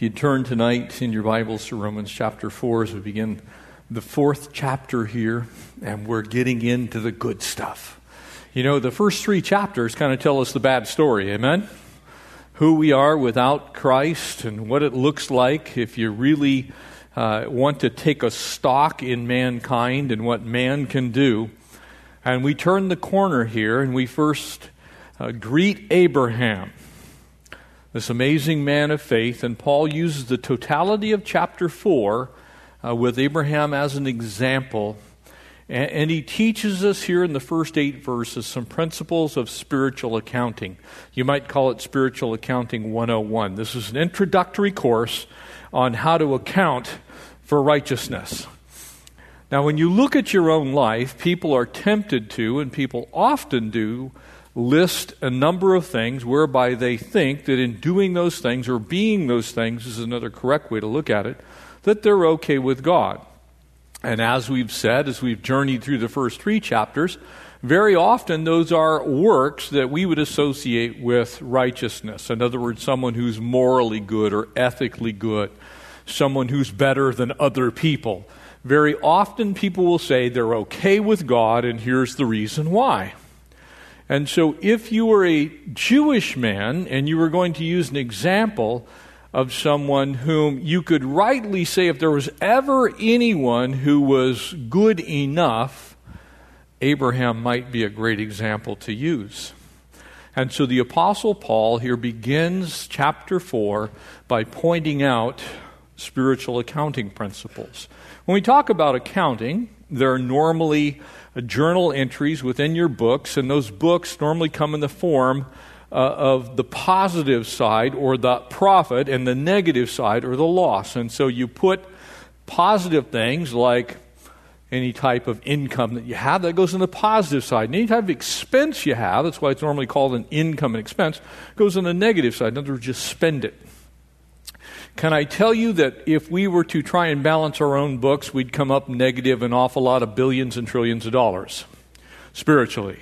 If 0.00 0.04
you 0.04 0.08
turn 0.08 0.44
tonight 0.44 1.02
in 1.02 1.12
your 1.12 1.24
Bibles 1.24 1.66
to 1.66 1.76
Romans 1.76 2.10
chapter 2.10 2.48
4 2.48 2.84
as 2.84 2.94
we 2.94 3.00
begin 3.00 3.42
the 3.90 4.00
fourth 4.00 4.50
chapter 4.50 5.04
here, 5.04 5.46
and 5.82 6.06
we're 6.06 6.22
getting 6.22 6.62
into 6.62 7.00
the 7.00 7.12
good 7.12 7.42
stuff. 7.42 8.00
You 8.54 8.62
know, 8.62 8.78
the 8.78 8.90
first 8.90 9.22
three 9.22 9.42
chapters 9.42 9.94
kind 9.94 10.10
of 10.10 10.18
tell 10.18 10.40
us 10.40 10.54
the 10.54 10.58
bad 10.58 10.86
story, 10.86 11.30
amen? 11.30 11.68
Who 12.54 12.76
we 12.76 12.92
are 12.92 13.14
without 13.14 13.74
Christ 13.74 14.46
and 14.46 14.70
what 14.70 14.82
it 14.82 14.94
looks 14.94 15.30
like 15.30 15.76
if 15.76 15.98
you 15.98 16.10
really 16.10 16.72
uh, 17.14 17.44
want 17.48 17.80
to 17.80 17.90
take 17.90 18.22
a 18.22 18.30
stock 18.30 19.02
in 19.02 19.26
mankind 19.26 20.12
and 20.12 20.24
what 20.24 20.42
man 20.42 20.86
can 20.86 21.10
do. 21.10 21.50
And 22.24 22.42
we 22.42 22.54
turn 22.54 22.88
the 22.88 22.96
corner 22.96 23.44
here 23.44 23.82
and 23.82 23.92
we 23.92 24.06
first 24.06 24.70
uh, 25.18 25.32
greet 25.32 25.88
Abraham 25.90 26.72
this 27.92 28.08
amazing 28.08 28.64
man 28.64 28.90
of 28.90 29.02
faith, 29.02 29.42
and 29.42 29.58
Paul 29.58 29.92
uses 29.92 30.26
the 30.26 30.38
totality 30.38 31.10
of 31.10 31.24
chapter 31.24 31.68
4 31.68 32.30
uh, 32.84 32.94
with 32.94 33.18
Abraham 33.18 33.74
as 33.74 33.96
an 33.96 34.06
example. 34.06 34.96
And, 35.68 35.90
and, 35.90 36.10
he 36.10 36.22
teaches 36.22 36.84
us 36.84 37.02
here 37.02 37.24
in 37.24 37.32
the 37.32 37.40
first 37.40 37.76
eight 37.76 38.04
verses 38.04 38.46
some 38.46 38.64
principles 38.64 39.36
of 39.36 39.50
spiritual 39.50 40.16
accounting. 40.16 40.76
You 41.12 41.24
might 41.24 41.48
call 41.48 41.70
it 41.70 41.80
Spiritual 41.80 42.32
Accounting 42.32 42.92
101. 42.92 43.56
This 43.56 43.74
is 43.74 43.90
an 43.90 43.96
introductory 43.96 44.70
course 44.70 45.26
on 45.72 45.94
how 45.94 46.16
to 46.16 46.34
account 46.34 46.98
for 47.42 47.60
righteousness. 47.60 48.46
Now, 49.50 49.64
when 49.64 49.78
you 49.78 49.90
look 49.90 50.14
at 50.14 50.32
your 50.32 50.48
own 50.48 50.72
life, 50.72 51.18
people 51.18 51.52
are 51.52 51.66
tempted 51.66 52.30
to, 52.30 52.60
and 52.60 52.72
people 52.72 53.08
often 53.12 53.70
do, 53.70 54.12
list 54.54 55.14
a 55.20 55.30
number 55.30 55.74
of 55.74 55.86
things 55.86 56.24
whereby 56.24 56.74
they 56.74 56.96
think 56.96 57.44
that 57.44 57.58
in 57.58 57.78
doing 57.78 58.14
those 58.14 58.40
things 58.40 58.68
or 58.68 58.78
being 58.78 59.26
those 59.26 59.52
things 59.52 59.86
is 59.86 59.98
another 59.98 60.30
correct 60.30 60.70
way 60.70 60.80
to 60.80 60.86
look 60.86 61.08
at 61.08 61.26
it, 61.26 61.38
that 61.82 62.02
they're 62.02 62.26
okay 62.26 62.58
with 62.58 62.82
God. 62.82 63.20
And 64.02 64.20
as 64.20 64.48
we've 64.48 64.72
said, 64.72 65.08
as 65.08 65.22
we've 65.22 65.42
journeyed 65.42 65.84
through 65.84 65.98
the 65.98 66.08
first 66.08 66.40
three 66.40 66.58
chapters, 66.58 67.18
very 67.62 67.94
often 67.94 68.44
those 68.44 68.72
are 68.72 69.04
works 69.04 69.68
that 69.70 69.90
we 69.90 70.06
would 70.06 70.18
associate 70.18 70.98
with 70.98 71.40
righteousness. 71.42 72.30
In 72.30 72.40
other 72.40 72.58
words, 72.58 72.82
someone 72.82 73.14
who's 73.14 73.38
morally 73.38 74.00
good 74.00 74.32
or 74.32 74.48
ethically 74.56 75.12
good, 75.12 75.50
someone 76.06 76.48
who's 76.48 76.70
better 76.70 77.12
than 77.12 77.32
other 77.38 77.70
people. 77.70 78.26
Very 78.64 78.96
often 78.96 79.54
people 79.54 79.84
will 79.84 79.98
say 79.98 80.28
they're 80.28 80.54
okay 80.54 81.00
with 81.00 81.26
God, 81.26 81.64
and 81.64 81.78
here's 81.80 82.16
the 82.16 82.26
reason 82.26 82.70
why. 82.70 83.14
And 84.10 84.28
so, 84.28 84.56
if 84.60 84.90
you 84.90 85.06
were 85.06 85.24
a 85.24 85.52
Jewish 85.72 86.36
man 86.36 86.88
and 86.88 87.08
you 87.08 87.16
were 87.16 87.28
going 87.28 87.52
to 87.52 87.64
use 87.64 87.90
an 87.90 87.96
example 87.96 88.84
of 89.32 89.54
someone 89.54 90.14
whom 90.14 90.58
you 90.58 90.82
could 90.82 91.04
rightly 91.04 91.64
say, 91.64 91.86
if 91.86 92.00
there 92.00 92.10
was 92.10 92.28
ever 92.40 92.92
anyone 92.98 93.72
who 93.72 94.00
was 94.00 94.52
good 94.68 94.98
enough, 94.98 95.96
Abraham 96.80 97.40
might 97.40 97.70
be 97.70 97.84
a 97.84 97.88
great 97.88 98.18
example 98.18 98.74
to 98.74 98.92
use. 98.92 99.52
And 100.34 100.50
so 100.50 100.66
the 100.66 100.80
Apostle 100.80 101.36
Paul 101.36 101.78
here 101.78 101.96
begins 101.96 102.88
chapter 102.88 103.38
4 103.38 103.90
by 104.26 104.42
pointing 104.42 105.04
out 105.04 105.40
spiritual 105.94 106.58
accounting 106.58 107.10
principles. 107.10 107.88
When 108.24 108.34
we 108.34 108.40
talk 108.40 108.70
about 108.70 108.96
accounting, 108.96 109.68
there 109.88 110.12
are 110.12 110.18
normally 110.18 111.00
journal 111.36 111.92
entries 111.92 112.42
within 112.42 112.74
your 112.74 112.88
books, 112.88 113.36
and 113.36 113.50
those 113.50 113.70
books 113.70 114.20
normally 114.20 114.48
come 114.48 114.74
in 114.74 114.80
the 114.80 114.88
form 114.88 115.46
uh, 115.92 115.94
of 115.94 116.56
the 116.56 116.64
positive 116.64 117.46
side 117.46 117.94
or 117.94 118.16
the 118.16 118.38
profit 118.38 119.08
and 119.08 119.26
the 119.26 119.34
negative 119.34 119.90
side 119.90 120.24
or 120.24 120.36
the 120.36 120.46
loss. 120.46 120.96
And 120.96 121.10
so 121.10 121.26
you 121.28 121.46
put 121.46 121.84
positive 122.46 123.08
things 123.08 123.54
like 123.54 123.96
any 124.72 124.92
type 124.92 125.26
of 125.26 125.40
income 125.44 125.94
that 125.94 126.04
you 126.04 126.14
have, 126.14 126.42
that 126.42 126.54
goes 126.54 126.74
in 126.74 126.80
the 126.80 126.88
positive 126.88 127.42
side. 127.42 127.68
And 127.68 127.74
any 127.74 127.86
type 127.86 128.04
of 128.04 128.10
expense 128.10 128.86
you 128.86 128.94
have, 128.94 129.24
that's 129.24 129.40
why 129.40 129.50
it's 129.50 129.62
normally 129.62 129.86
called 129.86 130.14
an 130.14 130.26
income 130.30 130.74
and 130.74 130.80
expense, 130.80 131.20
goes 131.56 131.76
on 131.76 131.84
the 131.84 131.94
negative 131.94 132.34
side. 132.34 132.52
In 132.52 132.58
other 132.58 132.72
words, 132.72 132.86
just 132.86 133.04
spend 133.06 133.44
it. 133.44 133.54
Can 135.00 135.14
I 135.14 135.24
tell 135.24 135.54
you 135.54 135.72
that 135.72 136.02
if 136.04 136.30
we 136.30 136.46
were 136.46 136.64
to 136.64 136.82
try 136.82 137.06
and 137.06 137.22
balance 137.22 137.62
our 137.62 137.74
own 137.74 137.96
books, 137.96 138.34
we'd 138.34 138.52
come 138.52 138.70
up 138.70 138.86
negative 138.86 139.40
an 139.40 139.50
awful 139.50 139.82
lot 139.82 140.02
of 140.02 140.14
billions 140.14 140.58
and 140.58 140.68
trillions 140.68 141.06
of 141.06 141.12
dollars 141.12 141.64
spiritually? 142.34 142.98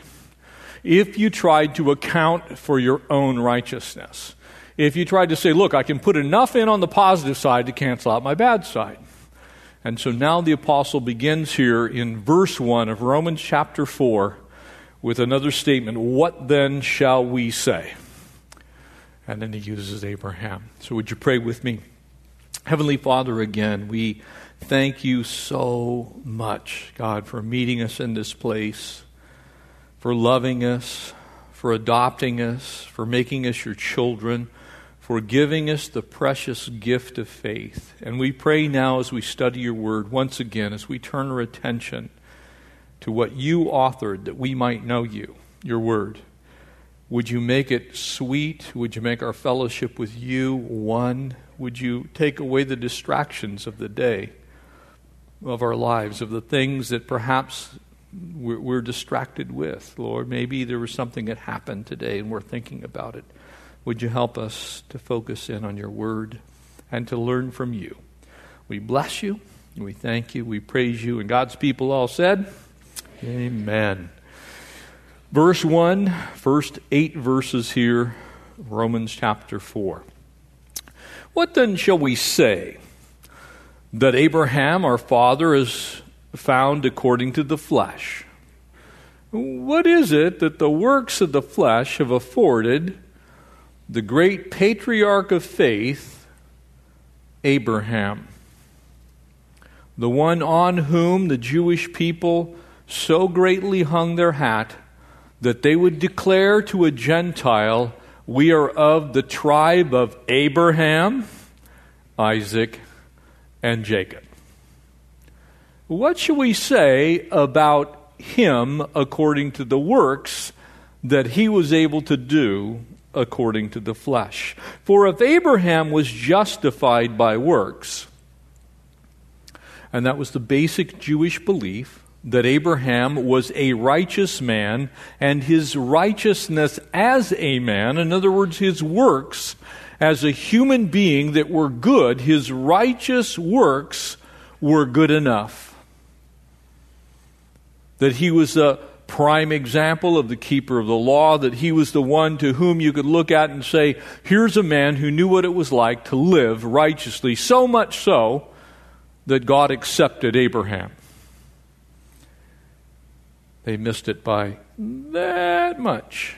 If 0.84 1.18
you 1.18 1.28
tried 1.28 1.74
to 1.74 1.90
account 1.90 2.56
for 2.56 2.78
your 2.78 3.02
own 3.10 3.40
righteousness, 3.40 4.36
if 4.76 4.94
you 4.94 5.04
tried 5.04 5.30
to 5.30 5.34
say, 5.34 5.52
look, 5.52 5.74
I 5.74 5.82
can 5.82 5.98
put 5.98 6.16
enough 6.16 6.54
in 6.54 6.68
on 6.68 6.78
the 6.78 6.86
positive 6.86 7.36
side 7.36 7.66
to 7.66 7.72
cancel 7.72 8.12
out 8.12 8.22
my 8.22 8.34
bad 8.34 8.64
side. 8.64 9.00
And 9.82 9.98
so 9.98 10.12
now 10.12 10.40
the 10.40 10.52
apostle 10.52 11.00
begins 11.00 11.54
here 11.54 11.84
in 11.84 12.20
verse 12.20 12.60
1 12.60 12.88
of 12.88 13.02
Romans 13.02 13.40
chapter 13.40 13.84
4 13.84 14.38
with 15.02 15.18
another 15.18 15.50
statement 15.50 15.98
What 15.98 16.46
then 16.46 16.80
shall 16.80 17.24
we 17.24 17.50
say? 17.50 17.94
And 19.28 19.42
then 19.42 19.52
he 19.52 19.58
uses 19.60 20.04
Abraham. 20.04 20.70
So 20.80 20.94
would 20.94 21.10
you 21.10 21.16
pray 21.16 21.36
with 21.36 21.62
me? 21.62 21.80
Heavenly 22.64 22.96
Father, 22.96 23.40
again, 23.40 23.86
we 23.86 24.22
thank 24.58 25.04
you 25.04 25.22
so 25.22 26.16
much, 26.24 26.92
God, 26.96 27.26
for 27.26 27.42
meeting 27.42 27.82
us 27.82 28.00
in 28.00 28.14
this 28.14 28.32
place, 28.32 29.04
for 29.98 30.14
loving 30.14 30.64
us, 30.64 31.12
for 31.52 31.72
adopting 31.72 32.40
us, 32.40 32.84
for 32.84 33.04
making 33.04 33.46
us 33.46 33.66
your 33.66 33.74
children, 33.74 34.48
for 34.98 35.20
giving 35.20 35.68
us 35.68 35.88
the 35.88 36.02
precious 36.02 36.70
gift 36.70 37.18
of 37.18 37.28
faith. 37.28 37.94
And 38.00 38.18
we 38.18 38.32
pray 38.32 38.66
now 38.66 38.98
as 38.98 39.12
we 39.12 39.20
study 39.20 39.60
your 39.60 39.74
word 39.74 40.10
once 40.10 40.40
again, 40.40 40.72
as 40.72 40.88
we 40.88 40.98
turn 40.98 41.30
our 41.30 41.40
attention 41.40 42.08
to 43.00 43.12
what 43.12 43.32
you 43.32 43.66
authored 43.66 44.24
that 44.24 44.38
we 44.38 44.54
might 44.54 44.84
know 44.84 45.02
you, 45.02 45.36
your 45.62 45.78
word. 45.78 46.20
Would 47.10 47.30
you 47.30 47.40
make 47.40 47.70
it 47.70 47.96
sweet? 47.96 48.72
Would 48.74 48.94
you 48.94 49.00
make 49.00 49.22
our 49.22 49.32
fellowship 49.32 49.98
with 49.98 50.16
you 50.16 50.54
one? 50.54 51.36
Would 51.56 51.80
you 51.80 52.08
take 52.12 52.38
away 52.38 52.64
the 52.64 52.76
distractions 52.76 53.66
of 53.66 53.78
the 53.78 53.88
day, 53.88 54.32
of 55.44 55.62
our 55.62 55.74
lives, 55.74 56.20
of 56.20 56.28
the 56.28 56.42
things 56.42 56.90
that 56.90 57.06
perhaps 57.06 57.70
we're, 58.34 58.82
distracted 58.82 59.52
with? 59.52 59.98
Lord, 59.98 60.28
maybe 60.28 60.64
there 60.64 60.78
was 60.78 60.92
something 60.92 61.24
that 61.26 61.38
happened 61.38 61.86
today 61.86 62.18
and 62.18 62.30
we're 62.30 62.42
thinking 62.42 62.84
about 62.84 63.16
it. 63.16 63.24
Would 63.86 64.02
you 64.02 64.10
help 64.10 64.36
us 64.36 64.82
to 64.90 64.98
focus 64.98 65.48
in 65.48 65.64
on 65.64 65.78
your 65.78 65.90
word 65.90 66.40
and 66.92 67.08
to 67.08 67.16
learn 67.16 67.52
from 67.52 67.72
you? 67.72 67.96
We 68.68 68.80
bless 68.80 69.22
you. 69.22 69.40
We 69.78 69.94
thank 69.94 70.34
you. 70.34 70.44
We 70.44 70.60
praise 70.60 71.02
you. 71.02 71.20
And 71.20 71.28
God's 71.28 71.56
people 71.56 71.90
all 71.90 72.08
said, 72.08 72.52
Amen. 73.24 74.10
Verse 75.30 75.62
1, 75.62 76.10
first 76.36 76.78
eight 76.90 77.14
verses 77.14 77.72
here, 77.72 78.16
Romans 78.56 79.14
chapter 79.14 79.60
4. 79.60 80.02
What 81.34 81.52
then 81.52 81.76
shall 81.76 81.98
we 81.98 82.14
say? 82.14 82.78
That 83.92 84.14
Abraham, 84.14 84.86
our 84.86 84.96
father, 84.96 85.54
is 85.54 86.00
found 86.34 86.86
according 86.86 87.34
to 87.34 87.44
the 87.44 87.58
flesh. 87.58 88.24
What 89.30 89.86
is 89.86 90.12
it 90.12 90.38
that 90.38 90.58
the 90.58 90.70
works 90.70 91.20
of 91.20 91.32
the 91.32 91.42
flesh 91.42 91.98
have 91.98 92.10
afforded 92.10 92.98
the 93.86 94.00
great 94.00 94.50
patriarch 94.50 95.30
of 95.30 95.44
faith, 95.44 96.26
Abraham? 97.44 98.28
The 99.98 100.08
one 100.08 100.42
on 100.42 100.78
whom 100.78 101.28
the 101.28 101.36
Jewish 101.36 101.92
people 101.92 102.56
so 102.86 103.28
greatly 103.28 103.82
hung 103.82 104.16
their 104.16 104.32
hat 104.32 104.74
that 105.40 105.62
they 105.62 105.76
would 105.76 105.98
declare 105.98 106.62
to 106.62 106.84
a 106.84 106.90
Gentile, 106.90 107.94
We 108.26 108.52
are 108.52 108.68
of 108.68 109.12
the 109.12 109.22
tribe 109.22 109.94
of 109.94 110.16
Abraham, 110.28 111.26
Isaac, 112.18 112.80
and 113.62 113.84
Jacob. 113.84 114.24
What 115.86 116.18
shall 116.18 116.36
we 116.36 116.52
say 116.52 117.28
about 117.30 118.12
him 118.18 118.82
according 118.94 119.52
to 119.52 119.64
the 119.64 119.78
works 119.78 120.52
that 121.02 121.28
he 121.28 121.48
was 121.48 121.72
able 121.72 122.02
to 122.02 122.16
do 122.16 122.80
according 123.14 123.70
to 123.70 123.80
the 123.80 123.94
flesh? 123.94 124.54
For 124.84 125.06
if 125.06 125.22
Abraham 125.22 125.90
was 125.90 126.08
justified 126.08 127.16
by 127.16 127.36
works, 127.36 128.06
and 129.92 130.04
that 130.04 130.18
was 130.18 130.32
the 130.32 130.40
basic 130.40 130.98
Jewish 130.98 131.42
belief, 131.42 132.02
that 132.24 132.44
Abraham 132.44 133.26
was 133.26 133.52
a 133.54 133.72
righteous 133.74 134.40
man, 134.40 134.90
and 135.20 135.44
his 135.44 135.76
righteousness 135.76 136.80
as 136.92 137.32
a 137.38 137.58
man, 137.60 137.96
in 137.96 138.12
other 138.12 138.30
words, 138.30 138.58
his 138.58 138.82
works 138.82 139.56
as 140.00 140.24
a 140.24 140.30
human 140.30 140.86
being 140.86 141.32
that 141.32 141.48
were 141.48 141.68
good, 141.68 142.20
his 142.20 142.52
righteous 142.52 143.38
works 143.38 144.16
were 144.60 144.84
good 144.84 145.10
enough. 145.10 145.74
That 147.98 148.16
he 148.16 148.30
was 148.30 148.56
a 148.56 148.78
prime 149.06 149.50
example 149.50 150.18
of 150.18 150.28
the 150.28 150.36
keeper 150.36 150.78
of 150.78 150.86
the 150.86 150.94
law, 150.94 151.38
that 151.38 151.54
he 151.54 151.72
was 151.72 151.92
the 151.92 152.02
one 152.02 152.38
to 152.38 152.52
whom 152.52 152.80
you 152.80 152.92
could 152.92 153.06
look 153.06 153.30
at 153.30 153.50
and 153.50 153.64
say, 153.64 154.00
here's 154.22 154.56
a 154.56 154.62
man 154.62 154.96
who 154.96 155.10
knew 155.10 155.26
what 155.26 155.44
it 155.44 155.54
was 155.54 155.72
like 155.72 156.04
to 156.04 156.16
live 156.16 156.64
righteously, 156.64 157.34
so 157.34 157.66
much 157.66 157.98
so 157.98 158.48
that 159.26 159.46
God 159.46 159.70
accepted 159.70 160.36
Abraham. 160.36 160.92
They 163.68 163.76
missed 163.76 164.08
it 164.08 164.24
by 164.24 164.56
that 164.78 165.78
much. 165.78 166.36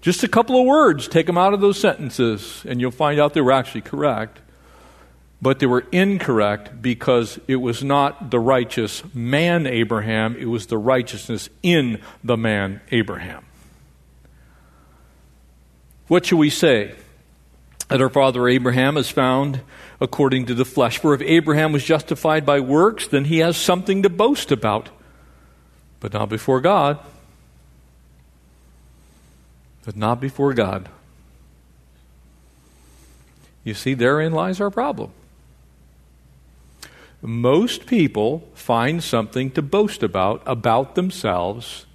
Just 0.00 0.24
a 0.24 0.28
couple 0.28 0.58
of 0.58 0.64
words, 0.64 1.08
take 1.08 1.26
them 1.26 1.36
out 1.36 1.52
of 1.52 1.60
those 1.60 1.78
sentences, 1.78 2.64
and 2.66 2.80
you'll 2.80 2.90
find 2.90 3.20
out 3.20 3.34
they 3.34 3.42
were 3.42 3.52
actually 3.52 3.82
correct. 3.82 4.38
But 5.42 5.58
they 5.58 5.66
were 5.66 5.84
incorrect 5.92 6.80
because 6.80 7.38
it 7.48 7.56
was 7.56 7.84
not 7.84 8.30
the 8.30 8.40
righteous 8.40 9.02
man 9.12 9.66
Abraham, 9.66 10.36
it 10.36 10.46
was 10.46 10.68
the 10.68 10.78
righteousness 10.78 11.50
in 11.62 12.00
the 12.24 12.38
man 12.38 12.80
Abraham. 12.90 13.44
What 16.08 16.24
shall 16.24 16.38
we 16.38 16.48
say? 16.48 16.94
That 17.88 18.00
our 18.00 18.08
father 18.08 18.48
Abraham 18.48 18.96
is 18.96 19.10
found 19.10 19.60
according 20.00 20.46
to 20.46 20.54
the 20.54 20.64
flesh. 20.64 20.96
For 20.96 21.12
if 21.12 21.20
Abraham 21.20 21.72
was 21.72 21.84
justified 21.84 22.46
by 22.46 22.60
works, 22.60 23.06
then 23.06 23.26
he 23.26 23.40
has 23.40 23.58
something 23.58 24.02
to 24.02 24.08
boast 24.08 24.50
about, 24.50 24.88
but 26.02 26.12
not 26.12 26.28
before 26.28 26.60
God 26.60 26.98
but 29.84 29.96
not 29.96 30.20
before 30.20 30.54
God. 30.54 30.88
You 33.64 33.74
see, 33.74 33.94
therein 33.94 34.32
lies 34.32 34.60
our 34.60 34.70
problem. 34.70 35.10
Most 37.20 37.86
people 37.86 38.48
find 38.54 39.02
something 39.02 39.50
to 39.52 39.62
boast 39.62 40.02
about, 40.02 40.42
about 40.44 40.96
themselves. 40.96 41.86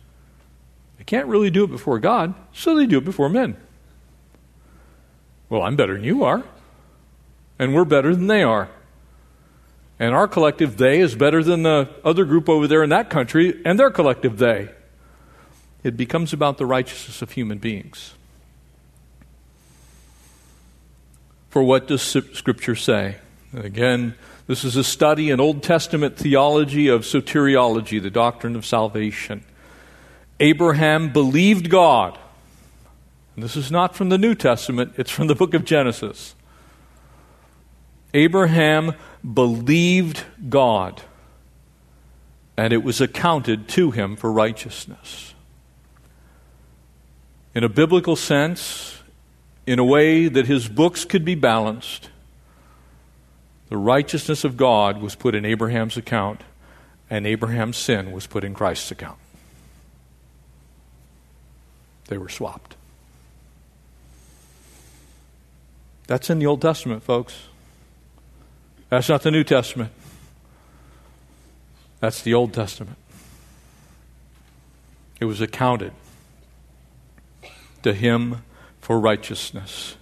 They 0.98 1.04
can't 1.04 1.28
really 1.28 1.50
do 1.50 1.66
it 1.66 1.72
before 1.72 2.00
God, 2.00 2.34
so 2.54 2.76
they 2.76 2.86
do 2.86 3.00
it 3.00 3.06
before 3.06 3.28
men. 3.28 3.58
Well, 5.50 5.64
I'm 5.64 5.76
better 5.76 5.96
than 5.96 6.04
you 6.04 6.24
are, 6.24 6.44
and 7.60 7.74
we're 7.74 7.86
better 7.86 8.16
than 8.16 8.28
they 8.28 8.44
are. 8.44 8.70
And 10.00 10.14
our 10.14 10.28
collective 10.28 10.78
they 10.78 11.00
is 11.00 11.16
better 11.16 11.44
than 11.44 11.64
the 11.64 11.90
other 12.04 12.26
group 12.26 12.50
over 12.50 12.68
there 12.68 12.84
in 12.84 12.90
that 12.92 13.10
country 13.10 13.62
and 13.66 13.80
their 13.80 13.90
collective 13.90 14.38
they. 14.38 14.70
It 15.84 15.98
becomes 15.98 16.34
about 16.34 16.58
the 16.58 16.66
righteousness 16.66 17.22
of 17.22 17.32
human 17.32 17.58
beings. 17.58 18.14
For 21.50 21.64
what 21.64 21.88
does 21.88 22.02
Scripture 22.02 22.76
say? 22.76 23.18
Again, 23.54 24.16
this 24.46 24.64
is 24.64 24.76
a 24.76 24.84
study 24.84 25.30
in 25.30 25.40
Old 25.40 25.64
Testament 25.64 26.18
theology 26.18 26.88
of 26.88 27.02
soteriology, 27.02 28.02
the 28.02 28.12
doctrine 28.12 28.56
of 28.56 28.66
salvation. 28.66 29.44
Abraham 30.40 31.12
believed 31.12 31.70
God. 31.70 32.18
And 33.36 33.44
this 33.44 33.56
is 33.56 33.72
not 33.72 33.96
from 33.96 34.10
the 34.10 34.18
New 34.18 34.36
Testament, 34.36 34.94
it's 34.98 35.12
from 35.12 35.28
the 35.28 35.36
book 35.36 35.54
of 35.54 35.66
Genesis. 35.66 36.36
Abraham 38.14 38.94
believed 39.34 40.24
God, 40.50 41.02
and 42.56 42.74
it 42.74 42.84
was 42.84 43.02
accounted 43.02 43.68
to 43.70 43.92
him 43.92 44.16
for 44.16 44.32
righteousness 44.32 45.34
in 47.58 47.64
a 47.64 47.70
biblical 47.70 48.16
sense, 48.16 49.02
in 49.66 49.80
a 49.80 49.84
way 49.84 50.28
that 50.28 50.46
his 50.46 50.68
books 50.68 51.04
could 51.04 51.26
be 51.26 51.34
balanced, 51.34 52.12
the 53.70 53.78
righteousness 53.78 54.44
of 54.44 54.56
God 54.58 55.02
was 55.02 55.16
put 55.16 55.34
in 55.34 55.44
Abraham's 55.44 55.98
account, 55.98 56.42
and 57.10 57.26
Abraham's 57.26 57.78
sin 57.78 58.12
was 58.12 58.28
put 58.28 58.44
in 58.44 58.54
Christ's 58.54 58.92
account. 58.92 59.18
They 62.10 62.20
were 62.20 62.30
swapped. 62.30 62.76
That's 66.06 66.30
in 66.30 66.38
the 66.38 66.46
Old 66.46 66.62
Testament, 66.62 67.02
folks. 67.02 67.48
That's 68.90 69.10
not 69.10 69.22
the 69.22 69.32
New 69.32 69.44
Testament. 69.44 69.92
That's 72.00 72.22
the 72.22 72.34
Old 72.34 72.54
Testament. 72.54 72.98
It 75.20 75.26
was 75.26 75.42
accounted 75.42 75.94
to 77.84 77.94
him 77.94 78.44
for 78.80 79.00
righteousness. 79.00 79.96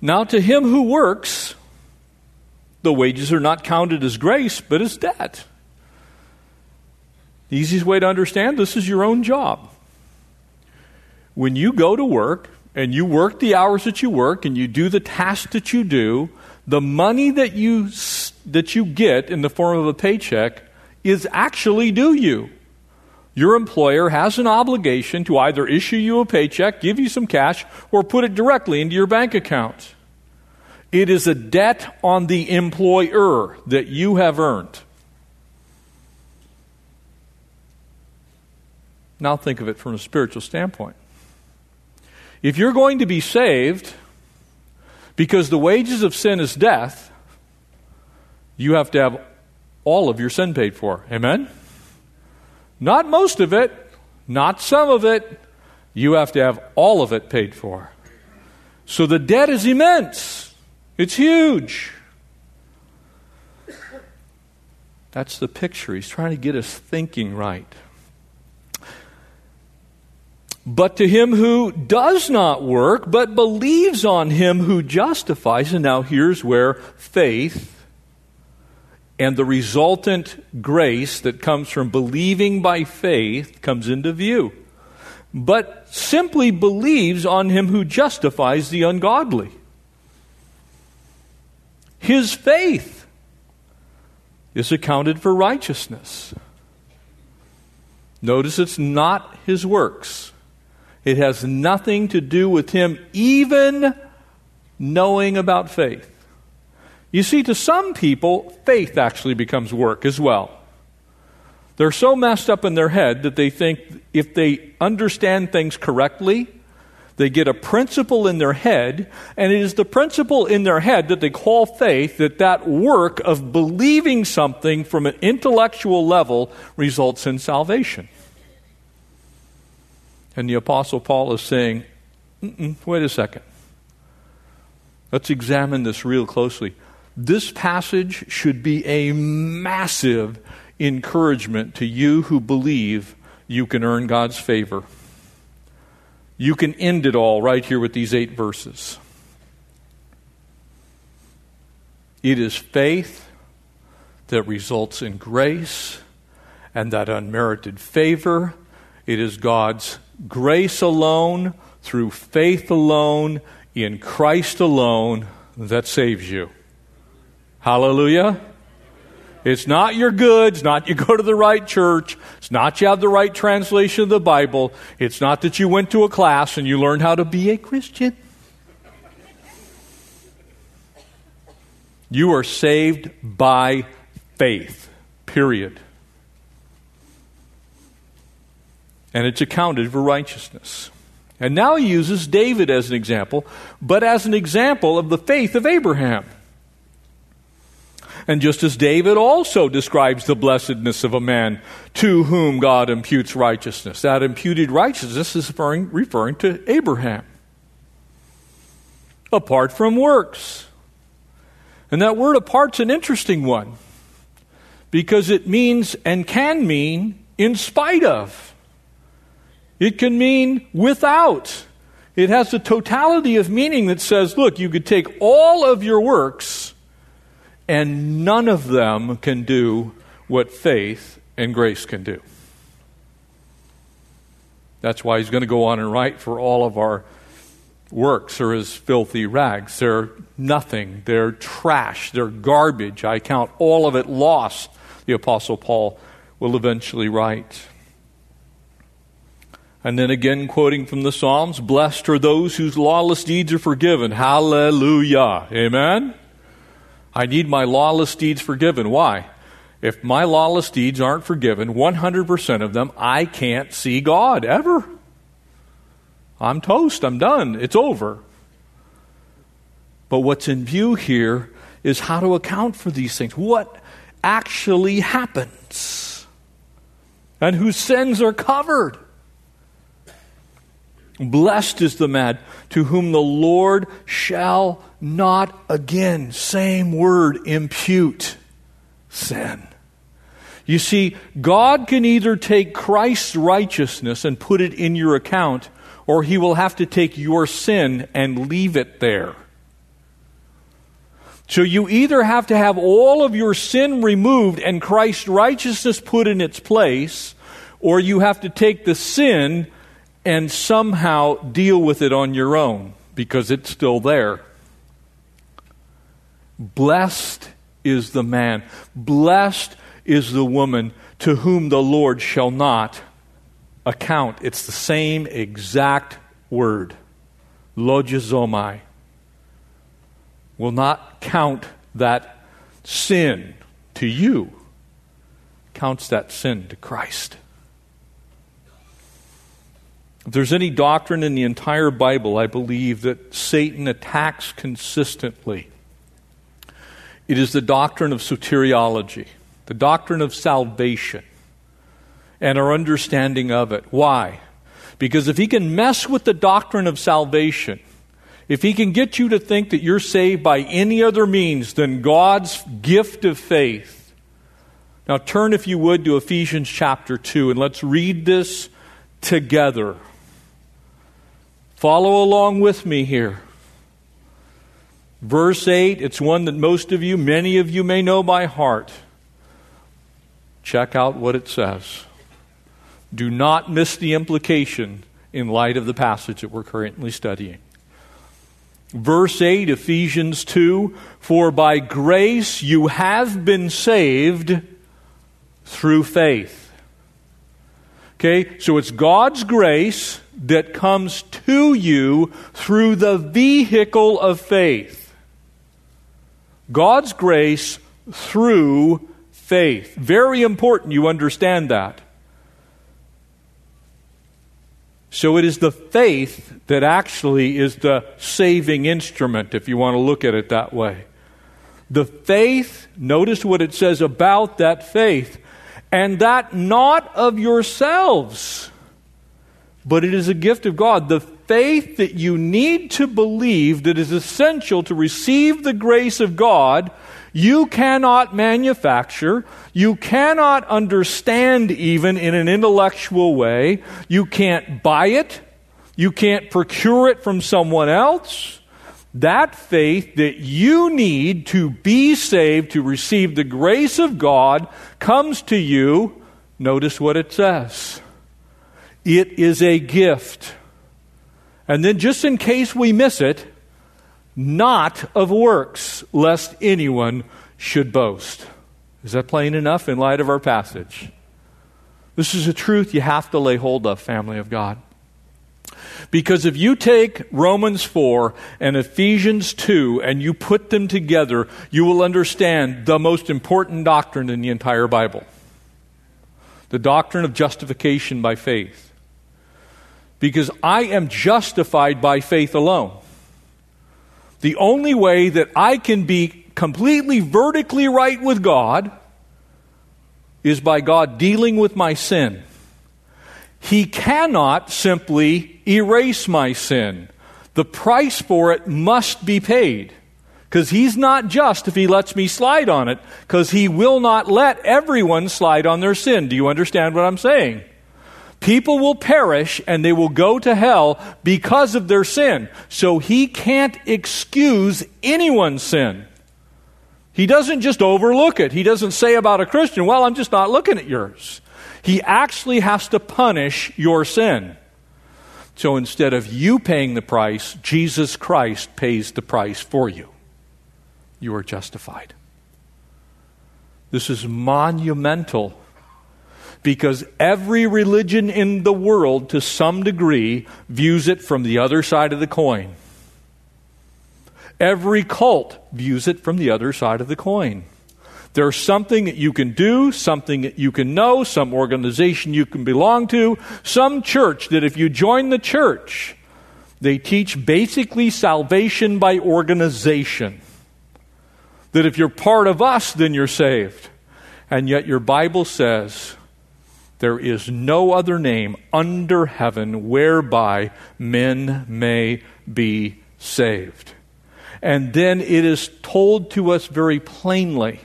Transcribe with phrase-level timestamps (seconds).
[0.00, 1.54] Now, to him who works,
[2.82, 5.44] the wages are not counted as grace, but as debt.
[7.48, 9.68] The easiest way to understand this is your own job.
[11.34, 14.66] When you go to work and you work the hours that you work and you
[14.66, 16.30] do the tasks that you do,
[16.66, 17.90] the money that you,
[18.46, 20.62] that you get in the form of a paycheck
[21.02, 22.50] is actually due you
[23.34, 27.64] your employer has an obligation to either issue you a paycheck, give you some cash,
[27.90, 29.94] or put it directly into your bank account.
[30.90, 34.80] It is a debt on the employer that you have earned.
[39.18, 40.96] Now think of it from a spiritual standpoint.
[42.42, 43.94] If you're going to be saved
[45.16, 47.10] because the wages of sin is death,
[48.56, 49.20] you have to have
[49.84, 51.04] all of your sin paid for.
[51.10, 51.48] Amen?
[52.78, 53.72] Not most of it,
[54.26, 55.40] not some of it.
[55.94, 57.90] You have to have all of it paid for.
[58.86, 60.54] So the debt is immense,
[60.98, 61.92] it's huge.
[65.12, 65.94] That's the picture.
[65.94, 67.70] He's trying to get us thinking right.
[70.64, 76.02] But to him who does not work, but believes on him who justifies, and now
[76.02, 77.84] here's where faith
[79.18, 84.52] and the resultant grace that comes from believing by faith comes into view.
[85.34, 89.50] But simply believes on him who justifies the ungodly.
[91.98, 93.06] His faith
[94.54, 96.34] is accounted for righteousness.
[98.20, 100.31] Notice it's not his works.
[101.04, 103.94] It has nothing to do with him even
[104.78, 106.08] knowing about faith.
[107.10, 110.58] You see, to some people, faith actually becomes work as well.
[111.76, 113.80] They're so messed up in their head that they think
[114.12, 116.48] if they understand things correctly,
[117.16, 121.08] they get a principle in their head, and it is the principle in their head
[121.08, 127.26] that they call faith that that work of believing something from an intellectual level results
[127.26, 128.08] in salvation.
[130.34, 131.84] And the Apostle Paul is saying,
[132.86, 133.42] wait a second.
[135.10, 136.74] Let's examine this real closely.
[137.16, 140.38] This passage should be a massive
[140.80, 143.14] encouragement to you who believe
[143.46, 144.84] you can earn God's favor.
[146.38, 148.98] You can end it all right here with these eight verses.
[152.22, 153.28] It is faith
[154.28, 156.00] that results in grace,
[156.74, 158.54] and that unmerited favor.
[159.04, 159.98] It is God's
[160.28, 163.40] grace alone, through faith alone,
[163.74, 165.26] in Christ alone,
[165.56, 166.50] that saves you.
[167.60, 168.40] Hallelujah.
[169.44, 173.00] It's not your goods, not you go to the right church, it's not you have
[173.00, 176.66] the right translation of the Bible, it's not that you went to a class and
[176.66, 178.16] you learned how to be a Christian.
[182.10, 183.86] You are saved by
[184.36, 184.90] faith,
[185.24, 185.80] period.
[189.14, 190.90] And it's accounted for righteousness.
[191.38, 193.44] And now he uses David as an example,
[193.80, 196.24] but as an example of the faith of Abraham.
[198.28, 201.60] And just as David also describes the blessedness of a man
[201.94, 207.24] to whom God imputes righteousness, that imputed righteousness is referring, referring to Abraham.
[209.32, 210.66] Apart from works.
[211.90, 213.74] And that word apart's an interesting one
[214.90, 218.51] because it means and can mean in spite of.
[219.82, 221.66] It can mean without.
[222.14, 226.00] It has a totality of meaning that says, look, you could take all of your
[226.00, 226.72] works
[227.66, 229.92] and none of them can do
[230.28, 232.22] what faith and grace can do.
[234.82, 237.02] That's why he's going to go on and write for all of our
[237.90, 239.80] works are as filthy rags.
[239.80, 241.02] They're nothing.
[241.06, 242.12] They're trash.
[242.12, 243.04] They're garbage.
[243.04, 244.70] I count all of it lost,
[245.06, 245.98] the Apostle Paul
[246.38, 247.66] will eventually write.
[249.84, 254.12] And then again, quoting from the Psalms, blessed are those whose lawless deeds are forgiven.
[254.12, 255.48] Hallelujah.
[255.50, 256.14] Amen?
[257.14, 258.90] I need my lawless deeds forgiven.
[258.90, 259.26] Why?
[259.80, 264.88] If my lawless deeds aren't forgiven, 100% of them, I can't see God ever.
[266.40, 267.04] I'm toast.
[267.04, 267.56] I'm done.
[267.56, 268.20] It's over.
[270.08, 271.50] But what's in view here
[271.82, 273.36] is how to account for these things.
[273.36, 273.82] What
[274.22, 276.26] actually happens?
[277.40, 278.96] And whose sins are covered?
[281.18, 282.38] Blessed is the man
[282.70, 288.36] to whom the Lord shall not again, same word, impute
[289.08, 289.66] sin.
[290.64, 295.68] You see, God can either take Christ's righteousness and put it in your account,
[296.06, 299.34] or he will have to take your sin and leave it there.
[301.48, 306.26] So you either have to have all of your sin removed and Christ's righteousness put
[306.26, 307.34] in its place,
[307.80, 309.66] or you have to take the sin
[310.24, 314.40] and somehow deal with it on your own because it's still there.
[316.58, 317.50] Blessed
[317.84, 318.62] is the man,
[318.94, 323.02] blessed is the woman to whom the Lord shall not
[323.84, 324.38] account.
[324.42, 326.18] It's the same exact
[326.50, 326.94] word.
[327.76, 328.80] Logizomai.
[330.58, 332.44] Will not count that
[332.84, 333.54] sin
[333.94, 334.52] to you,
[335.74, 337.36] counts that sin to Christ.
[340.26, 345.68] If there's any doctrine in the entire Bible, I believe, that Satan attacks consistently,
[347.26, 349.26] it is the doctrine of soteriology,
[349.66, 351.24] the doctrine of salvation,
[352.40, 353.84] and our understanding of it.
[353.90, 354.40] Why?
[354.98, 357.80] Because if he can mess with the doctrine of salvation,
[358.48, 362.02] if he can get you to think that you're saved by any other means than
[362.02, 364.12] God's gift of faith,
[365.08, 368.68] now turn, if you would, to Ephesians chapter 2, and let's read this
[369.20, 369.96] together.
[371.82, 373.40] Follow along with me here.
[375.20, 378.92] Verse 8, it's one that most of you, many of you may know by heart.
[380.62, 382.04] Check out what it says.
[383.12, 387.58] Do not miss the implication in light of the passage that we're currently studying.
[388.90, 394.62] Verse 8, Ephesians 2 For by grace you have been saved
[395.64, 396.70] through faith.
[398.20, 405.14] Okay, so it's God's grace that comes to you through the vehicle of faith.
[406.70, 407.78] God's grace
[408.10, 409.94] through faith.
[409.94, 412.00] Very important you understand that.
[415.10, 419.98] So it is the faith that actually is the saving instrument, if you want to
[419.98, 421.04] look at it that way.
[421.90, 425.38] The faith, notice what it says about that faith,
[425.92, 428.70] and that not of yourselves
[429.84, 431.08] but it is a gift of God.
[431.08, 436.36] The faith that you need to believe that is essential to receive the grace of
[436.36, 436.90] God,
[437.32, 439.44] you cannot manufacture.
[439.72, 443.82] You cannot understand even in an intellectual way.
[444.08, 445.40] You can't buy it.
[445.96, 448.60] You can't procure it from someone else.
[449.14, 455.42] That faith that you need to be saved, to receive the grace of God, comes
[455.42, 456.22] to you
[456.62, 458.00] Notice what it says
[459.04, 460.54] it is a gift.
[461.68, 463.46] And then, just in case we miss it,
[464.34, 467.24] not of works, lest anyone
[467.56, 468.46] should boast.
[469.04, 471.10] Is that plain enough in light of our passage?
[472.14, 474.78] This is a truth you have to lay hold of, family of God.
[476.10, 481.84] Because if you take Romans 4 and Ephesians 2 and you put them together, you
[481.84, 485.24] will understand the most important doctrine in the entire Bible
[486.68, 488.91] the doctrine of justification by faith.
[490.22, 492.96] Because I am justified by faith alone.
[494.40, 498.92] The only way that I can be completely vertically right with God
[500.44, 502.44] is by God dealing with my sin.
[503.58, 507.08] He cannot simply erase my sin.
[507.54, 509.92] The price for it must be paid.
[510.48, 514.30] Because he's not just if he lets me slide on it, because he will not
[514.30, 516.28] let everyone slide on their sin.
[516.28, 517.64] Do you understand what I'm saying?
[518.42, 522.48] People will perish and they will go to hell because of their sin.
[522.68, 526.06] So he can't excuse anyone's sin.
[527.12, 528.52] He doesn't just overlook it.
[528.52, 531.40] He doesn't say about a Christian, well, I'm just not looking at yours.
[531.82, 534.56] He actually has to punish your sin.
[535.54, 540.08] So instead of you paying the price, Jesus Christ pays the price for you.
[541.20, 542.14] You are justified.
[543.90, 545.56] This is monumental
[546.62, 552.12] because every religion in the world, to some degree, views it from the other side
[552.12, 552.74] of the coin.
[554.60, 557.64] Every cult views it from the other side of the coin.
[558.34, 562.64] There's something that you can do, something that you can know, some organization you can
[562.64, 566.16] belong to, some church that if you join the church,
[566.80, 570.40] they teach basically salvation by organization.
[571.72, 573.88] That if you're part of us, then you're saved.
[574.50, 576.16] And yet your Bible says
[577.02, 583.90] there is no other name under heaven whereby men may be saved.
[584.62, 587.80] And then it is told to us very plainly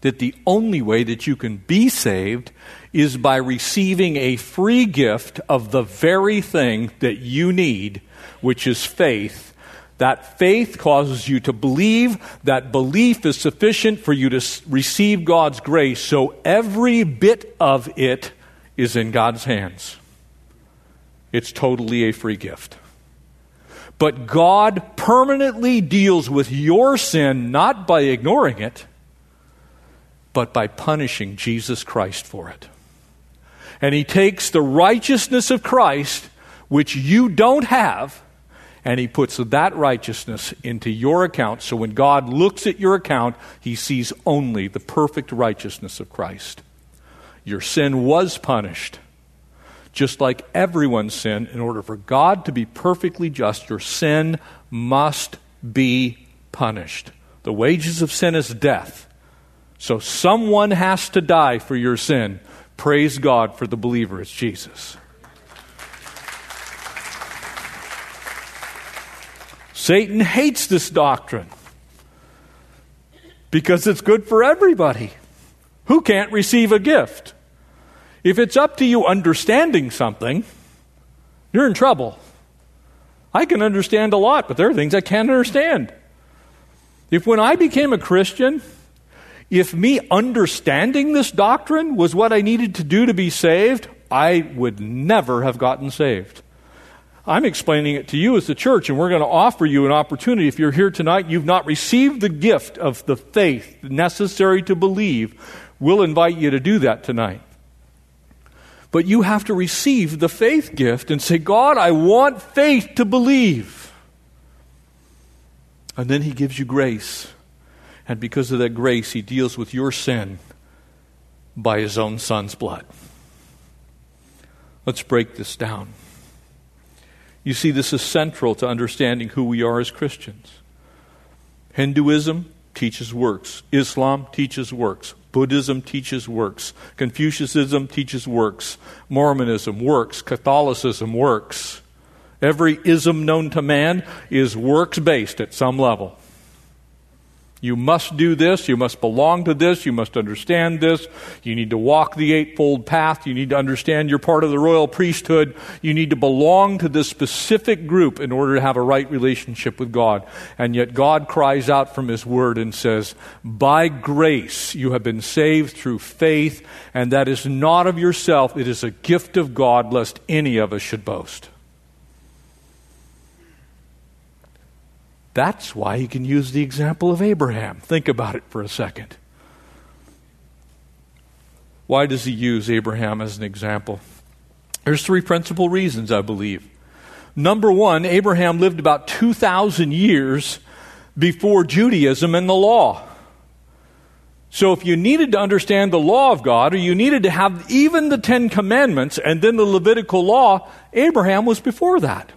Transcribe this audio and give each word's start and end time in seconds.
that 0.00 0.20
the 0.20 0.34
only 0.46 0.80
way 0.80 1.04
that 1.04 1.26
you 1.26 1.36
can 1.36 1.58
be 1.58 1.90
saved 1.90 2.50
is 2.94 3.18
by 3.18 3.36
receiving 3.36 4.16
a 4.16 4.36
free 4.36 4.86
gift 4.86 5.38
of 5.46 5.70
the 5.70 5.82
very 5.82 6.40
thing 6.40 6.92
that 7.00 7.18
you 7.18 7.52
need, 7.52 8.00
which 8.40 8.66
is 8.66 8.86
faith. 8.86 9.52
That 9.98 10.38
faith 10.38 10.78
causes 10.78 11.28
you 11.28 11.40
to 11.40 11.52
believe. 11.52 12.18
That 12.44 12.70
belief 12.70 13.24
is 13.24 13.36
sufficient 13.36 14.00
for 14.00 14.12
you 14.12 14.28
to 14.28 14.44
receive 14.68 15.24
God's 15.24 15.60
grace. 15.60 16.00
So 16.00 16.34
every 16.44 17.02
bit 17.02 17.56
of 17.58 17.88
it 17.96 18.32
is 18.76 18.94
in 18.94 19.10
God's 19.10 19.44
hands. 19.44 19.96
It's 21.32 21.52
totally 21.52 22.04
a 22.04 22.12
free 22.12 22.36
gift. 22.36 22.76
But 23.98 24.26
God 24.26 24.96
permanently 24.96 25.80
deals 25.80 26.28
with 26.28 26.52
your 26.52 26.98
sin 26.98 27.50
not 27.50 27.86
by 27.86 28.02
ignoring 28.02 28.58
it 28.58 28.86
but 30.36 30.52
by 30.52 30.66
punishing 30.66 31.34
Jesus 31.34 31.82
Christ 31.82 32.26
for 32.26 32.50
it. 32.50 32.68
And 33.80 33.94
he 33.94 34.04
takes 34.04 34.50
the 34.50 34.60
righteousness 34.60 35.50
of 35.50 35.62
Christ, 35.62 36.28
which 36.68 36.94
you 36.94 37.30
don't 37.30 37.64
have, 37.64 38.20
and 38.86 39.00
he 39.00 39.08
puts 39.08 39.36
that 39.38 39.74
righteousness 39.74 40.54
into 40.62 40.88
your 40.88 41.24
account. 41.24 41.60
So 41.60 41.74
when 41.74 41.90
God 41.90 42.28
looks 42.28 42.68
at 42.68 42.78
your 42.78 42.94
account, 42.94 43.34
he 43.58 43.74
sees 43.74 44.12
only 44.24 44.68
the 44.68 44.78
perfect 44.78 45.32
righteousness 45.32 45.98
of 45.98 46.08
Christ. 46.08 46.62
Your 47.42 47.60
sin 47.60 48.04
was 48.04 48.38
punished. 48.38 49.00
Just 49.92 50.20
like 50.20 50.46
everyone's 50.54 51.14
sin, 51.14 51.48
in 51.52 51.58
order 51.58 51.82
for 51.82 51.96
God 51.96 52.44
to 52.44 52.52
be 52.52 52.64
perfectly 52.64 53.28
just, 53.28 53.68
your 53.68 53.80
sin 53.80 54.38
must 54.70 55.38
be 55.72 56.28
punished. 56.52 57.10
The 57.42 57.52
wages 57.52 58.02
of 58.02 58.12
sin 58.12 58.36
is 58.36 58.54
death. 58.54 59.12
So 59.78 59.98
someone 59.98 60.70
has 60.70 61.08
to 61.08 61.20
die 61.20 61.58
for 61.58 61.74
your 61.74 61.96
sin. 61.96 62.38
Praise 62.76 63.18
God 63.18 63.58
for 63.58 63.66
the 63.66 63.76
believer, 63.76 64.20
it's 64.20 64.30
Jesus. 64.30 64.96
Satan 69.86 70.18
hates 70.18 70.66
this 70.66 70.90
doctrine 70.90 71.46
because 73.52 73.86
it's 73.86 74.00
good 74.00 74.26
for 74.26 74.42
everybody. 74.42 75.12
Who 75.84 76.00
can't 76.00 76.32
receive 76.32 76.72
a 76.72 76.80
gift? 76.80 77.34
If 78.24 78.40
it's 78.40 78.56
up 78.56 78.78
to 78.78 78.84
you 78.84 79.06
understanding 79.06 79.92
something, 79.92 80.42
you're 81.52 81.68
in 81.68 81.74
trouble. 81.74 82.18
I 83.32 83.44
can 83.44 83.62
understand 83.62 84.12
a 84.12 84.16
lot, 84.16 84.48
but 84.48 84.56
there 84.56 84.68
are 84.68 84.74
things 84.74 84.92
I 84.92 85.02
can't 85.02 85.30
understand. 85.30 85.94
If 87.12 87.24
when 87.24 87.38
I 87.38 87.54
became 87.54 87.92
a 87.92 87.98
Christian, 87.98 88.62
if 89.50 89.72
me 89.72 90.00
understanding 90.10 91.12
this 91.12 91.30
doctrine 91.30 91.94
was 91.94 92.12
what 92.12 92.32
I 92.32 92.40
needed 92.40 92.74
to 92.74 92.82
do 92.82 93.06
to 93.06 93.14
be 93.14 93.30
saved, 93.30 93.86
I 94.10 94.50
would 94.56 94.80
never 94.80 95.44
have 95.44 95.58
gotten 95.58 95.92
saved. 95.92 96.42
I'm 97.26 97.44
explaining 97.44 97.96
it 97.96 98.08
to 98.08 98.16
you 98.16 98.36
as 98.36 98.46
the 98.46 98.54
church, 98.54 98.88
and 98.88 98.98
we're 98.98 99.08
going 99.08 99.20
to 99.20 99.26
offer 99.26 99.66
you 99.66 99.84
an 99.84 99.92
opportunity. 99.92 100.46
If 100.46 100.58
you're 100.58 100.70
here 100.70 100.90
tonight, 100.90 101.28
you've 101.28 101.44
not 101.44 101.66
received 101.66 102.20
the 102.20 102.28
gift 102.28 102.78
of 102.78 103.04
the 103.06 103.16
faith 103.16 103.82
necessary 103.82 104.62
to 104.62 104.76
believe, 104.76 105.34
we'll 105.80 106.02
invite 106.02 106.36
you 106.36 106.50
to 106.50 106.60
do 106.60 106.78
that 106.80 107.02
tonight. 107.02 107.42
But 108.92 109.06
you 109.06 109.22
have 109.22 109.44
to 109.46 109.54
receive 109.54 110.20
the 110.20 110.28
faith 110.28 110.74
gift 110.76 111.10
and 111.10 111.20
say, 111.20 111.38
God, 111.38 111.76
I 111.76 111.90
want 111.90 112.40
faith 112.40 112.90
to 112.96 113.04
believe. 113.04 113.92
And 115.96 116.08
then 116.08 116.22
He 116.22 116.30
gives 116.30 116.58
you 116.58 116.64
grace. 116.64 117.32
And 118.08 118.20
because 118.20 118.52
of 118.52 118.58
that 118.60 118.70
grace, 118.70 119.12
he 119.12 119.22
deals 119.22 119.58
with 119.58 119.74
your 119.74 119.90
sin 119.90 120.38
by 121.56 121.80
his 121.80 121.98
own 121.98 122.18
son's 122.18 122.54
blood. 122.54 122.86
Let's 124.84 125.02
break 125.02 125.36
this 125.36 125.56
down. 125.56 125.92
You 127.46 127.54
see, 127.54 127.70
this 127.70 127.92
is 127.92 128.02
central 128.02 128.56
to 128.56 128.66
understanding 128.66 129.28
who 129.28 129.44
we 129.44 129.62
are 129.62 129.78
as 129.78 129.92
Christians. 129.92 130.58
Hinduism 131.74 132.52
teaches 132.74 133.14
works, 133.14 133.62
Islam 133.70 134.26
teaches 134.32 134.72
works, 134.72 135.14
Buddhism 135.30 135.80
teaches 135.80 136.28
works, 136.28 136.72
Confucianism 136.96 137.86
teaches 137.86 138.26
works, 138.26 138.78
Mormonism 139.08 139.78
works, 139.78 140.22
Catholicism 140.22 141.14
works. 141.14 141.82
Every 142.42 142.80
ism 142.84 143.24
known 143.24 143.50
to 143.50 143.62
man 143.62 144.02
is 144.28 144.56
works 144.56 144.98
based 144.98 145.40
at 145.40 145.54
some 145.54 145.78
level. 145.78 146.18
You 147.66 147.74
must 147.74 148.16
do 148.16 148.36
this. 148.36 148.68
You 148.68 148.76
must 148.76 149.00
belong 149.00 149.42
to 149.44 149.52
this. 149.54 149.84
You 149.84 149.90
must 149.90 150.16
understand 150.16 150.80
this. 150.80 151.08
You 151.42 151.56
need 151.56 151.70
to 151.70 151.78
walk 151.78 152.14
the 152.14 152.32
eightfold 152.32 152.86
path. 152.86 153.26
You 153.26 153.34
need 153.34 153.50
to 153.50 153.56
understand 153.56 154.08
you're 154.08 154.20
part 154.20 154.44
of 154.44 154.50
the 154.50 154.58
royal 154.60 154.86
priesthood. 154.86 155.56
You 155.82 155.92
need 155.92 156.10
to 156.10 156.16
belong 156.16 156.78
to 156.78 156.88
this 156.88 157.08
specific 157.08 157.88
group 157.88 158.20
in 158.20 158.30
order 158.30 158.54
to 158.54 158.60
have 158.60 158.76
a 158.76 158.80
right 158.82 159.10
relationship 159.10 159.80
with 159.80 159.90
God. 159.90 160.24
And 160.56 160.76
yet 160.76 160.94
God 160.94 161.26
cries 161.26 161.68
out 161.68 161.92
from 161.92 162.06
His 162.06 162.24
Word 162.24 162.56
and 162.56 162.72
says, 162.72 163.16
By 163.42 163.88
grace 163.88 164.76
you 164.76 164.92
have 164.92 165.02
been 165.02 165.20
saved 165.20 165.76
through 165.76 165.98
faith, 165.98 166.64
and 166.94 167.10
that 167.10 167.26
is 167.26 167.46
not 167.46 167.88
of 167.88 167.98
yourself. 167.98 168.56
It 168.56 168.68
is 168.68 168.84
a 168.84 168.92
gift 168.92 169.36
of 169.36 169.54
God, 169.54 169.92
lest 169.92 170.20
any 170.28 170.58
of 170.58 170.72
us 170.72 170.82
should 170.82 171.04
boast. 171.04 171.48
That's 175.36 175.76
why 175.76 175.98
he 175.98 176.08
can 176.08 176.24
use 176.24 176.52
the 176.52 176.62
example 176.62 177.10
of 177.10 177.20
Abraham. 177.20 177.76
Think 177.80 178.08
about 178.08 178.36
it 178.36 178.42
for 178.48 178.62
a 178.62 178.68
second. 178.68 179.18
Why 181.86 182.06
does 182.06 182.24
he 182.24 182.32
use 182.32 182.70
Abraham 182.70 183.20
as 183.20 183.36
an 183.36 183.44
example? 183.44 184.00
There's 184.86 185.04
three 185.04 185.20
principal 185.20 185.68
reasons, 185.68 186.10
I 186.10 186.22
believe. 186.22 186.66
Number 187.36 187.70
one, 187.70 188.06
Abraham 188.06 188.60
lived 188.60 188.80
about 188.80 189.08
2,000 189.08 189.92
years 189.92 190.58
before 191.18 191.64
Judaism 191.64 192.34
and 192.34 192.48
the 192.48 192.54
law. 192.54 193.06
So, 194.48 194.72
if 194.72 194.86
you 194.86 194.96
needed 194.96 195.32
to 195.32 195.38
understand 195.38 195.92
the 195.92 195.98
law 195.98 196.32
of 196.32 196.42
God, 196.42 196.72
or 196.72 196.78
you 196.78 196.94
needed 196.94 197.24
to 197.24 197.30
have 197.30 197.70
even 197.70 198.08
the 198.08 198.16
Ten 198.16 198.48
Commandments 198.48 199.18
and 199.18 199.42
then 199.42 199.56
the 199.56 199.64
Levitical 199.64 200.24
law, 200.24 200.66
Abraham 200.94 201.44
was 201.44 201.60
before 201.60 202.00
that. 202.00 202.32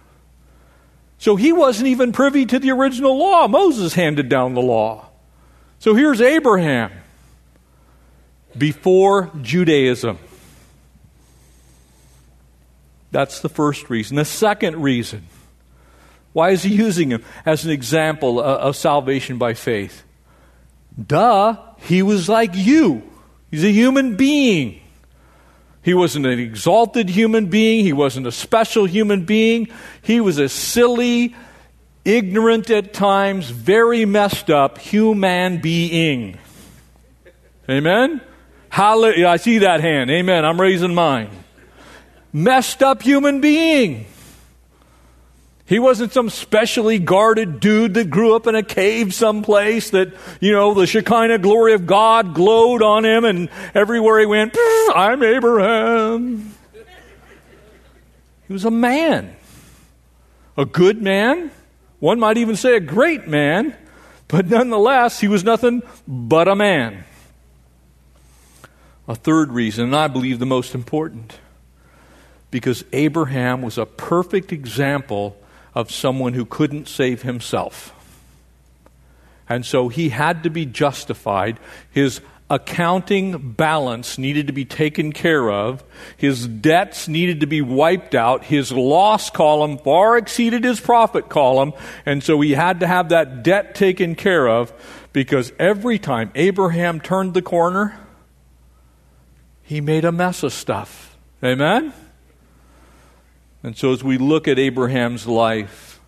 So 1.20 1.36
he 1.36 1.52
wasn't 1.52 1.88
even 1.88 2.12
privy 2.12 2.46
to 2.46 2.58
the 2.58 2.70
original 2.70 3.18
law. 3.18 3.46
Moses 3.46 3.92
handed 3.92 4.30
down 4.30 4.54
the 4.54 4.62
law. 4.62 5.06
So 5.78 5.94
here's 5.94 6.22
Abraham 6.22 6.90
before 8.56 9.30
Judaism. 9.42 10.18
That's 13.10 13.40
the 13.40 13.50
first 13.50 13.90
reason. 13.90 14.16
The 14.16 14.24
second 14.24 14.80
reason 14.80 15.26
why 16.32 16.50
is 16.50 16.62
he 16.62 16.74
using 16.74 17.10
him 17.10 17.22
as 17.44 17.66
an 17.66 17.70
example 17.70 18.40
of 18.40 18.74
salvation 18.74 19.36
by 19.36 19.52
faith? 19.52 20.04
Duh, 21.06 21.56
he 21.80 22.02
was 22.02 22.30
like 22.30 22.52
you. 22.54 23.02
He's 23.50 23.64
a 23.64 23.70
human 23.70 24.16
being. 24.16 24.79
He 25.82 25.94
wasn't 25.94 26.26
an 26.26 26.38
exalted 26.38 27.08
human 27.08 27.46
being. 27.46 27.84
He 27.84 27.92
wasn't 27.92 28.26
a 28.26 28.32
special 28.32 28.84
human 28.84 29.24
being. 29.24 29.68
He 30.02 30.20
was 30.20 30.38
a 30.38 30.48
silly, 30.48 31.34
ignorant 32.04 32.68
at 32.70 32.92
times, 32.92 33.50
very 33.50 34.04
messed 34.04 34.50
up 34.50 34.78
human 34.78 35.58
being. 35.58 36.38
Amen? 37.68 38.20
Hallelujah. 38.68 39.28
I 39.28 39.36
see 39.36 39.58
that 39.58 39.80
hand. 39.80 40.10
Amen. 40.10 40.44
I'm 40.44 40.60
raising 40.60 40.94
mine. 40.94 41.30
Messed 42.32 42.82
up 42.82 43.02
human 43.02 43.40
being. 43.40 44.06
He 45.70 45.78
wasn't 45.78 46.12
some 46.12 46.30
specially 46.30 46.98
guarded 46.98 47.60
dude 47.60 47.94
that 47.94 48.10
grew 48.10 48.34
up 48.34 48.48
in 48.48 48.56
a 48.56 48.62
cave 48.64 49.14
someplace 49.14 49.90
that, 49.90 50.12
you 50.40 50.50
know, 50.50 50.74
the 50.74 50.84
Shekinah 50.84 51.38
glory 51.38 51.74
of 51.74 51.86
God 51.86 52.34
glowed 52.34 52.82
on 52.82 53.04
him 53.04 53.24
and 53.24 53.48
everywhere 53.72 54.18
he 54.18 54.26
went, 54.26 54.56
I'm 54.92 55.22
Abraham. 55.22 56.56
He 58.48 58.52
was 58.52 58.64
a 58.64 58.70
man. 58.72 59.36
A 60.56 60.64
good 60.64 61.00
man. 61.00 61.52
One 62.00 62.18
might 62.18 62.36
even 62.36 62.56
say 62.56 62.74
a 62.74 62.80
great 62.80 63.28
man. 63.28 63.76
But 64.26 64.48
nonetheless, 64.48 65.20
he 65.20 65.28
was 65.28 65.44
nothing 65.44 65.84
but 66.08 66.48
a 66.48 66.56
man. 66.56 67.04
A 69.06 69.14
third 69.14 69.52
reason, 69.52 69.84
and 69.84 69.94
I 69.94 70.08
believe 70.08 70.40
the 70.40 70.46
most 70.46 70.74
important, 70.74 71.38
because 72.50 72.84
Abraham 72.92 73.62
was 73.62 73.78
a 73.78 73.86
perfect 73.86 74.50
example 74.50 75.36
of 75.74 75.90
someone 75.90 76.34
who 76.34 76.44
couldn't 76.44 76.88
save 76.88 77.22
himself. 77.22 77.94
And 79.48 79.66
so 79.66 79.88
he 79.88 80.10
had 80.10 80.44
to 80.44 80.50
be 80.50 80.64
justified. 80.64 81.58
His 81.90 82.20
accounting 82.48 83.52
balance 83.52 84.18
needed 84.18 84.48
to 84.48 84.52
be 84.52 84.64
taken 84.64 85.12
care 85.12 85.50
of. 85.50 85.84
His 86.16 86.46
debts 86.46 87.06
needed 87.06 87.40
to 87.40 87.46
be 87.46 87.62
wiped 87.62 88.14
out. 88.14 88.44
His 88.44 88.72
loss 88.72 89.30
column 89.30 89.78
far 89.78 90.18
exceeded 90.18 90.64
his 90.64 90.80
profit 90.80 91.28
column. 91.28 91.72
And 92.04 92.22
so 92.22 92.40
he 92.40 92.52
had 92.52 92.80
to 92.80 92.86
have 92.86 93.10
that 93.10 93.44
debt 93.44 93.74
taken 93.74 94.16
care 94.16 94.48
of 94.48 94.72
because 95.12 95.52
every 95.58 95.98
time 95.98 96.30
Abraham 96.34 97.00
turned 97.00 97.34
the 97.34 97.42
corner, 97.42 97.98
he 99.62 99.80
made 99.80 100.04
a 100.04 100.12
mess 100.12 100.42
of 100.42 100.52
stuff. 100.52 101.16
Amen? 101.42 101.92
And 103.62 103.76
so, 103.76 103.92
as 103.92 104.02
we 104.02 104.16
look 104.16 104.48
at 104.48 104.58
Abraham's 104.58 105.26
life, 105.26 106.00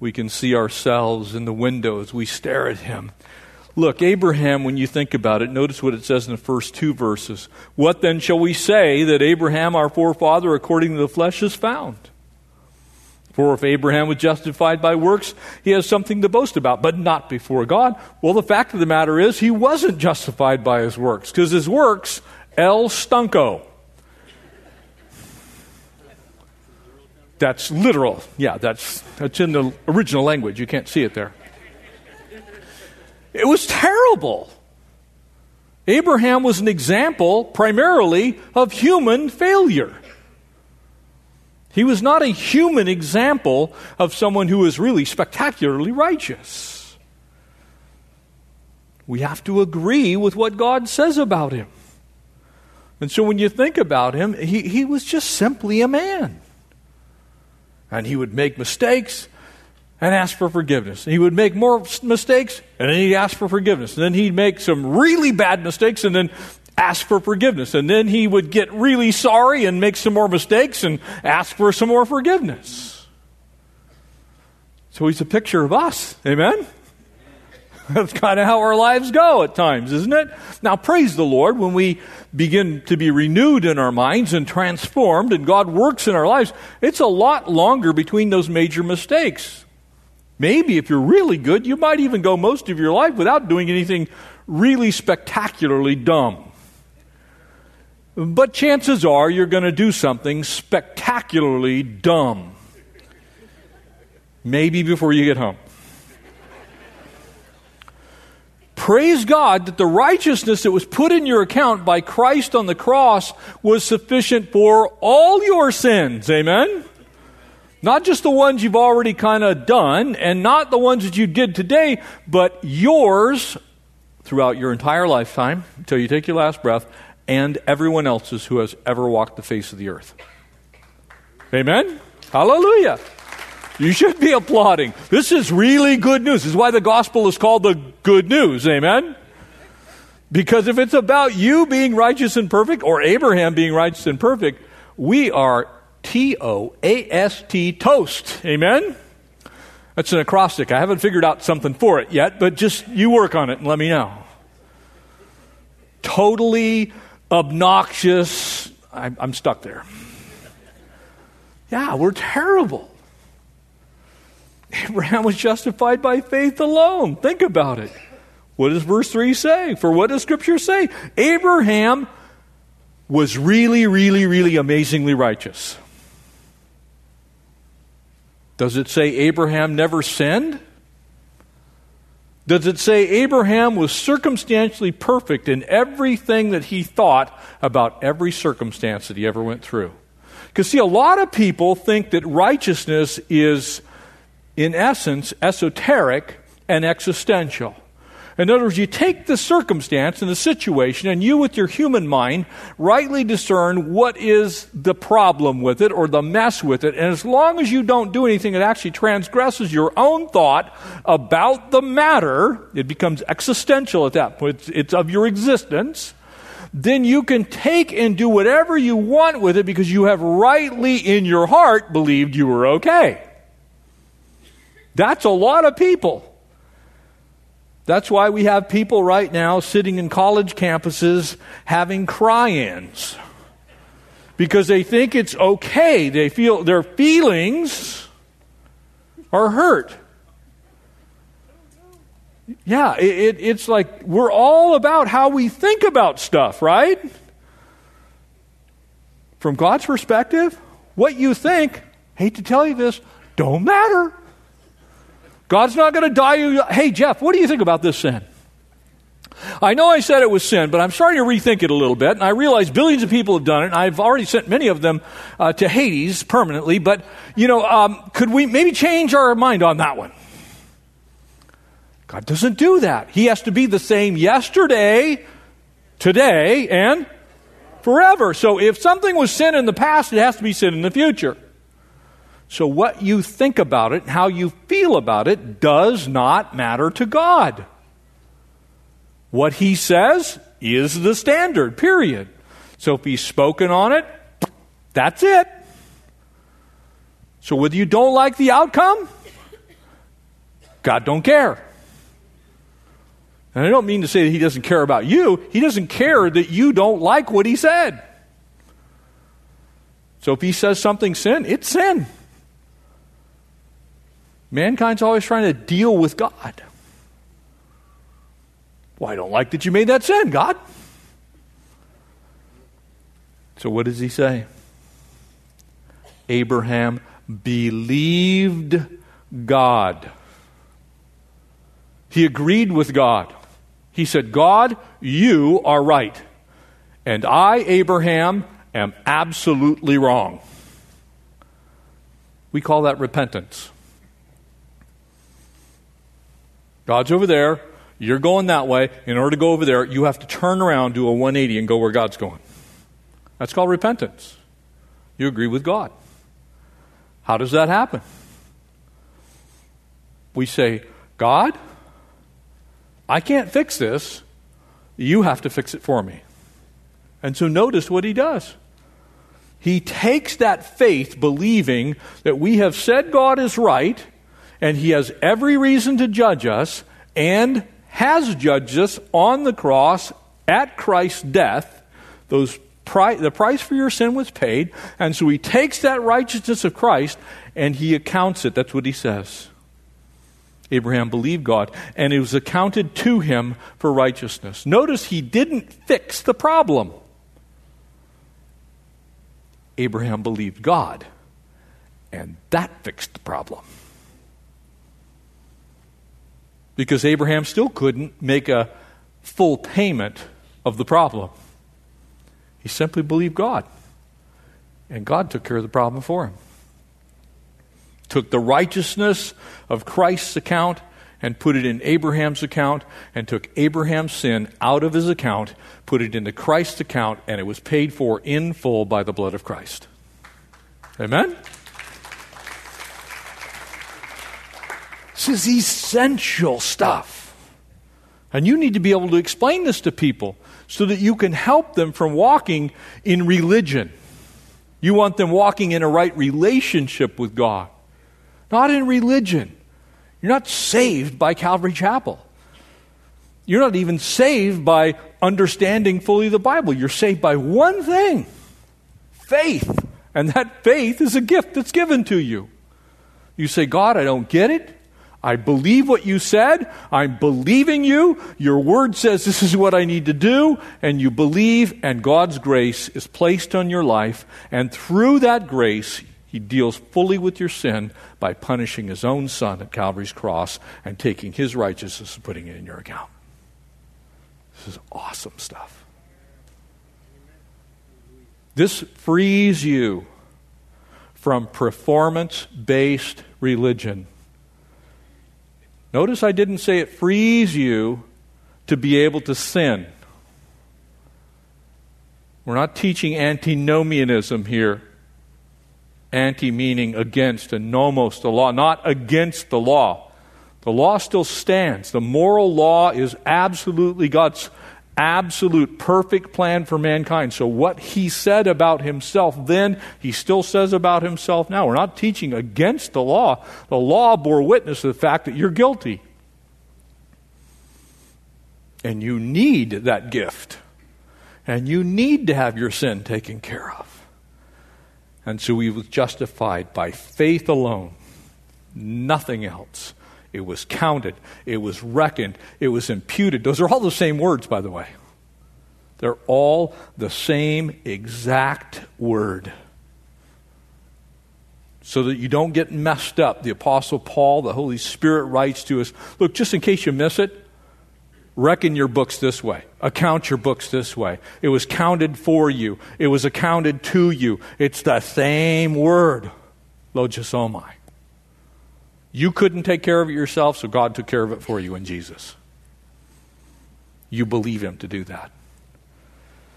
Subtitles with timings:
[0.00, 3.12] we can see ourselves in the window as we stare at him.
[3.76, 6.94] Look, Abraham, when you think about it, notice what it says in the first two
[6.94, 7.48] verses.
[7.74, 11.96] What then shall we say that Abraham, our forefather, according to the flesh, is found?
[13.32, 17.28] For if Abraham was justified by works, he has something to boast about, but not
[17.28, 17.96] before God.
[18.22, 21.68] Well, the fact of the matter is, he wasn't justified by his works, because his
[21.68, 22.20] works,
[22.56, 23.62] El Stunko.
[27.38, 28.22] That's literal.
[28.36, 30.60] Yeah, that's, that's in the original language.
[30.60, 31.34] You can't see it there.
[33.32, 34.50] It was terrible.
[35.86, 39.94] Abraham was an example primarily of human failure.
[41.72, 46.96] He was not a human example of someone who was really spectacularly righteous.
[49.08, 51.66] We have to agree with what God says about him.
[53.00, 56.40] And so when you think about him, he, he was just simply a man.
[57.90, 59.28] And he would make mistakes
[60.00, 61.04] and ask for forgiveness.
[61.04, 63.96] He would make more mistakes and then he'd ask for forgiveness.
[63.96, 66.30] And then he'd make some really bad mistakes and then
[66.76, 67.74] ask for forgiveness.
[67.74, 71.72] And then he would get really sorry and make some more mistakes and ask for
[71.72, 73.06] some more forgiveness.
[74.90, 76.16] So he's a picture of us.
[76.26, 76.66] Amen?
[77.90, 80.28] That's kind of how our lives go at times, isn't it?
[80.62, 82.00] Now, praise the Lord when we
[82.34, 86.54] begin to be renewed in our minds and transformed, and God works in our lives.
[86.80, 89.66] It's a lot longer between those major mistakes.
[90.38, 93.70] Maybe if you're really good, you might even go most of your life without doing
[93.70, 94.08] anything
[94.46, 96.52] really spectacularly dumb.
[98.16, 102.54] But chances are you're going to do something spectacularly dumb.
[104.42, 105.56] Maybe before you get home.
[108.84, 112.74] Praise God that the righteousness that was put in your account by Christ on the
[112.74, 116.28] cross was sufficient for all your sins.
[116.28, 116.84] Amen?
[117.80, 121.26] Not just the ones you've already kind of done, and not the ones that you
[121.26, 123.56] did today, but yours
[124.22, 126.84] throughout your entire lifetime until you take your last breath,
[127.26, 130.12] and everyone else's who has ever walked the face of the earth.
[131.54, 132.02] Amen?
[132.30, 132.98] Hallelujah.
[133.78, 134.94] You should be applauding.
[135.10, 136.42] This is really good news.
[136.42, 138.68] This is why the gospel is called the good news.
[138.68, 139.16] Amen?
[140.30, 144.62] Because if it's about you being righteous and perfect, or Abraham being righteous and perfect,
[144.96, 145.68] we are
[146.02, 148.40] T O A S T toast.
[148.44, 148.96] Amen?
[149.96, 150.72] That's an acrostic.
[150.72, 153.66] I haven't figured out something for it yet, but just you work on it and
[153.66, 154.12] let me know.
[156.02, 156.92] Totally
[157.30, 158.70] obnoxious.
[158.92, 159.84] I'm, I'm stuck there.
[161.70, 162.93] Yeah, we're terrible.
[164.88, 167.16] Abraham was justified by faith alone.
[167.16, 167.92] Think about it.
[168.56, 169.74] What does verse 3 say?
[169.74, 170.88] For what does Scripture say?
[171.16, 172.06] Abraham
[173.08, 175.76] was really, really, really amazingly righteous.
[178.56, 180.60] Does it say Abraham never sinned?
[182.46, 189.08] Does it say Abraham was circumstantially perfect in everything that he thought about every circumstance
[189.08, 189.92] that he ever went through?
[190.48, 193.80] Because, see, a lot of people think that righteousness is,
[194.56, 196.36] in essence, esoteric
[196.68, 197.74] and existential.
[198.36, 202.08] In other words, you take the circumstance and the situation, and you, with your human
[202.08, 202.46] mind,
[202.78, 206.96] rightly discern what is the problem with it or the mess with it.
[206.96, 211.70] And as long as you don't do anything that actually transgresses your own thought about
[211.70, 214.56] the matter, it becomes existential at that point.
[214.56, 216.12] It's, it's of your existence.
[216.72, 220.96] Then you can take and do whatever you want with it because you have rightly
[220.96, 223.22] in your heart believed you were okay.
[224.94, 226.30] That's a lot of people.
[227.86, 233.16] That's why we have people right now sitting in college campuses having cry ins.
[234.36, 236.08] Because they think it's okay.
[236.08, 238.08] They feel their feelings
[239.32, 239.94] are hurt.
[242.64, 247.00] Yeah, it, it, it's like we're all about how we think about stuff, right?
[249.38, 250.58] From God's perspective,
[250.94, 251.82] what you think,
[252.14, 253.00] hate to tell you this,
[253.36, 254.12] don't matter.
[255.48, 256.62] God's not going to die you.
[256.64, 258.24] Hey, Jeff, what do you think about this sin?
[259.60, 261.96] I know I said it was sin, but I'm starting to rethink it a little
[261.96, 264.68] bit, and I realize billions of people have done it, and I've already sent many
[264.68, 265.02] of them
[265.38, 267.04] uh, to Hades permanently, but,
[267.34, 270.12] you know, um, could we maybe change our mind on that one?
[272.06, 273.10] God doesn't do that.
[273.10, 275.26] He has to be the same yesterday,
[275.98, 277.06] today, and
[277.82, 278.34] forever.
[278.34, 280.92] So if something was sin in the past, it has to be sin in the
[280.92, 281.36] future.
[282.54, 287.04] So, what you think about it, how you feel about it, does not matter to
[287.04, 287.66] God.
[289.32, 292.28] What He says is the standard, period.
[292.78, 294.06] So, if He's spoken on it,
[294.92, 295.48] that's it.
[297.40, 299.08] So, whether you don't like the outcome,
[300.84, 301.60] God don't care.
[303.56, 306.30] And I don't mean to say that He doesn't care about you, He doesn't care
[306.30, 308.00] that you don't like what He said.
[310.20, 312.06] So, if He says something sin, it's sin.
[314.54, 316.62] Mankind's always trying to deal with God.
[319.00, 320.56] Well, I don't like that you made that sin, God.
[323.56, 324.46] So, what does he say?
[326.28, 327.00] Abraham
[327.42, 328.80] believed
[329.44, 330.08] God.
[332.08, 333.34] He agreed with God.
[333.90, 336.22] He said, God, you are right.
[337.04, 340.40] And I, Abraham, am absolutely wrong.
[342.52, 343.70] We call that repentance.
[346.86, 347.60] God's over there.
[347.98, 348.90] You're going that way.
[349.06, 351.68] In order to go over there, you have to turn around, do a 180, and
[351.68, 352.40] go where God's going.
[353.38, 354.36] That's called repentance.
[355.16, 355.90] You agree with God.
[357.22, 358.02] How does that happen?
[360.34, 360.82] We say,
[361.16, 361.56] God,
[363.08, 364.22] I can't fix this.
[364.96, 366.22] You have to fix it for me.
[367.22, 368.54] And so notice what he does.
[369.58, 374.04] He takes that faith, believing that we have said God is right,
[374.64, 380.10] and he has every reason to judge us and has judged us on the cross
[380.48, 381.82] at Christ's death.
[382.30, 386.64] Those pri- the price for your sin was paid, and so he takes that righteousness
[386.64, 387.18] of Christ
[387.54, 388.54] and he accounts it.
[388.54, 389.48] That's what he says.
[390.70, 394.64] Abraham believed God, and it was accounted to him for righteousness.
[394.64, 396.90] Notice he didn't fix the problem.
[399.76, 401.04] Abraham believed God,
[402.10, 403.60] and that fixed the problem
[406.76, 408.70] because Abraham still couldn't make a
[409.22, 410.24] full payment
[410.64, 411.30] of the problem.
[412.58, 413.64] He simply believed God,
[414.88, 416.34] and God took care of the problem for him.
[418.08, 419.34] Took the righteousness
[419.68, 420.80] of Christ's account
[421.22, 422.84] and put it in Abraham's account,
[423.14, 425.54] and took Abraham's sin out of his account,
[425.86, 429.32] put it into Christ's account, and it was paid for in full by the blood
[429.32, 429.88] of Christ.
[431.00, 431.34] Amen?
[435.26, 437.34] This is essential stuff.
[438.30, 441.32] And you need to be able to explain this to people so that you can
[441.32, 442.72] help them from walking
[443.04, 443.90] in religion.
[444.82, 447.68] You want them walking in a right relationship with God,
[448.50, 449.56] not in religion.
[450.20, 452.18] You're not saved by Calvary Chapel.
[453.46, 456.74] You're not even saved by understanding fully the Bible.
[456.74, 458.26] You're saved by one thing
[459.12, 459.86] faith.
[460.14, 462.50] And that faith is a gift that's given to you.
[463.36, 464.74] You say, God, I don't get it.
[465.24, 466.70] I believe what you said.
[466.92, 468.20] I'm believing you.
[468.36, 470.58] Your word says this is what I need to do.
[470.82, 474.26] And you believe, and God's grace is placed on your life.
[474.52, 479.62] And through that grace, He deals fully with your sin by punishing His own Son
[479.62, 483.08] at Calvary's cross and taking His righteousness and putting it in your account.
[484.58, 485.86] This is awesome stuff.
[488.54, 490.06] This frees you
[491.14, 494.06] from performance based religion.
[495.94, 498.02] Notice I didn't say it frees you
[498.66, 499.86] to be able to sin.
[502.44, 504.82] We're not teaching antinomianism here.
[506.10, 510.10] Anti meaning against, and nomos, the law, not against the law.
[510.62, 511.92] The law still stands.
[511.92, 514.50] The moral law is absolutely God's
[514.96, 517.32] absolute perfect plan for mankind.
[517.32, 521.66] So, what he said about himself then, he still says about himself now.
[521.66, 523.44] We're not teaching against the law.
[523.68, 526.00] The law bore witness to the fact that you're guilty.
[528.82, 530.58] And you need that gift.
[531.46, 534.02] And you need to have your sin taken care of.
[535.26, 537.94] And so he was justified by faith alone,
[538.74, 539.94] nothing else.
[540.34, 541.14] It was counted.
[541.46, 542.36] It was reckoned.
[542.58, 543.44] It was imputed.
[543.44, 544.88] Those are all the same words, by the way.
[545.98, 549.52] They're all the same exact word.
[551.82, 555.80] So that you don't get messed up, the Apostle Paul, the Holy Spirit writes to
[555.80, 557.46] us look, just in case you miss it,
[558.34, 561.20] reckon your books this way, account your books this way.
[561.42, 564.40] It was counted for you, it was accounted to you.
[564.58, 566.32] It's the same word,
[566.92, 567.70] logizomai.
[569.16, 571.76] You couldn't take care of it yourself, so God took care of it for you
[571.76, 572.34] in Jesus.
[574.10, 575.30] You believe Him to do that.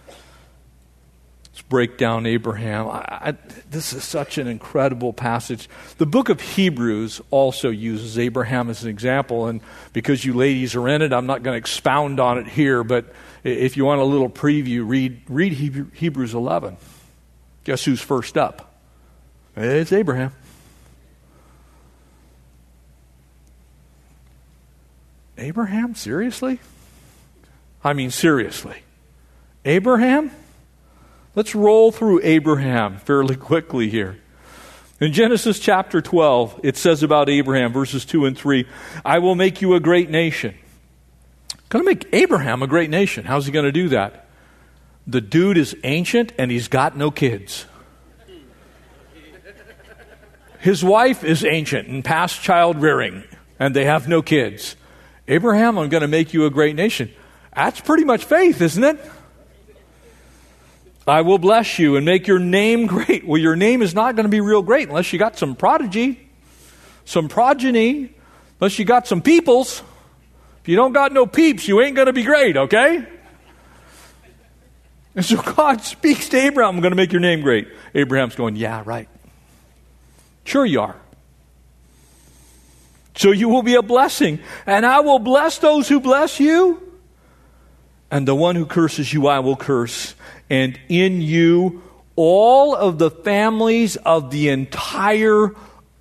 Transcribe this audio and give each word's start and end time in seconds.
Let's 0.08 1.62
break 1.70 2.00
down 2.00 2.26
Abraham. 2.26 2.88
I, 2.88 3.06
I, 3.10 3.36
this 3.70 3.93
is 3.93 4.04
such 4.04 4.39
an 4.39 4.48
incredible 4.48 5.13
passage. 5.13 5.70
The 6.00 6.08
book 6.08 6.30
of 6.30 6.41
Hebrews 6.41 7.22
also 7.30 7.70
uses 7.70 8.17
Abraham 8.17 8.72
as 8.72 8.84
an 8.84 8.89
example, 8.89 9.46
and 9.46 9.62
because 9.93 10.26
you 10.26 10.34
ladies 10.34 10.74
are 10.74 10.88
in 10.88 11.04
it, 11.04 11.13
I'm 11.13 11.28
not 11.28 11.43
going 11.43 11.54
to 11.54 11.60
expound 11.60 12.20
on 12.20 12.39
it 12.39 12.48
here, 12.48 12.84
but 12.84 13.13
if 13.43 13.78
you 13.78 13.86
want 13.86 14.02
a 14.02 14.04
little 14.04 14.32
preview, 14.32 14.82
read, 14.84 15.22
read 15.30 15.54
Hebrews 15.54 16.34
11. 16.34 16.78
Guess 17.65 17.86
who's 17.86 18.02
first 18.02 18.36
up? 18.36 18.74
It's 19.56 19.93
Abraham. 19.93 20.34
Abraham? 25.38 25.95
Seriously? 25.95 26.60
I 27.84 27.93
mean, 27.93 28.12
seriously. 28.12 28.82
Abraham? 29.65 30.32
Let's 31.36 31.54
roll 31.54 31.91
through 31.91 32.21
Abraham 32.23 32.97
fairly 32.97 33.36
quickly 33.50 33.89
here. 33.89 34.17
In 35.00 35.13
Genesis 35.13 35.60
chapter 35.60 36.02
12, 36.02 36.62
it 36.63 36.76
says 36.76 37.04
about 37.04 37.30
Abraham, 37.30 37.71
verses 37.71 38.04
2 38.04 38.26
and 38.26 38.36
3, 38.36 38.65
I 39.06 39.19
will 39.19 39.36
make 39.36 39.62
you 39.62 39.76
a 39.76 39.80
great 39.80 40.10
nation. 40.10 40.56
Going 41.69 41.86
to 41.86 41.89
make 41.91 42.08
Abraham 42.13 42.63
a 42.63 42.67
great 42.67 42.89
nation. 42.89 43.26
How's 43.26 43.45
he 43.45 43.52
going 43.52 43.65
to 43.65 43.71
do 43.71 43.89
that? 43.89 44.26
The 45.06 45.21
dude 45.21 45.58
is 45.58 45.76
ancient 45.84 46.34
and 46.38 46.50
he's 46.50 46.67
got 46.67 46.97
no 46.97 47.12
kids. 47.12 47.65
His 50.60 50.84
wife 50.84 51.23
is 51.23 51.45
ancient 51.45 51.88
and 51.88 52.04
past 52.04 52.41
child 52.41 52.82
rearing, 52.82 53.23
and 53.60 53.76
they 53.76 53.86
have 53.86 54.08
no 54.08 54.21
kids. 54.21 54.76
Abraham, 55.28 55.78
I'm 55.78 55.90
going 55.90 56.02
to 56.02 56.08
make 56.08 56.34
you 56.34 56.46
a 56.46 56.50
great 56.50 56.76
nation. 56.76 57.12
That's 57.56 57.80
pretty 57.82 58.06
much 58.06 58.26
faith, 58.26 58.62
isn't 58.62 58.84
it? 58.84 59.00
I 61.08 61.22
will 61.22 61.38
bless 61.38 61.80
you 61.80 61.96
and 61.96 62.06
make 62.06 62.28
your 62.28 62.40
name 62.40 62.86
great. 62.88 63.26
Well, 63.26 63.42
your 63.42 63.56
name 63.56 63.82
is 63.82 63.94
not 63.94 64.16
going 64.16 64.26
to 64.26 64.30
be 64.30 64.42
real 64.42 64.62
great 64.62 64.90
unless 64.90 65.13
you 65.13 65.20
got 65.20 65.38
some 65.38 65.56
prodigy, 65.56 66.30
some 67.06 67.30
progeny, 67.30 68.13
unless 68.60 68.78
you 68.78 68.86
got 68.86 69.08
some 69.08 69.22
peoples. 69.22 69.82
If 70.62 70.68
you 70.68 70.76
don't 70.76 70.92
got 70.92 71.13
no 71.13 71.26
peeps, 71.26 71.68
you 71.68 71.82
ain't 71.82 71.96
going 71.96 72.08
to 72.08 72.13
be 72.13 72.24
great, 72.24 72.58
okay? 72.58 73.08
And 75.16 75.26
so 75.26 75.42
God 75.42 75.82
speaks 75.82 76.30
to 76.30 76.38
Abraham, 76.38 76.76
I'm 76.76 76.82
going 76.82 76.92
to 76.92 76.98
make 76.98 77.12
your 77.12 77.22
name 77.22 77.42
great. 77.42 77.70
Abraham's 77.96 78.36
going, 78.36 78.56
Yeah, 78.56 78.84
right. 78.86 79.08
Sure 80.44 80.66
you 80.66 80.82
are. 80.82 80.96
So 83.17 83.32
you 83.32 83.49
will 83.49 83.63
be 83.63 83.75
a 83.75 83.82
blessing. 83.82 84.39
And 84.65 84.86
I 84.86 85.01
will 85.01 85.19
bless 85.19 85.58
those 85.58 85.89
who 85.89 85.99
bless 85.99 86.39
you. 86.39 86.82
And 88.10 88.27
the 88.27 88.36
one 88.36 88.56
who 88.56 88.65
curses 88.65 89.12
you, 89.12 89.27
I 89.27 89.39
will 89.39 89.58
curse. 89.58 90.15
And 90.49 90.80
in 90.88 91.21
you, 91.21 91.84
all 92.15 92.73
of 92.75 92.99
the 92.99 93.12
families 93.12 93.97
of 93.97 94.32
the 94.32 94.49
entire 94.49 95.49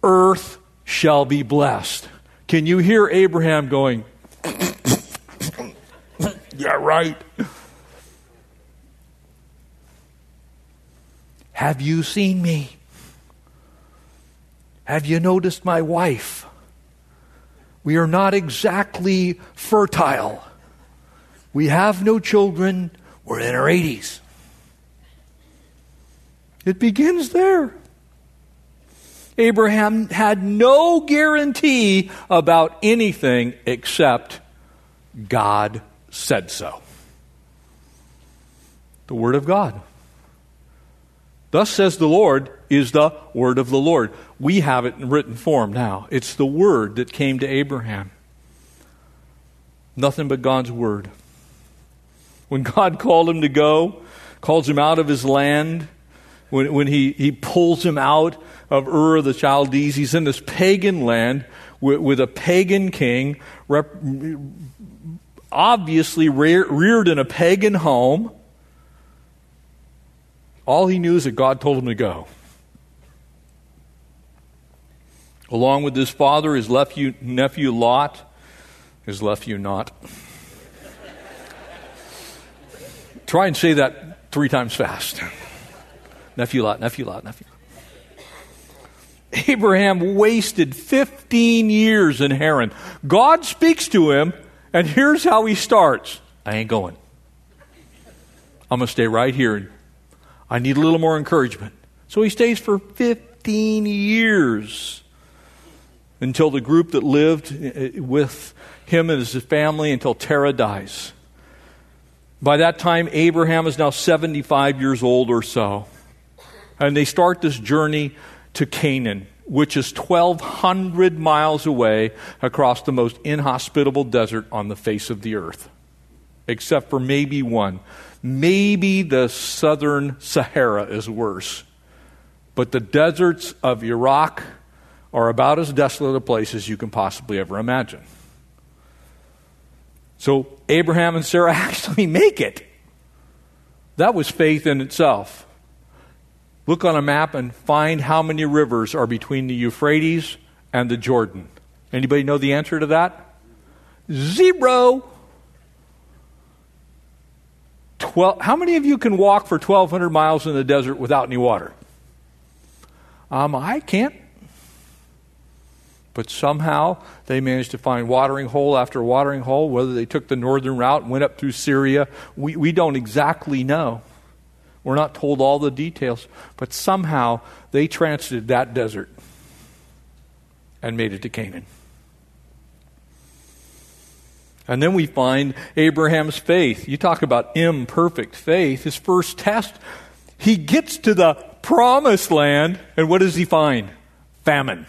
earth 0.02 0.59
shall 0.85 1.24
be 1.24 1.42
blessed. 1.42 2.09
Can 2.46 2.64
you 2.66 2.79
hear 2.79 3.09
Abraham 3.09 3.68
going, 3.68 4.05
Yeah, 6.57 6.72
right. 6.72 7.16
Have 11.52 11.81
you 11.81 12.02
seen 12.02 12.40
me? 12.40 12.76
Have 14.85 15.05
you 15.07 15.18
noticed 15.18 15.64
my 15.64 15.83
wife? 15.83 16.46
We 17.87 17.99
are 17.99 18.09
not 18.09 18.35
exactly 18.35 19.35
fertile. 19.55 20.42
We 21.53 21.68
have 21.68 22.03
no 22.05 22.18
children. 22.18 22.90
We're 23.25 23.38
in 23.38 23.55
our 23.55 23.66
80s. 23.66 24.18
It 26.64 26.81
begins 26.81 27.29
there. 27.29 27.72
Abraham 29.38 30.09
had 30.09 30.42
no 30.42 31.03
guarantee 31.03 32.11
about 32.29 32.77
anything 32.83 33.55
except 33.66 34.40
God 35.29 35.81
said 36.11 36.51
so. 36.51 36.83
The 39.07 39.14
Word 39.14 39.37
of 39.37 39.44
God. 39.44 39.81
Thus 41.51 41.71
says 41.71 41.99
the 41.99 42.09
Lord 42.09 42.51
is 42.69 42.92
the 42.92 43.13
word 43.33 43.59
of 43.59 43.71
the 43.71 43.79
Lord. 43.79 44.13
We 44.38 44.61
have 44.61 44.85
it 44.85 44.97
in 44.97 45.09
written 45.09 45.35
form 45.35 45.73
now. 45.73 46.09
It's 46.11 46.35
the 46.35 46.47
word 46.47 46.97
that 46.97 47.13
came 47.13 47.38
to 47.38 47.47
Abraham. 47.47 48.11
Nothing 49.94 50.29
but 50.29 50.42
God's 50.42 50.71
word. 50.71 51.11
When 52.49 52.63
God 52.63 52.99
called 52.99 53.31
him 53.31 53.40
to 53.40 53.49
go, 53.49 54.03
calls 54.40 54.69
him 54.69 54.79
out 54.79 54.99
of 54.99 55.09
his 55.09 55.25
land, 55.25 55.88
when, 56.51 56.73
when 56.73 56.87
he, 56.87 57.13
he 57.13 57.33
pulls 57.33 57.85
him 57.85 57.99
out 57.99 58.40
of 58.71 58.87
Ur 58.87 59.17
of 59.17 59.25
the 59.25 59.35
Chaldees, 59.35 59.97
he's 59.97 60.15
in 60.15 60.25
this 60.25 60.40
pagan 60.40 61.05
land 61.05 61.44
with, 61.81 62.01
with 62.01 62.21
a 62.21 62.27
pagan 62.27 62.90
king, 62.90 63.40
rep, 63.69 63.88
obviously 65.51 66.29
reared 66.29 67.09
in 67.09 67.19
a 67.19 67.25
pagan 67.25 67.75
home. 67.75 68.31
All 70.67 70.88
he 70.88 70.98
knew 70.98 71.17
is 71.17 71.25
that 71.25 71.33
God 71.33 71.60
told 71.60 71.79
him 71.79 71.87
to 71.87 71.94
go. 71.94 72.27
Along 75.48 75.85
with 75.85 75.94
his 75.94 76.10
father, 76.10 76.56
his 76.56 76.69
nephew, 76.69 77.14
nephew 77.21 77.71
Lot, 77.71 78.21
his 79.04 79.23
nephew 79.23 79.58
not. 79.58 79.92
Try 83.27 83.46
and 83.46 83.56
say 83.56 83.75
that 83.75 84.31
three 84.33 84.48
times 84.48 84.75
fast. 84.75 85.21
nephew 86.37 86.64
Lot, 86.64 86.81
nephew 86.81 87.04
Lot, 87.04 87.23
nephew. 87.23 87.46
Abraham 89.48 90.14
wasted 90.14 90.75
15 90.75 91.71
years 91.71 92.21
in 92.21 92.31
Haran. 92.31 92.73
God 93.06 93.44
speaks 93.44 93.88
to 93.88 94.10
him, 94.10 94.33
and 94.73 94.87
here's 94.87 95.23
how 95.23 95.44
he 95.44 95.54
starts 95.54 96.21
I 96.44 96.56
ain't 96.56 96.71
going. 96.71 96.96
I'm 98.69 98.79
going 98.79 98.87
to 98.87 98.92
stay 98.92 99.06
right 99.06 99.35
here. 99.35 99.71
I 100.49 100.59
need 100.59 100.77
a 100.77 100.81
little 100.81 100.99
more 100.99 101.17
encouragement. 101.17 101.75
So 102.09 102.23
he 102.23 102.31
stays 102.31 102.59
for 102.59 102.79
15 102.79 103.87
years 103.87 105.03
until 106.21 106.51
the 106.51 106.61
group 106.61 106.92
that 106.92 107.03
lived 107.03 107.53
uh, 107.53 108.03
with 108.03 108.55
him 108.87 109.11
and 109.11 109.19
his 109.19 109.35
family 109.44 109.92
until 109.92 110.15
Terah 110.15 110.53
dies. 110.53 111.13
By 112.40 112.59
that 112.59 112.79
time, 112.79 113.09
Abraham 113.13 113.67
is 113.67 113.79
now 113.79 113.90
75 113.90 114.81
years 114.81 115.03
old 115.03 115.31
or 115.31 115.42
so. 115.42 115.87
And 116.79 116.97
they 116.97 117.05
start 117.05 117.40
this 117.40 117.59
journey 117.59 118.15
to 118.55 118.67
Canaan, 118.67 119.27
which 119.47 119.77
is 119.77 119.92
1,200 119.97 121.19
miles 121.19 121.67
away 121.67 122.13
across 122.42 122.83
the 122.83 122.92
most 122.92 123.19
inhospitable 123.25 124.05
desert 124.05 124.47
on 124.53 124.69
the 124.69 124.77
face 124.77 125.09
of 125.09 125.23
the 125.23 125.35
earth, 125.37 125.69
except 126.47 126.90
for 126.90 127.01
maybe 127.01 127.42
one. 127.42 127.81
Maybe 128.27 129.02
the 129.02 129.29
southern 129.29 130.16
Sahara 130.18 130.87
is 130.87 131.08
worse. 131.08 131.62
But 132.56 132.72
the 132.72 132.81
deserts 132.81 133.54
of 133.62 133.85
Iraq 133.85 134.42
are 135.12 135.29
about 135.29 135.60
as 135.60 135.72
desolate 135.72 136.16
a 136.16 136.20
place 136.20 136.52
as 136.52 136.68
you 136.68 136.77
can 136.77 136.90
possibly 136.90 137.38
ever 137.38 137.56
imagine. 137.56 138.02
So 140.18 140.58
Abraham 140.68 141.14
and 141.14 141.24
Sarah 141.24 141.54
actually 141.54 142.08
make 142.08 142.40
it. 142.40 142.66
That 143.94 144.12
was 144.12 144.29
faith 144.29 144.66
in 144.66 144.81
itself. 144.81 145.46
Look 146.66 146.85
on 146.85 146.96
a 146.96 147.02
map 147.02 147.33
and 147.35 147.54
find 147.54 148.00
how 148.00 148.22
many 148.22 148.44
rivers 148.44 148.92
are 148.92 149.06
between 149.06 149.46
the 149.46 149.54
Euphrates 149.54 150.37
and 150.72 150.90
the 150.90 150.96
Jordan. 150.96 151.46
Anybody 151.92 152.24
know 152.24 152.38
the 152.38 152.54
answer 152.54 152.81
to 152.81 152.87
that? 152.87 153.37
Zero. 154.10 155.04
Twelve, 158.17 158.40
how 158.40 158.56
many 158.56 158.77
of 158.77 158.87
you 158.87 158.96
can 158.96 159.19
walk 159.19 159.46
for 159.46 159.58
1,200 159.58 160.08
miles 160.08 160.46
in 160.46 160.54
the 160.54 160.64
desert 160.64 160.94
without 160.94 161.27
any 161.27 161.37
water? 161.37 161.75
Um, 163.31 163.54
I 163.54 163.81
can't. 163.81 164.14
But 166.14 166.31
somehow 166.31 166.96
they 167.27 167.42
managed 167.42 167.73
to 167.73 167.79
find 167.79 168.08
watering 168.08 168.46
hole 168.46 168.79
after 168.79 169.02
watering 169.02 169.42
hole. 169.42 169.69
Whether 169.69 169.92
they 169.92 170.06
took 170.06 170.29
the 170.29 170.37
northern 170.37 170.79
route 170.79 171.02
and 171.02 171.10
went 171.10 171.25
up 171.25 171.37
through 171.37 171.52
Syria, 171.52 172.08
we, 172.38 172.56
we 172.56 172.73
don't 172.73 172.96
exactly 172.96 173.62
know. 173.62 174.00
We're 174.83 174.94
not 174.94 175.14
told 175.14 175.42
all 175.42 175.58
the 175.58 175.71
details, 175.71 176.27
but 176.56 176.73
somehow 176.73 177.40
they 177.71 177.87
transited 177.87 178.48
that 178.48 178.73
desert 178.73 179.10
and 180.81 180.96
made 180.96 181.12
it 181.12 181.21
to 181.21 181.29
Canaan. 181.29 181.67
And 184.69 184.83
then 184.83 184.94
we 184.94 185.06
find 185.06 185.54
Abraham's 185.77 186.38
faith. 186.38 186.88
You 186.88 186.96
talk 186.96 187.23
about 187.23 187.56
imperfect 187.56 188.35
faith. 188.35 188.85
His 188.85 188.96
first 188.96 189.38
test, 189.38 189.75
he 190.38 190.56
gets 190.56 190.98
to 190.98 191.14
the 191.14 191.35
promised 191.62 192.31
land, 192.31 192.81
and 192.96 193.08
what 193.08 193.19
does 193.19 193.35
he 193.35 193.44
find? 193.44 193.90
Famine. 194.44 194.87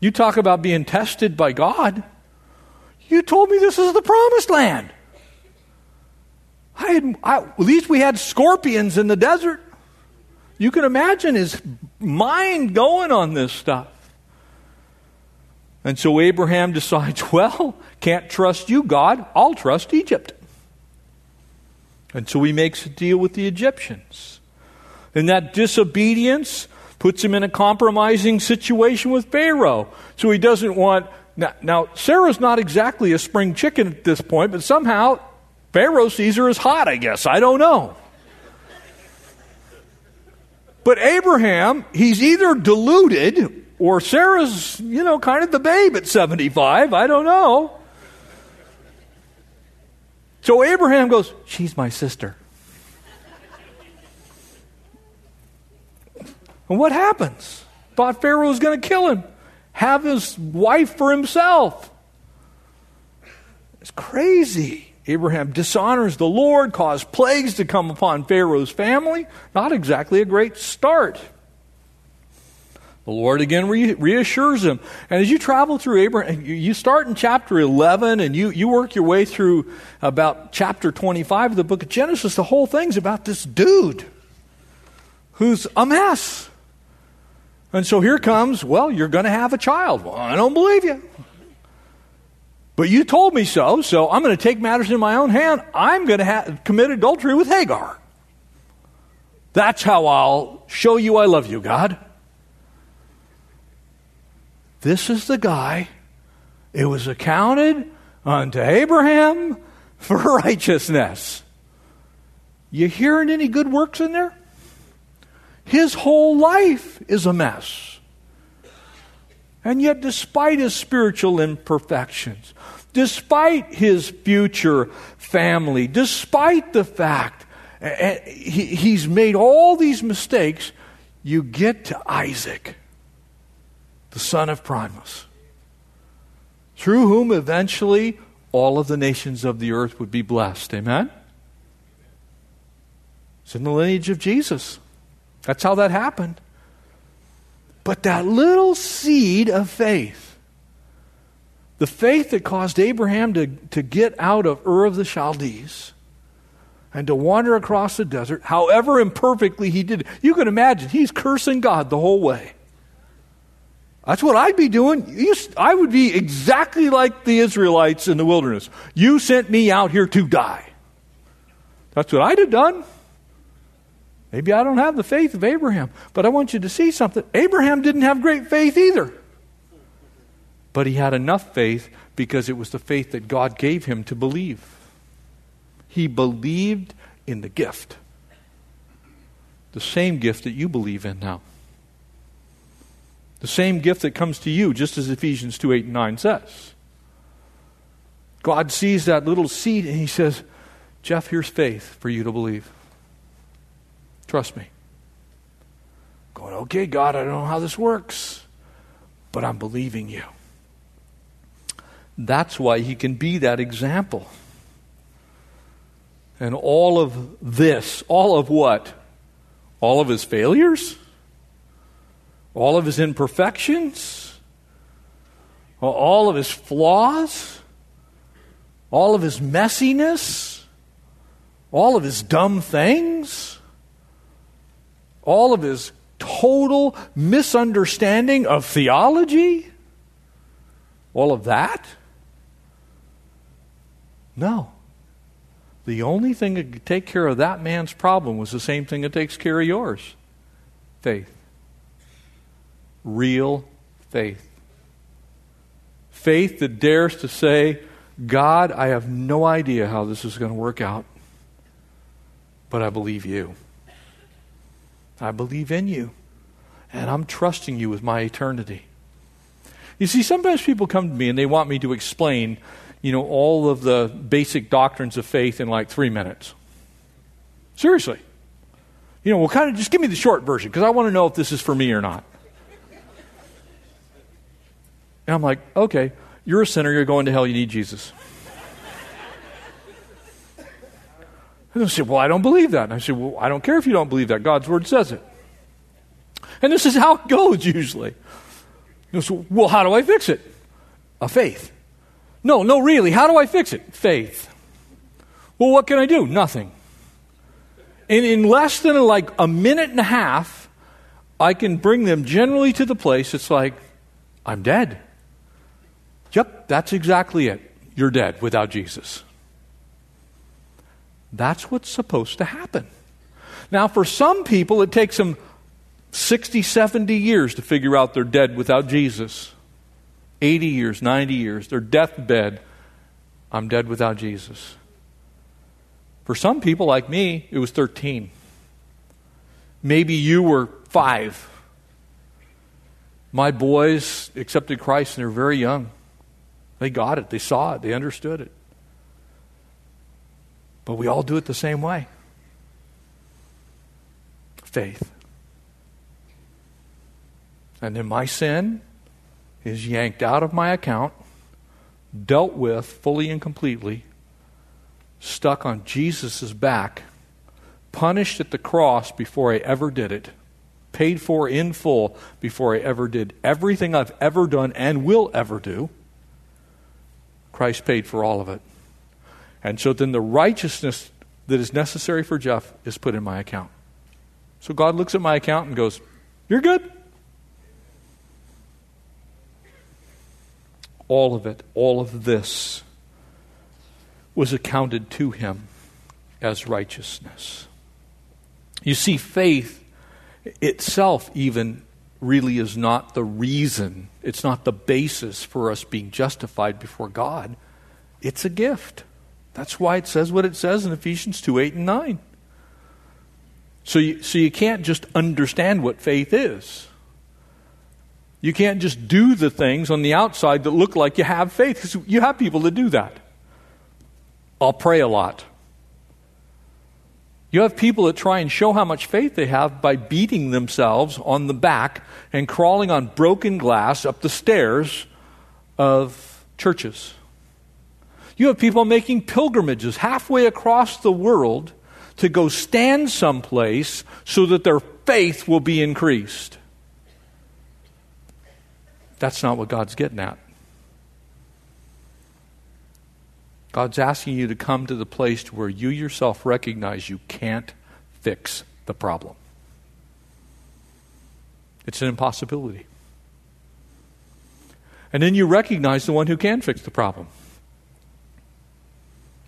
You 0.00 0.10
talk 0.10 0.36
about 0.36 0.62
being 0.62 0.84
tested 0.84 1.36
by 1.36 1.52
God. 1.52 2.02
You 3.08 3.22
told 3.22 3.50
me 3.50 3.58
this 3.58 3.78
is 3.78 3.92
the 3.92 4.02
promised 4.02 4.50
land. 4.50 4.92
I 6.76 6.92
had, 6.92 7.16
I, 7.22 7.36
at 7.38 7.60
least 7.60 7.88
we 7.88 8.00
had 8.00 8.18
scorpions 8.18 8.98
in 8.98 9.06
the 9.06 9.16
desert. 9.16 9.60
You 10.58 10.70
can 10.70 10.84
imagine 10.84 11.34
his 11.34 11.60
mind 12.00 12.74
going 12.74 13.12
on 13.12 13.34
this 13.34 13.52
stuff. 13.52 13.88
And 15.84 15.98
so 15.98 16.20
Abraham 16.20 16.72
decides, 16.72 17.32
well, 17.32 17.74
can't 18.00 18.28
trust 18.30 18.68
you, 18.68 18.82
God. 18.82 19.24
I'll 19.34 19.54
trust 19.54 19.94
Egypt. 19.94 20.32
And 22.14 22.28
so 22.28 22.42
he 22.42 22.52
makes 22.52 22.84
a 22.84 22.90
deal 22.90 23.16
with 23.16 23.34
the 23.34 23.46
Egyptians. 23.46 24.40
And 25.14 25.28
that 25.28 25.54
disobedience 25.54 26.68
puts 26.98 27.24
him 27.24 27.34
in 27.34 27.42
a 27.42 27.48
compromising 27.48 28.38
situation 28.38 29.10
with 29.10 29.26
Pharaoh. 29.26 29.88
So 30.16 30.30
he 30.30 30.38
doesn't 30.38 30.74
want. 30.74 31.06
Now, 31.36 31.54
now 31.62 31.88
Sarah's 31.94 32.38
not 32.38 32.58
exactly 32.58 33.12
a 33.12 33.18
spring 33.18 33.54
chicken 33.54 33.88
at 33.88 34.04
this 34.04 34.20
point, 34.20 34.52
but 34.52 34.62
somehow 34.62 35.18
Pharaoh 35.72 36.08
sees 36.08 36.36
her 36.36 36.48
as 36.48 36.58
hot, 36.58 36.88
I 36.88 36.96
guess. 36.96 37.26
I 37.26 37.40
don't 37.40 37.58
know. 37.58 37.96
But 40.84 40.98
Abraham, 40.98 41.84
he's 41.94 42.22
either 42.22 42.54
deluded 42.54 43.64
or 43.82 44.00
Sarah's, 44.00 44.78
you 44.78 45.02
know, 45.02 45.18
kind 45.18 45.42
of 45.42 45.50
the 45.50 45.58
babe 45.58 45.96
at 45.96 46.06
75. 46.06 46.94
I 46.94 47.08
don't 47.08 47.24
know. 47.24 47.76
So 50.42 50.62
Abraham 50.62 51.08
goes, 51.08 51.32
She's 51.46 51.76
my 51.76 51.88
sister. 51.88 52.36
And 56.68 56.78
what 56.78 56.92
happens? 56.92 57.64
Thought 57.96 58.22
Pharaoh 58.22 58.50
was 58.50 58.60
going 58.60 58.80
to 58.80 58.88
kill 58.88 59.08
him, 59.08 59.24
have 59.72 60.04
his 60.04 60.38
wife 60.38 60.96
for 60.96 61.10
himself. 61.10 61.90
It's 63.80 63.90
crazy. 63.90 64.92
Abraham 65.08 65.50
dishonors 65.50 66.18
the 66.18 66.26
Lord, 66.28 66.72
caused 66.72 67.10
plagues 67.10 67.54
to 67.54 67.64
come 67.64 67.90
upon 67.90 68.26
Pharaoh's 68.26 68.70
family. 68.70 69.26
Not 69.56 69.72
exactly 69.72 70.20
a 70.20 70.24
great 70.24 70.56
start. 70.56 71.20
The 73.04 73.10
Lord 73.10 73.40
again 73.40 73.68
re- 73.68 73.94
reassures 73.94 74.64
him. 74.64 74.78
And 75.10 75.20
as 75.20 75.28
you 75.28 75.38
travel 75.38 75.78
through 75.78 76.02
Abraham, 76.02 76.44
you 76.44 76.72
start 76.72 77.08
in 77.08 77.16
chapter 77.16 77.58
11 77.58 78.20
and 78.20 78.36
you, 78.36 78.50
you 78.50 78.68
work 78.68 78.94
your 78.94 79.04
way 79.04 79.24
through 79.24 79.72
about 80.00 80.52
chapter 80.52 80.92
25 80.92 81.52
of 81.52 81.56
the 81.56 81.64
book 81.64 81.82
of 81.82 81.88
Genesis. 81.88 82.36
The 82.36 82.44
whole 82.44 82.66
thing's 82.66 82.96
about 82.96 83.24
this 83.24 83.42
dude 83.44 84.04
who's 85.32 85.66
a 85.76 85.84
mess. 85.84 86.48
And 87.72 87.84
so 87.84 88.00
here 88.00 88.18
comes, 88.18 88.62
well, 88.62 88.90
you're 88.90 89.08
going 89.08 89.24
to 89.24 89.30
have 89.30 89.52
a 89.52 89.58
child. 89.58 90.04
Well, 90.04 90.14
I 90.14 90.36
don't 90.36 90.54
believe 90.54 90.84
you. 90.84 91.02
But 92.76 92.88
you 92.88 93.04
told 93.04 93.34
me 93.34 93.44
so, 93.44 93.82
so 93.82 94.10
I'm 94.10 94.22
going 94.22 94.36
to 94.36 94.42
take 94.42 94.60
matters 94.60 94.90
in 94.90 95.00
my 95.00 95.16
own 95.16 95.30
hand. 95.30 95.62
I'm 95.74 96.06
going 96.06 96.18
to 96.20 96.24
ha- 96.24 96.56
commit 96.64 96.90
adultery 96.90 97.34
with 97.34 97.48
Hagar. 97.48 97.98
That's 99.54 99.82
how 99.82 100.06
I'll 100.06 100.64
show 100.68 100.96
you 100.96 101.16
I 101.16 101.26
love 101.26 101.46
you, 101.46 101.60
God. 101.60 101.98
This 104.82 105.10
is 105.10 105.26
the 105.26 105.38
guy. 105.38 105.88
It 106.72 106.86
was 106.86 107.06
accounted 107.06 107.90
unto 108.24 108.60
Abraham 108.60 109.56
for 109.98 110.16
righteousness. 110.16 111.42
You 112.70 112.88
hearing 112.88 113.30
any 113.30 113.48
good 113.48 113.70
works 113.70 114.00
in 114.00 114.12
there? 114.12 114.36
His 115.64 115.94
whole 115.94 116.36
life 116.38 117.00
is 117.08 117.26
a 117.26 117.32
mess. 117.32 118.00
And 119.64 119.80
yet, 119.80 120.00
despite 120.00 120.58
his 120.58 120.74
spiritual 120.74 121.40
imperfections, 121.40 122.52
despite 122.92 123.72
his 123.72 124.10
future 124.10 124.86
family, 125.18 125.86
despite 125.86 126.72
the 126.72 126.82
fact 126.82 127.46
eh, 127.80 128.18
eh, 128.26 128.30
he's 128.30 129.06
made 129.06 129.36
all 129.36 129.76
these 129.76 130.02
mistakes, 130.02 130.72
you 131.22 131.44
get 131.44 131.84
to 131.86 132.02
Isaac, 132.06 132.74
the 134.12 134.18
son 134.18 134.48
of 134.48 134.62
promise, 134.62 135.26
through 136.76 137.08
whom 137.08 137.32
eventually 137.32 138.18
all 138.52 138.78
of 138.78 138.86
the 138.86 138.96
nations 138.96 139.44
of 139.44 139.58
the 139.58 139.72
earth 139.72 139.98
would 139.98 140.10
be 140.10 140.22
blessed. 140.22 140.72
Amen? 140.74 141.10
It's 143.44 143.54
in 143.54 143.64
the 143.64 143.70
lineage 143.70 144.10
of 144.10 144.18
Jesus. 144.18 144.78
That's 145.42 145.62
how 145.62 145.74
that 145.74 145.90
happened. 145.90 146.40
But 147.84 148.04
that 148.04 148.26
little 148.26 148.74
seed 148.74 149.50
of 149.50 149.68
faith, 149.68 150.36
the 151.78 151.86
faith 151.86 152.30
that 152.30 152.44
caused 152.44 152.78
Abraham 152.78 153.32
to, 153.34 153.46
to 153.46 153.82
get 153.82 154.14
out 154.18 154.46
of 154.46 154.64
Ur 154.66 154.84
of 154.84 154.94
the 154.94 155.04
Chaldees 155.04 155.92
and 156.94 157.06
to 157.06 157.14
wander 157.14 157.56
across 157.56 157.96
the 157.96 158.04
desert, 158.04 158.42
however 158.44 159.00
imperfectly 159.00 159.70
he 159.70 159.82
did, 159.82 160.06
you 160.20 160.34
can 160.34 160.46
imagine 160.46 160.90
he's 160.90 161.10
cursing 161.10 161.60
God 161.60 161.90
the 161.90 161.98
whole 161.98 162.20
way. 162.20 162.52
That's 164.04 164.22
what 164.22 164.34
I'd 164.34 164.56
be 164.56 164.68
doing. 164.68 165.06
You, 165.08 165.34
I 165.56 165.74
would 165.74 165.92
be 165.92 166.14
exactly 166.14 166.90
like 166.90 167.24
the 167.24 167.38
Israelites 167.38 168.08
in 168.08 168.16
the 168.16 168.24
wilderness. 168.24 168.68
You 168.94 169.18
sent 169.18 169.48
me 169.48 169.70
out 169.70 169.92
here 169.92 170.06
to 170.08 170.26
die. 170.26 170.68
That's 171.92 172.12
what 172.12 172.22
I'd 172.22 172.38
have 172.38 172.50
done. 172.50 172.84
Maybe 174.32 174.52
I 174.52 174.64
don't 174.64 174.78
have 174.78 174.96
the 174.96 175.04
faith 175.04 175.34
of 175.34 175.44
Abraham, 175.44 175.90
but 176.14 176.24
I 176.24 176.30
want 176.30 176.54
you 176.54 176.60
to 176.60 176.68
see 176.68 176.90
something. 176.90 177.22
Abraham 177.34 177.82
didn't 177.82 178.02
have 178.02 178.22
great 178.22 178.46
faith 178.48 178.78
either. 178.78 179.12
But 180.72 180.86
he 180.86 180.94
had 180.94 181.12
enough 181.12 181.54
faith 181.54 181.90
because 182.16 182.48
it 182.48 182.56
was 182.56 182.70
the 182.70 182.78
faith 182.78 183.12
that 183.12 183.28
God 183.28 183.58
gave 183.58 183.84
him 183.84 184.04
to 184.04 184.14
believe. 184.14 184.64
He 185.86 186.06
believed 186.06 186.94
in 187.26 187.42
the 187.42 187.50
gift. 187.50 187.98
The 189.72 189.80
same 189.80 190.18
gift 190.18 190.44
that 190.44 190.52
you 190.52 190.68
believe 190.68 191.04
in 191.04 191.20
now. 191.20 191.42
The 193.42 193.48
same 193.48 193.80
gift 193.80 194.02
that 194.02 194.12
comes 194.12 194.38
to 194.40 194.50
you, 194.50 194.72
just 194.72 194.96
as 194.96 195.10
Ephesians 195.10 195.58
2 195.58 195.72
8 195.72 195.84
and 195.86 195.92
9 195.92 196.16
says. 196.16 196.74
God 198.44 198.70
sees 198.70 199.06
that 199.06 199.24
little 199.24 199.48
seed 199.48 199.84
and 199.84 199.96
he 199.96 200.06
says, 200.06 200.44
Jeff, 201.02 201.26
here's 201.26 201.48
faith 201.48 201.96
for 201.98 202.08
you 202.08 202.22
to 202.22 202.30
believe. 202.30 202.70
Trust 204.28 204.56
me. 204.56 204.68
Going, 206.34 206.54
okay, 206.54 206.86
God, 206.86 207.16
I 207.16 207.24
don't 207.24 207.32
know 207.32 207.44
how 207.44 207.58
this 207.58 207.76
works, 207.76 208.44
but 209.32 209.44
I'm 209.44 209.58
believing 209.58 210.08
you. 210.08 210.22
That's 212.16 212.60
why 212.60 212.78
he 212.78 212.94
can 212.94 213.14
be 213.14 213.38
that 213.38 213.58
example. 213.58 214.28
And 216.38 216.54
all 216.54 217.00
of 217.00 217.38
this, 217.42 218.04
all 218.06 218.38
of 218.38 218.48
what? 218.50 218.92
All 219.80 220.00
of 220.00 220.06
his 220.06 220.22
failures? 220.22 220.96
All 222.54 222.76
of 222.76 222.84
his 222.84 222.98
imperfections? 222.98 224.40
All 225.80 226.28
of 226.28 226.36
his 226.36 226.50
flaws? 226.50 227.60
All 228.90 229.14
of 229.14 229.22
his 229.22 229.40
messiness? 229.40 230.62
All 231.70 231.96
of 231.96 232.04
his 232.04 232.22
dumb 232.22 232.60
things? 232.60 233.58
All 235.22 235.54
of 235.54 235.62
his 235.62 235.92
total 236.18 236.96
misunderstanding 237.14 238.46
of 238.46 238.64
theology? 238.64 239.72
All 241.14 241.32
of 241.32 241.44
that? 241.44 241.86
No. 244.36 244.72
The 245.84 246.02
only 246.02 246.32
thing 246.32 246.54
that 246.54 246.72
could 246.72 246.86
take 246.86 247.06
care 247.06 247.26
of 247.26 247.38
that 247.38 247.62
man's 247.62 247.92
problem 247.92 248.38
was 248.38 248.50
the 248.50 248.60
same 248.60 248.84
thing 248.84 249.00
that 249.02 249.12
takes 249.12 249.36
care 249.36 249.60
of 249.60 249.66
yours 249.66 250.14
faith. 251.00 251.31
Real 253.04 253.64
faith. 254.10 254.48
Faith 256.10 256.60
that 256.60 256.78
dares 256.78 257.16
to 257.16 257.28
say, 257.28 257.80
God, 258.26 258.70
I 258.70 258.88
have 258.88 259.08
no 259.08 259.44
idea 259.44 259.88
how 259.88 260.04
this 260.04 260.24
is 260.24 260.38
going 260.38 260.50
to 260.50 260.58
work 260.58 260.80
out, 260.80 261.04
but 262.70 262.82
I 262.82 262.90
believe 262.90 263.26
you. 263.26 263.54
I 265.20 265.30
believe 265.30 265.70
in 265.70 265.88
you, 265.88 266.10
and 266.92 267.08
I'm 267.08 267.24
trusting 267.24 267.78
you 267.78 267.88
with 267.88 268.02
my 268.02 268.20
eternity. 268.20 268.82
You 269.98 270.06
see, 270.06 270.22
sometimes 270.22 270.62
people 270.62 270.86
come 270.86 271.08
to 271.08 271.14
me 271.14 271.28
and 271.28 271.38
they 271.38 271.46
want 271.46 271.68
me 271.68 271.78
to 271.80 271.92
explain 271.92 272.58
you 273.02 273.10
know, 273.10 273.26
all 273.26 273.68
of 273.68 273.82
the 273.82 274.10
basic 274.28 274.70
doctrines 274.70 275.16
of 275.16 275.26
faith 275.26 275.60
in 275.60 275.68
like 275.68 275.88
three 275.88 276.08
minutes. 276.08 276.54
Seriously. 277.76 278.20
You 279.24 279.32
know, 279.32 279.38
well, 279.38 279.48
kind 279.48 279.68
of 279.68 279.76
just 279.76 279.90
give 279.90 280.00
me 280.00 280.06
the 280.06 280.16
short 280.16 280.44
version 280.44 280.70
because 280.70 280.84
I 280.84 280.90
want 280.90 281.08
to 281.08 281.10
know 281.10 281.26
if 281.26 281.34
this 281.34 281.52
is 281.52 281.60
for 281.60 281.74
me 281.74 281.92
or 281.92 282.00
not. 282.00 282.24
And 285.26 285.34
I'm 285.34 285.42
like, 285.42 285.60
okay, 285.76 286.12
you're 286.44 286.62
a 286.62 286.66
sinner, 286.66 286.92
you're 286.92 287.04
going 287.04 287.26
to 287.26 287.32
hell, 287.32 287.46
you 287.46 287.54
need 287.54 287.70
Jesus. 287.70 288.12
And 291.74 291.88
they 291.88 292.02
well, 292.02 292.18
I 292.18 292.28
don't 292.28 292.42
believe 292.42 292.72
that. 292.72 292.84
And 292.84 292.92
I 292.92 292.98
say, 292.98 293.12
well, 293.12 293.38
I 293.38 293.48
don't 293.48 293.64
care 293.64 293.78
if 293.78 293.86
you 293.86 293.92
don't 293.92 294.08
believe 294.08 294.28
that. 294.28 294.42
God's 294.42 294.68
word 294.68 294.86
says 294.86 295.12
it. 295.12 295.22
And 296.60 296.72
this 296.72 296.84
is 296.84 296.94
how 296.94 297.14
it 297.16 297.28
goes 297.28 297.64
usually. 297.64 298.14
So, 299.20 299.46
well, 299.50 299.68
how 299.68 299.82
do 299.82 299.92
I 299.92 300.02
fix 300.02 300.28
it? 300.28 300.40
A 301.20 301.28
faith. 301.28 301.72
No, 302.44 302.62
no, 302.62 302.80
really. 302.80 303.10
How 303.10 303.26
do 303.26 303.36
I 303.38 303.46
fix 303.46 303.72
it? 303.72 303.94
Faith. 303.94 304.52
Well, 305.58 305.70
what 305.70 305.86
can 305.86 305.98
I 305.98 306.06
do? 306.06 306.26
Nothing. 306.26 306.72
And 308.08 308.24
in 308.24 308.42
less 308.42 308.80
than 308.80 309.00
like 309.00 309.30
a 309.38 309.48
minute 309.48 309.90
and 309.90 310.00
a 310.00 310.04
half, 310.04 310.68
I 311.40 311.54
can 311.54 311.76
bring 311.78 312.04
them 312.04 312.24
generally 312.24 312.72
to 312.74 312.84
the 312.84 312.94
place 312.94 313.32
it's 313.32 313.50
like, 313.50 313.74
I'm 314.44 314.62
dead. 314.62 315.00
Yep, 316.32 316.68
that's 316.68 316.92
exactly 316.92 317.48
it. 317.48 317.60
You're 317.94 318.10
dead 318.10 318.40
without 318.40 318.70
Jesus. 318.70 319.22
That's 321.32 321.70
what's 321.70 321.88
supposed 321.88 322.38
to 322.38 322.44
happen. 322.44 322.86
Now, 323.70 323.88
for 323.88 324.04
some 324.04 324.44
people, 324.44 324.82
it 324.82 324.92
takes 324.92 325.16
them 325.16 325.36
60, 326.12 326.62
70 326.62 327.14
years 327.14 327.54
to 327.54 327.62
figure 327.62 327.96
out 327.96 328.14
they're 328.14 328.24
dead 328.24 328.56
without 328.56 328.88
Jesus. 328.88 329.52
80 330.42 330.66
years, 330.66 331.00
90 331.02 331.34
years, 331.34 331.68
their 331.68 331.80
deathbed, 331.80 332.60
I'm 333.50 333.68
dead 333.68 333.88
without 333.88 334.16
Jesus. 334.16 334.76
For 336.24 336.34
some 336.34 336.60
people 336.60 336.86
like 336.86 337.08
me, 337.08 337.48
it 337.50 337.58
was 337.58 337.70
13. 337.70 338.30
Maybe 339.82 340.14
you 340.14 340.42
were 340.42 340.68
five. 340.88 341.48
My 343.32 343.50
boys 343.50 344.30
accepted 344.36 344.78
Christ 344.78 345.16
and 345.16 345.22
they're 345.22 345.30
very 345.30 345.56
young. 345.56 345.90
They 346.82 346.90
got 346.90 347.16
it, 347.16 347.30
they 347.30 347.38
saw 347.38 347.74
it, 347.74 347.82
they 347.82 347.92
understood 347.92 348.40
it. 348.40 348.50
But 350.84 350.94
we 350.94 351.06
all 351.06 351.22
do 351.22 351.36
it 351.36 351.44
the 351.44 351.54
same 351.54 351.80
way 351.80 352.08
faith. 354.64 355.12
And 357.80 357.94
then 357.94 358.06
my 358.06 358.24
sin 358.24 358.80
is 359.62 359.86
yanked 359.86 360.24
out 360.24 360.42
of 360.42 360.52
my 360.52 360.70
account, 360.70 361.12
dealt 362.26 362.54
with 362.54 362.84
fully 362.84 363.30
and 363.30 363.40
completely, 363.40 364.04
stuck 365.20 365.64
on 365.64 365.84
Jesus' 365.84 366.52
back, 366.52 367.02
punished 367.92 368.40
at 368.40 368.50
the 368.50 368.58
cross 368.58 369.12
before 369.12 369.52
I 369.52 369.58
ever 369.58 369.88
did 369.92 370.10
it, 370.10 370.30
paid 370.90 371.20
for 371.20 371.48
in 371.48 371.74
full 371.74 372.16
before 372.40 372.74
I 372.74 372.78
ever 372.78 373.06
did 373.06 373.34
everything 373.44 373.94
I've 373.94 374.14
ever 374.20 374.48
done 374.48 374.72
and 374.72 375.04
will 375.04 375.30
ever 375.32 375.60
do. 375.60 375.88
Christ 377.62 377.84
paid 377.84 378.08
for 378.08 378.24
all 378.24 378.40
of 378.40 378.48
it. 378.48 378.60
And 379.62 379.78
so 379.78 379.92
then 379.92 380.10
the 380.10 380.20
righteousness 380.20 381.12
that 381.46 381.60
is 381.60 381.72
necessary 381.72 382.24
for 382.24 382.36
Jeff 382.36 382.74
is 382.84 382.98
put 382.98 383.14
in 383.14 383.22
my 383.22 383.38
account. 383.38 383.70
So 384.58 384.74
God 384.74 384.96
looks 384.96 385.14
at 385.14 385.20
my 385.20 385.36
account 385.36 385.68
and 385.68 385.76
goes, 385.76 386.00
You're 386.48 386.60
good. 386.60 386.90
all 391.06 391.36
of 391.36 391.46
it, 391.46 391.62
all 391.74 392.00
of 392.00 392.24
this, 392.24 392.82
was 394.34 394.52
accounted 394.52 395.08
to 395.10 395.30
him 395.30 395.68
as 396.40 396.66
righteousness. 396.66 397.68
You 398.82 398.94
see, 398.94 399.18
faith 399.18 399.84
itself, 400.60 401.30
even, 401.32 401.82
really 402.22 402.58
is 402.58 402.76
not 402.76 403.14
the 403.14 403.24
reason, 403.24 404.08
it's 404.22 404.44
not 404.44 404.64
the 404.64 404.72
basis 404.72 405.44
for 405.44 405.70
us 405.70 405.84
being 405.84 406.10
justified 406.10 406.78
before 406.78 407.08
God. 407.08 407.56
It's 408.22 408.44
a 408.44 408.48
gift. 408.48 409.04
That's 409.54 409.78
why 409.78 409.96
it 409.96 410.06
says 410.06 410.32
what 410.32 410.46
it 410.46 410.56
says 410.56 410.86
in 410.86 410.92
Ephesians 410.92 411.40
2 411.42 411.58
8 411.58 411.74
and 411.74 411.84
9. 411.84 412.18
So 413.84 413.98
you, 413.98 414.22
so 414.22 414.38
you 414.38 414.50
can't 414.50 414.82
just 414.82 415.06
understand 415.14 415.82
what 415.82 416.00
faith 416.00 416.32
is. 416.32 416.86
You 418.40 418.52
can't 418.52 418.80
just 418.80 419.08
do 419.08 419.34
the 419.34 419.50
things 419.50 419.90
on 419.90 420.02
the 420.02 420.14
outside 420.14 420.64
that 420.64 420.70
look 420.70 420.96
like 420.96 421.18
you 421.18 421.24
have 421.24 421.52
faith, 421.52 421.76
because 421.76 421.96
you 422.08 422.20
have 422.20 422.38
people 422.38 422.60
that 422.60 422.72
do 422.72 422.88
that. 422.90 423.18
I'll 424.60 424.72
pray 424.72 425.00
a 425.00 425.08
lot. 425.08 425.44
You 427.52 427.60
have 427.60 427.76
people 427.76 428.04
that 428.04 428.16
try 428.16 428.38
and 428.38 428.50
show 428.50 428.72
how 428.72 428.86
much 428.86 429.04
faith 429.04 429.34
they 429.34 429.46
have 429.46 429.82
by 429.82 429.94
beating 429.96 430.50
themselves 430.50 431.18
on 431.22 431.46
the 431.46 431.54
back 431.54 432.02
and 432.32 432.48
crawling 432.48 432.90
on 432.90 433.08
broken 433.08 433.58
glass 433.58 434.06
up 434.06 434.22
the 434.22 434.30
stairs 434.30 435.06
of 435.76 436.44
churches. 436.56 437.12
You 438.38 438.46
have 438.46 438.58
people 438.58 438.86
making 438.86 439.26
pilgrimages 439.26 439.98
halfway 439.98 440.46
across 440.46 440.96
the 440.96 441.12
world 441.12 441.72
to 442.16 442.30
go 442.30 442.48
stand 442.48 443.10
someplace 443.10 444.02
so 444.24 444.46
that 444.46 444.64
their 444.64 444.80
faith 444.80 445.46
will 445.46 445.60
be 445.60 445.82
increased. 445.82 446.56
That's 449.18 449.42
not 449.42 449.58
what 449.58 449.68
God's 449.68 449.94
getting 449.94 450.18
at. 450.18 450.38
God's 453.72 453.98
asking 453.98 454.36
you 454.36 454.46
to 454.46 454.54
come 454.54 454.86
to 454.86 454.94
the 454.94 455.06
place 455.06 455.50
where 455.52 455.68
you 455.68 455.88
yourself 455.88 456.44
recognize 456.44 457.08
you 457.08 457.20
can't 457.28 457.72
fix 458.20 458.64
the 458.86 458.94
problem. 458.94 459.34
It's 461.86 462.02
an 462.02 462.08
impossibility. 462.08 462.86
And 465.12 465.22
then 465.22 465.34
you 465.34 465.46
recognize 465.46 466.06
the 466.06 466.12
one 466.12 466.26
who 466.26 466.36
can 466.36 466.60
fix 466.60 466.82
the 466.82 466.90
problem. 466.90 467.28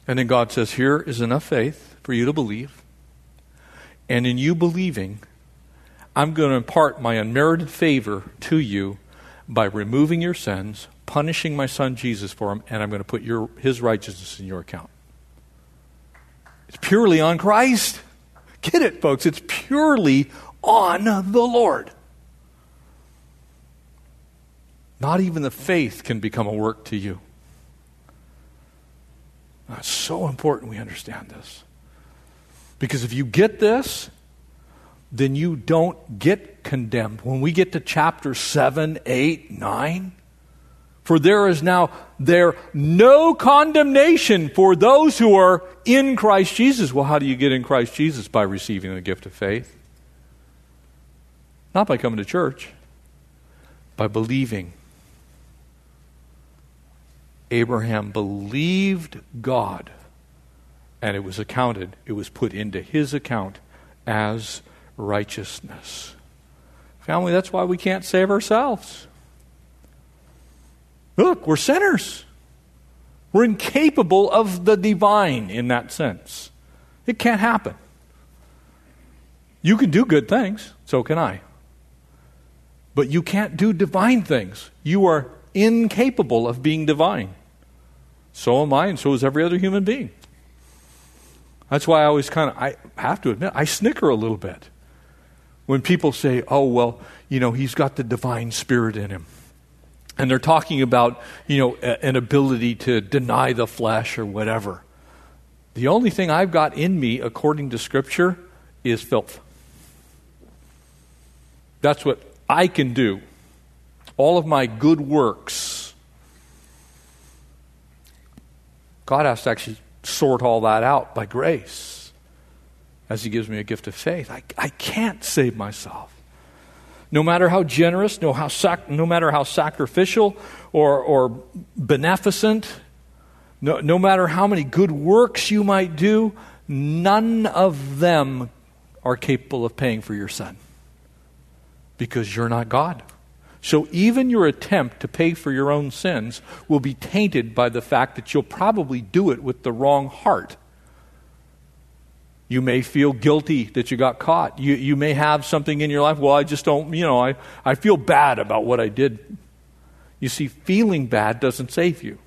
And 0.07 0.19
then 0.19 0.27
God 0.27 0.53
says, 0.53 0.73
Here 0.73 0.99
is 0.99 1.21
enough 1.21 1.45
faith 1.45 1.97
for 2.03 2.13
you 2.13 2.25
to 2.25 2.33
believe. 2.33 2.83
And 4.09 4.27
in 4.27 4.37
you 4.37 4.55
believing, 4.55 5.21
I'm 6.15 6.35
going 6.35 6.51
to 6.51 6.57
impart 6.57 7.01
my 7.01 7.15
unmerited 7.15 7.71
favor 7.71 8.25
to 8.41 8.59
you 8.59 8.99
by 9.49 9.65
removing 9.65 10.21
your 10.21 10.35
sins, 10.35 10.89
punishing 11.07 11.57
my 11.57 11.67
son 11.67 11.97
Jesus 11.97 12.33
for 12.33 12.53
him, 12.53 12.63
and 12.69 12.83
I'm 12.83 12.91
going 12.91 13.01
to 13.01 13.07
put 13.07 13.23
your, 13.23 13.49
his 13.59 13.81
righteousness 13.81 14.41
in 14.41 14.47
your 14.47 14.61
account. 14.61 14.91
It's 16.69 16.79
purely 16.81 17.21
on 17.21 17.39
Christ. 17.39 18.01
Get 18.63 18.83
it, 18.83 19.01
folks? 19.01 19.27
It's 19.27 19.43
purely 19.47 20.31
on 20.63 21.05
the 21.05 21.43
Lord. 21.43 21.91
Not 25.01 25.21
even 25.21 25.43
the 25.43 25.51
faith 25.51 26.03
can 26.03 26.21
become 26.21 26.47
a 26.47 26.53
work 26.53 26.85
to 26.87 26.97
you. 26.97 27.21
It's 29.69 29.89
so 29.89 30.29
important 30.29 30.71
we 30.71 30.79
understand 30.79 31.29
this. 31.29 31.63
Because 32.79 33.05
if 33.05 33.13
you 33.13 33.25
get 33.25 33.61
this, 33.61 34.11
then 35.13 35.37
you 35.37 35.57
don't 35.57 36.19
get 36.19 36.65
condemned. 36.65 37.21
When 37.23 37.41
we 37.41 37.53
get 37.53 37.73
to 37.73 37.81
chapter 37.81 38.35
7, 38.35 38.99
8, 39.07 39.51
9, 39.51 40.13
for 41.05 41.19
there 41.19 41.47
is 41.47 41.63
now 41.63 41.91
there 42.19 42.57
no 42.73 43.35
condemnation 43.35 44.49
for 44.49 44.75
those 44.75 45.19
who 45.19 45.35
are 45.35 45.63
in 45.85 46.17
Christ 46.17 46.55
Jesus. 46.55 46.93
Well, 46.93 47.05
how 47.05 47.19
do 47.19 47.27
you 47.27 47.37
get 47.37 47.53
in 47.53 47.63
Christ 47.63 47.95
Jesus? 47.95 48.27
By 48.27 48.43
receiving 48.43 48.95
the 48.95 49.01
gift 49.01 49.27
of 49.27 49.33
faith. 49.33 49.77
Not 51.75 51.87
by 51.87 51.99
coming 51.99 52.17
to 52.17 52.25
church, 52.25 52.71
by 53.97 54.07
believing. 54.07 54.73
Abraham 57.51 58.11
believed 58.11 59.21
God, 59.43 59.91
and 61.03 61.17
it 61.17 61.21
was 61.21 61.39
accounted, 61.39 61.97
it 62.07 62.13
was 62.13 62.29
put 62.29 62.55
into 62.55 62.81
his 62.81 63.13
account 63.13 63.59
as 64.07 64.63
righteousness. 64.97 66.15
Family, 67.01 67.33
that's 67.33 67.53
why 67.53 67.65
we 67.65 67.77
can't 67.77 68.05
save 68.05 68.31
ourselves. 68.31 69.07
Look, 71.17 71.47
we're 71.47 71.57
sinners. 71.57 72.25
We're 73.33 73.45
incapable 73.45 74.31
of 74.31 74.65
the 74.65 74.77
divine 74.77 75.51
in 75.51 75.69
that 75.69 75.93
sense. 75.93 76.51
It 77.07 77.19
can't 77.19 77.41
happen. 77.41 77.75
You 79.63 79.77
can 79.77 79.91
do 79.91 80.05
good 80.05 80.29
things, 80.29 80.73
so 80.85 81.03
can 81.03 81.19
I. 81.19 81.41
But 82.95 83.09
you 83.09 83.23
can't 83.23 83.57
do 83.57 83.73
divine 83.73 84.23
things. 84.23 84.71
You 84.83 85.07
are 85.07 85.31
incapable 85.53 86.47
of 86.47 86.63
being 86.63 86.87
divine. 86.87 87.35
So 88.33 88.63
am 88.63 88.73
I, 88.73 88.87
and 88.87 88.99
so 88.99 89.13
is 89.15 89.25
every 89.25 89.43
other 89.43 89.59
human 89.59 89.85
being. 89.85 90.11
That's 91.71 91.89
why 91.89 92.03
I 92.03 92.05
always 92.07 92.29
kind 92.31 92.51
of, 92.51 92.57
I 92.57 92.77
have 92.97 93.21
to 93.23 93.31
admit, 93.31 93.53
I 93.55 93.65
snicker 93.65 94.09
a 94.09 94.15
little 94.15 94.37
bit 94.37 94.69
when 95.67 95.81
people 95.81 96.13
say, 96.13 96.43
oh, 96.49 96.67
well, 96.67 97.01
you 97.29 97.41
know, 97.41 97.53
he's 97.53 97.75
got 97.75 97.97
the 97.97 98.05
divine 98.05 98.51
spirit 98.51 98.97
in 98.97 99.11
him 99.11 99.27
and 100.19 100.31
they're 100.31 100.39
talking 100.39 100.83
about 100.83 101.21
you 101.47 101.59
know 101.59 101.77
an 101.77 102.17
ability 102.17 102.75
to 102.75 103.01
deny 103.01 103.53
the 103.53 103.67
flesh 103.67 104.19
or 104.19 104.27
whatever. 104.27 104.83
The 105.75 105.89
only 105.89 106.11
thing 106.11 106.31
i've 106.31 106.51
got 106.51 106.77
in 106.77 106.99
me 106.99 107.21
according 107.21 107.71
to 107.71 107.79
scripture 107.79 108.39
is 108.83 109.03
filth. 109.03 109.41
That's 111.81 112.05
what 112.05 112.21
i 112.49 112.67
can 112.69 112.95
do. 112.95 113.21
All 114.17 114.39
of 114.39 114.47
my 114.47 114.67
good 114.67 115.01
works. 115.01 115.93
God 119.07 119.27
has 119.27 119.43
to 119.43 119.51
actually 119.51 119.77
sort 120.03 120.43
all 120.43 120.63
that 120.63 120.83
out 120.83 121.15
by 121.15 121.27
grace 121.27 122.13
as 123.11 123.23
he 123.23 123.31
gives 123.31 123.49
me 123.49 123.59
a 123.59 123.65
gift 123.65 123.87
of 123.87 123.95
faith. 123.95 124.31
I, 124.31 124.43
I 124.57 124.69
can't 124.71 125.23
save 125.23 125.57
myself 125.57 126.14
no 127.15 127.23
matter 127.23 127.49
how 127.49 127.63
generous, 127.63 128.21
no, 128.21 128.33
how 128.33 128.49
sac- 128.49 128.91
no 128.91 129.07
matter 129.07 129.31
how 129.31 129.45
sacrificial 129.45 130.37
or, 130.73 130.99
or 130.99 131.45
beneficent, 131.77 132.81
no, 133.61 133.79
no 133.79 134.01
matter 134.01 134.27
how 134.27 134.49
many 134.49 134.65
good 134.65 134.91
works 134.91 135.49
you 135.49 135.63
might 135.63 135.95
do, 135.95 136.33
none 136.67 137.47
of 137.47 138.01
them 138.01 138.51
are 139.05 139.17
capable 139.17 139.65
of 139.65 139.77
paying 139.77 140.01
for 140.01 140.13
your 140.13 140.27
sin 140.27 140.57
because 141.99 142.35
you're 142.35 142.49
not 142.49 142.69
God. 142.69 143.01
So 143.63 143.87
even 143.93 144.29
your 144.29 144.49
attempt 144.49 144.99
to 144.99 145.07
pay 145.07 145.35
for 145.35 145.53
your 145.53 145.71
own 145.71 145.93
sins 145.93 146.43
will 146.67 146.81
be 146.81 146.95
tainted 146.95 147.55
by 147.55 147.69
the 147.69 147.81
fact 147.81 148.17
that 148.17 148.35
you'll 148.35 148.43
probably 148.43 149.01
do 149.01 149.31
it 149.31 149.41
with 149.41 149.63
the 149.63 149.71
wrong 149.71 150.09
heart. 150.09 150.57
You 152.49 152.61
may 152.61 152.83
feel 152.83 153.13
guilty 153.13 153.65
that 153.65 153.91
you 153.91 153.97
got 153.97 154.19
caught. 154.19 154.59
You, 154.59 154.75
you 154.75 154.97
may 154.97 155.15
have 155.15 155.45
something 155.45 155.81
in 155.81 155.91
your 155.91 156.03
life, 156.03 156.19
well, 156.19 156.35
I 156.35 156.45
just 156.45 156.65
don't, 156.65 156.93
you 156.93 157.05
know, 157.05 157.19
I, 157.19 157.37
I 157.65 157.75
feel 157.75 157.97
bad 157.97 158.39
about 158.39 158.65
what 158.65 158.81
I 158.81 158.89
did. 158.89 159.37
You 160.21 160.29
see, 160.29 160.49
feeling 160.49 161.07
bad 161.07 161.41
doesn't 161.41 161.73
save 161.73 162.03
you. 162.03 162.19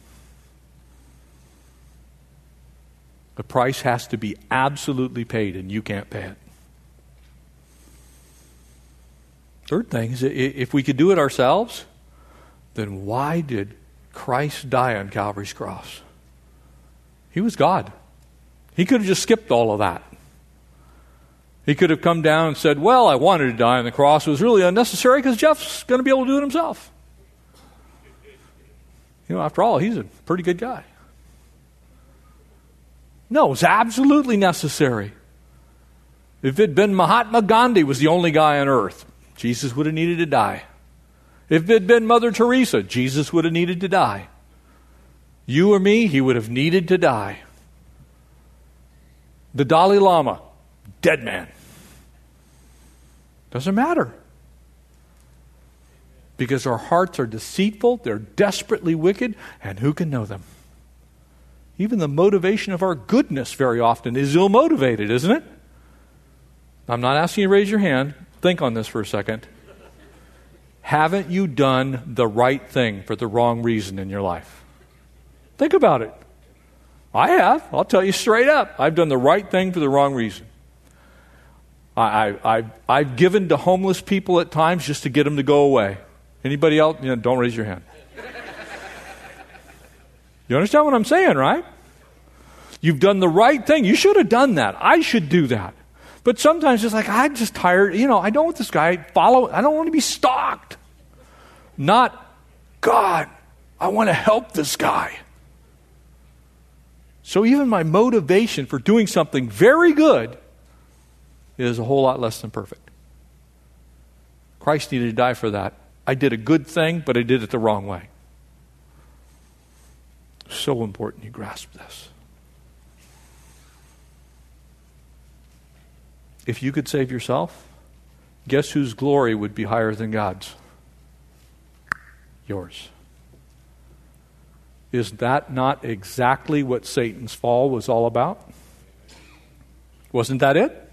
The 3.36 3.44
price 3.44 3.82
has 3.82 4.08
to 4.08 4.18
be 4.18 4.36
absolutely 4.50 5.24
paid, 5.24 5.56
and 5.56 5.72
you 5.72 5.84
can't 5.84 6.10
pay 6.10 6.24
it. 6.24 6.38
Third 9.68 9.90
thing 9.90 10.14
is 10.14 10.24
if 10.24 10.74
we 10.74 10.82
could 10.82 10.98
do 10.98 11.12
it 11.12 11.20
ourselves, 11.20 11.86
then 12.74 13.06
why 13.06 13.42
did 13.42 13.76
Christ 14.14 14.70
die 14.70 14.96
on 14.96 15.10
Calvary's 15.10 15.54
cross? 15.54 16.02
He 17.30 17.42
was 17.42 17.56
God. 17.56 17.92
He 18.78 18.86
could 18.86 19.02
have 19.02 19.08
just 19.08 19.24
skipped 19.24 19.50
all 19.50 19.72
of 19.74 19.80
that. 19.80 20.04
He 21.66 21.74
could 21.74 21.90
have 21.90 22.00
come 22.00 22.22
down 22.22 22.50
and 22.50 22.56
said, 22.56 22.80
Well, 22.80 23.08
I 23.08 23.16
wanted 23.16 23.48
to 23.48 23.58
die 23.58 23.80
on 23.80 23.86
the 23.86 23.92
cross. 23.92 24.28
It 24.28 24.30
was 24.30 24.42
really 24.42 24.62
unnecessary 24.62 25.20
because 25.20 25.36
Jeff's 25.36 25.84
going 25.84 26.00
to 26.00 26.04
be 26.04 26.12
able 26.12 26.26
to 26.26 26.32
do 26.32 26.38
it 26.38 26.42
himself. 26.42 26.92
You 29.28 29.36
know, 29.36 29.42
after 29.42 29.64
all, 29.64 29.80
he's 29.80 29.98
a 29.98 30.04
pretty 30.04 30.44
good 30.44 30.60
guy. 30.60 30.86
No, 33.32 33.52
it's 33.52 33.64
absolutely 33.64 34.38
necessary. 34.38 35.12
If 36.44 36.60
it 36.60 36.70
had 36.70 36.76
been 36.76 36.94
Mahatma 36.94 37.42
Gandhi 37.42 37.84
was 37.84 37.98
the 37.98 38.08
only 38.08 38.30
guy 38.32 38.60
on 38.60 38.68
earth, 38.68 39.06
Jesus 39.36 39.76
would 39.76 39.88
have 39.88 39.96
needed 39.96 40.20
to 40.20 40.28
die. 40.28 40.64
If 41.50 41.64
it 41.64 41.74
had 41.74 41.88
been 41.88 42.06
Mother 42.06 42.32
Teresa, 42.32 42.84
Jesus 42.84 43.34
would 43.34 43.44
have 43.44 43.54
needed 43.54 43.82
to 43.82 43.88
die. 43.88 44.30
You 45.48 45.74
or 45.74 45.80
me, 45.80 46.06
he 46.06 46.22
would 46.22 46.36
have 46.36 46.50
needed 46.50 46.88
to 46.90 46.98
die. 47.00 47.40
The 49.58 49.66
Dalai 49.66 49.98
Lama, 49.98 50.40
dead 51.02 51.24
man. 51.24 51.48
Doesn't 53.50 53.74
matter. 53.74 54.14
Because 56.38 56.68
our 56.68 56.78
hearts 56.78 57.18
are 57.18 57.26
deceitful, 57.26 57.98
they're 58.04 58.20
desperately 58.20 58.94
wicked, 58.94 59.34
and 59.64 59.80
who 59.80 59.96
can 59.96 60.12
know 60.12 60.26
them? 60.26 60.44
Even 61.80 61.98
the 61.98 62.08
motivation 62.08 62.72
of 62.72 62.84
our 62.84 62.94
goodness 62.94 63.52
very 63.54 63.80
often 63.80 64.16
is 64.16 64.36
ill 64.36 64.48
motivated, 64.48 65.10
isn't 65.10 65.32
it? 65.32 65.44
I'm 66.88 67.02
not 67.02 67.18
asking 67.18 67.42
you 67.42 67.48
to 67.48 67.52
raise 67.52 67.72
your 67.72 67.80
hand. 67.80 68.14
Think 68.42 68.62
on 68.62 68.76
this 68.76 68.86
for 68.86 69.02
a 69.02 69.08
second. 69.08 69.48
Haven't 70.82 71.32
you 71.32 71.48
done 71.48 72.04
the 72.06 72.28
right 72.28 72.62
thing 72.70 73.02
for 73.02 73.16
the 73.16 73.26
wrong 73.26 73.64
reason 73.64 73.98
in 73.98 74.12
your 74.12 74.22
life? 74.22 74.64
Think 75.58 75.74
about 75.74 76.04
it. 76.04 76.14
I 77.18 77.30
have. 77.30 77.68
I'll 77.74 77.84
tell 77.84 78.04
you 78.04 78.12
straight 78.12 78.48
up. 78.48 78.76
I've 78.78 78.94
done 78.94 79.10
the 79.10 79.18
right 79.18 79.50
thing 79.50 79.72
for 79.72 79.80
the 79.80 79.90
wrong 79.90 80.14
reason. 80.14 80.46
I, 81.98 82.64
I've 82.88 83.16
given 83.16 83.50
to 83.50 83.58
homeless 83.58 84.02
people 84.02 84.40
at 84.40 84.52
times 84.52 84.86
just 84.86 85.02
to 85.02 85.10
get 85.10 85.24
them 85.24 85.38
to 85.38 85.44
go 85.44 85.62
away. 85.62 85.98
Anybody 86.44 86.78
else? 86.78 86.98
You 87.02 87.08
know, 87.08 87.16
don't 87.16 87.40
raise 87.40 87.58
your 87.58 87.66
hand. 87.66 87.82
You 90.48 90.58
understand 90.58 90.86
what 90.86 90.94
I'm 90.94 91.06
saying, 91.06 91.38
right? 91.38 91.66
You've 92.82 93.00
done 93.00 93.20
the 93.20 93.28
right 93.28 93.66
thing. 93.66 93.84
You 93.84 93.96
should 93.96 94.16
have 94.16 94.30
done 94.30 94.56
that. 94.56 94.78
I 94.80 95.02
should 95.02 95.28
do 95.28 95.48
that. 95.48 95.74
But 96.24 96.38
sometimes 96.38 96.84
it's 96.84 96.94
like, 96.94 97.10
I'm 97.10 97.34
just 97.34 97.56
tired. 97.56 97.96
You 97.96 98.08
know, 98.08 98.20
I 98.20 98.30
don't 98.30 98.46
want 98.46 98.58
this 98.58 98.70
guy 98.70 98.98
follow. 98.98 99.50
I 99.50 99.62
don't 99.62 99.76
want 99.76 99.88
to 99.88 99.92
be 99.92 100.02
stalked. 100.02 100.78
Not, 101.78 102.32
God, 102.80 103.28
I 103.80 103.88
want 103.88 104.10
to 104.10 104.14
help 104.14 104.52
this 104.52 104.76
guy. 104.76 105.18
So 107.28 107.44
even 107.44 107.68
my 107.68 107.84
motivation 107.84 108.68
for 108.68 108.80
doing 108.80 109.06
something 109.06 109.50
very 109.50 109.92
good 109.92 110.38
is 111.58 111.78
a 111.78 111.84
whole 111.84 112.04
lot 112.04 112.22
less 112.22 112.40
than 112.40 112.52
perfect. 112.52 112.90
Christ 114.62 114.94
needed 114.94 115.08
to 115.08 115.12
die 115.12 115.34
for 115.34 115.50
that. 115.50 115.74
I 116.08 116.14
did 116.14 116.32
a 116.32 116.38
good 116.38 116.66
thing, 116.66 117.04
but 117.06 117.18
I 117.18 117.24
did 117.24 117.44
it 117.44 117.50
the 117.50 117.60
wrong 117.60 117.86
way. 117.86 118.08
So 120.50 120.86
important 120.86 121.26
you 121.26 121.30
grasp 121.30 121.74
this. 121.74 122.08
If 126.46 126.64
you 126.64 126.72
could 126.72 126.88
save 126.88 127.12
yourself, 127.12 127.68
guess 128.48 128.72
whose 128.72 128.94
glory 128.94 129.36
would 129.36 129.54
be 129.54 129.66
higher 129.66 129.94
than 129.94 130.12
God's? 130.12 130.56
Yours. 132.48 132.88
Is 134.92 135.12
that 135.14 135.52
not 135.52 135.84
exactly 135.84 136.64
what 136.64 136.86
Satan's 136.86 137.34
fall 137.34 137.70
was 137.70 137.90
all 137.90 138.06
about? 138.06 138.50
Wasn't 140.12 140.40
that 140.40 140.56
it? 140.56 140.84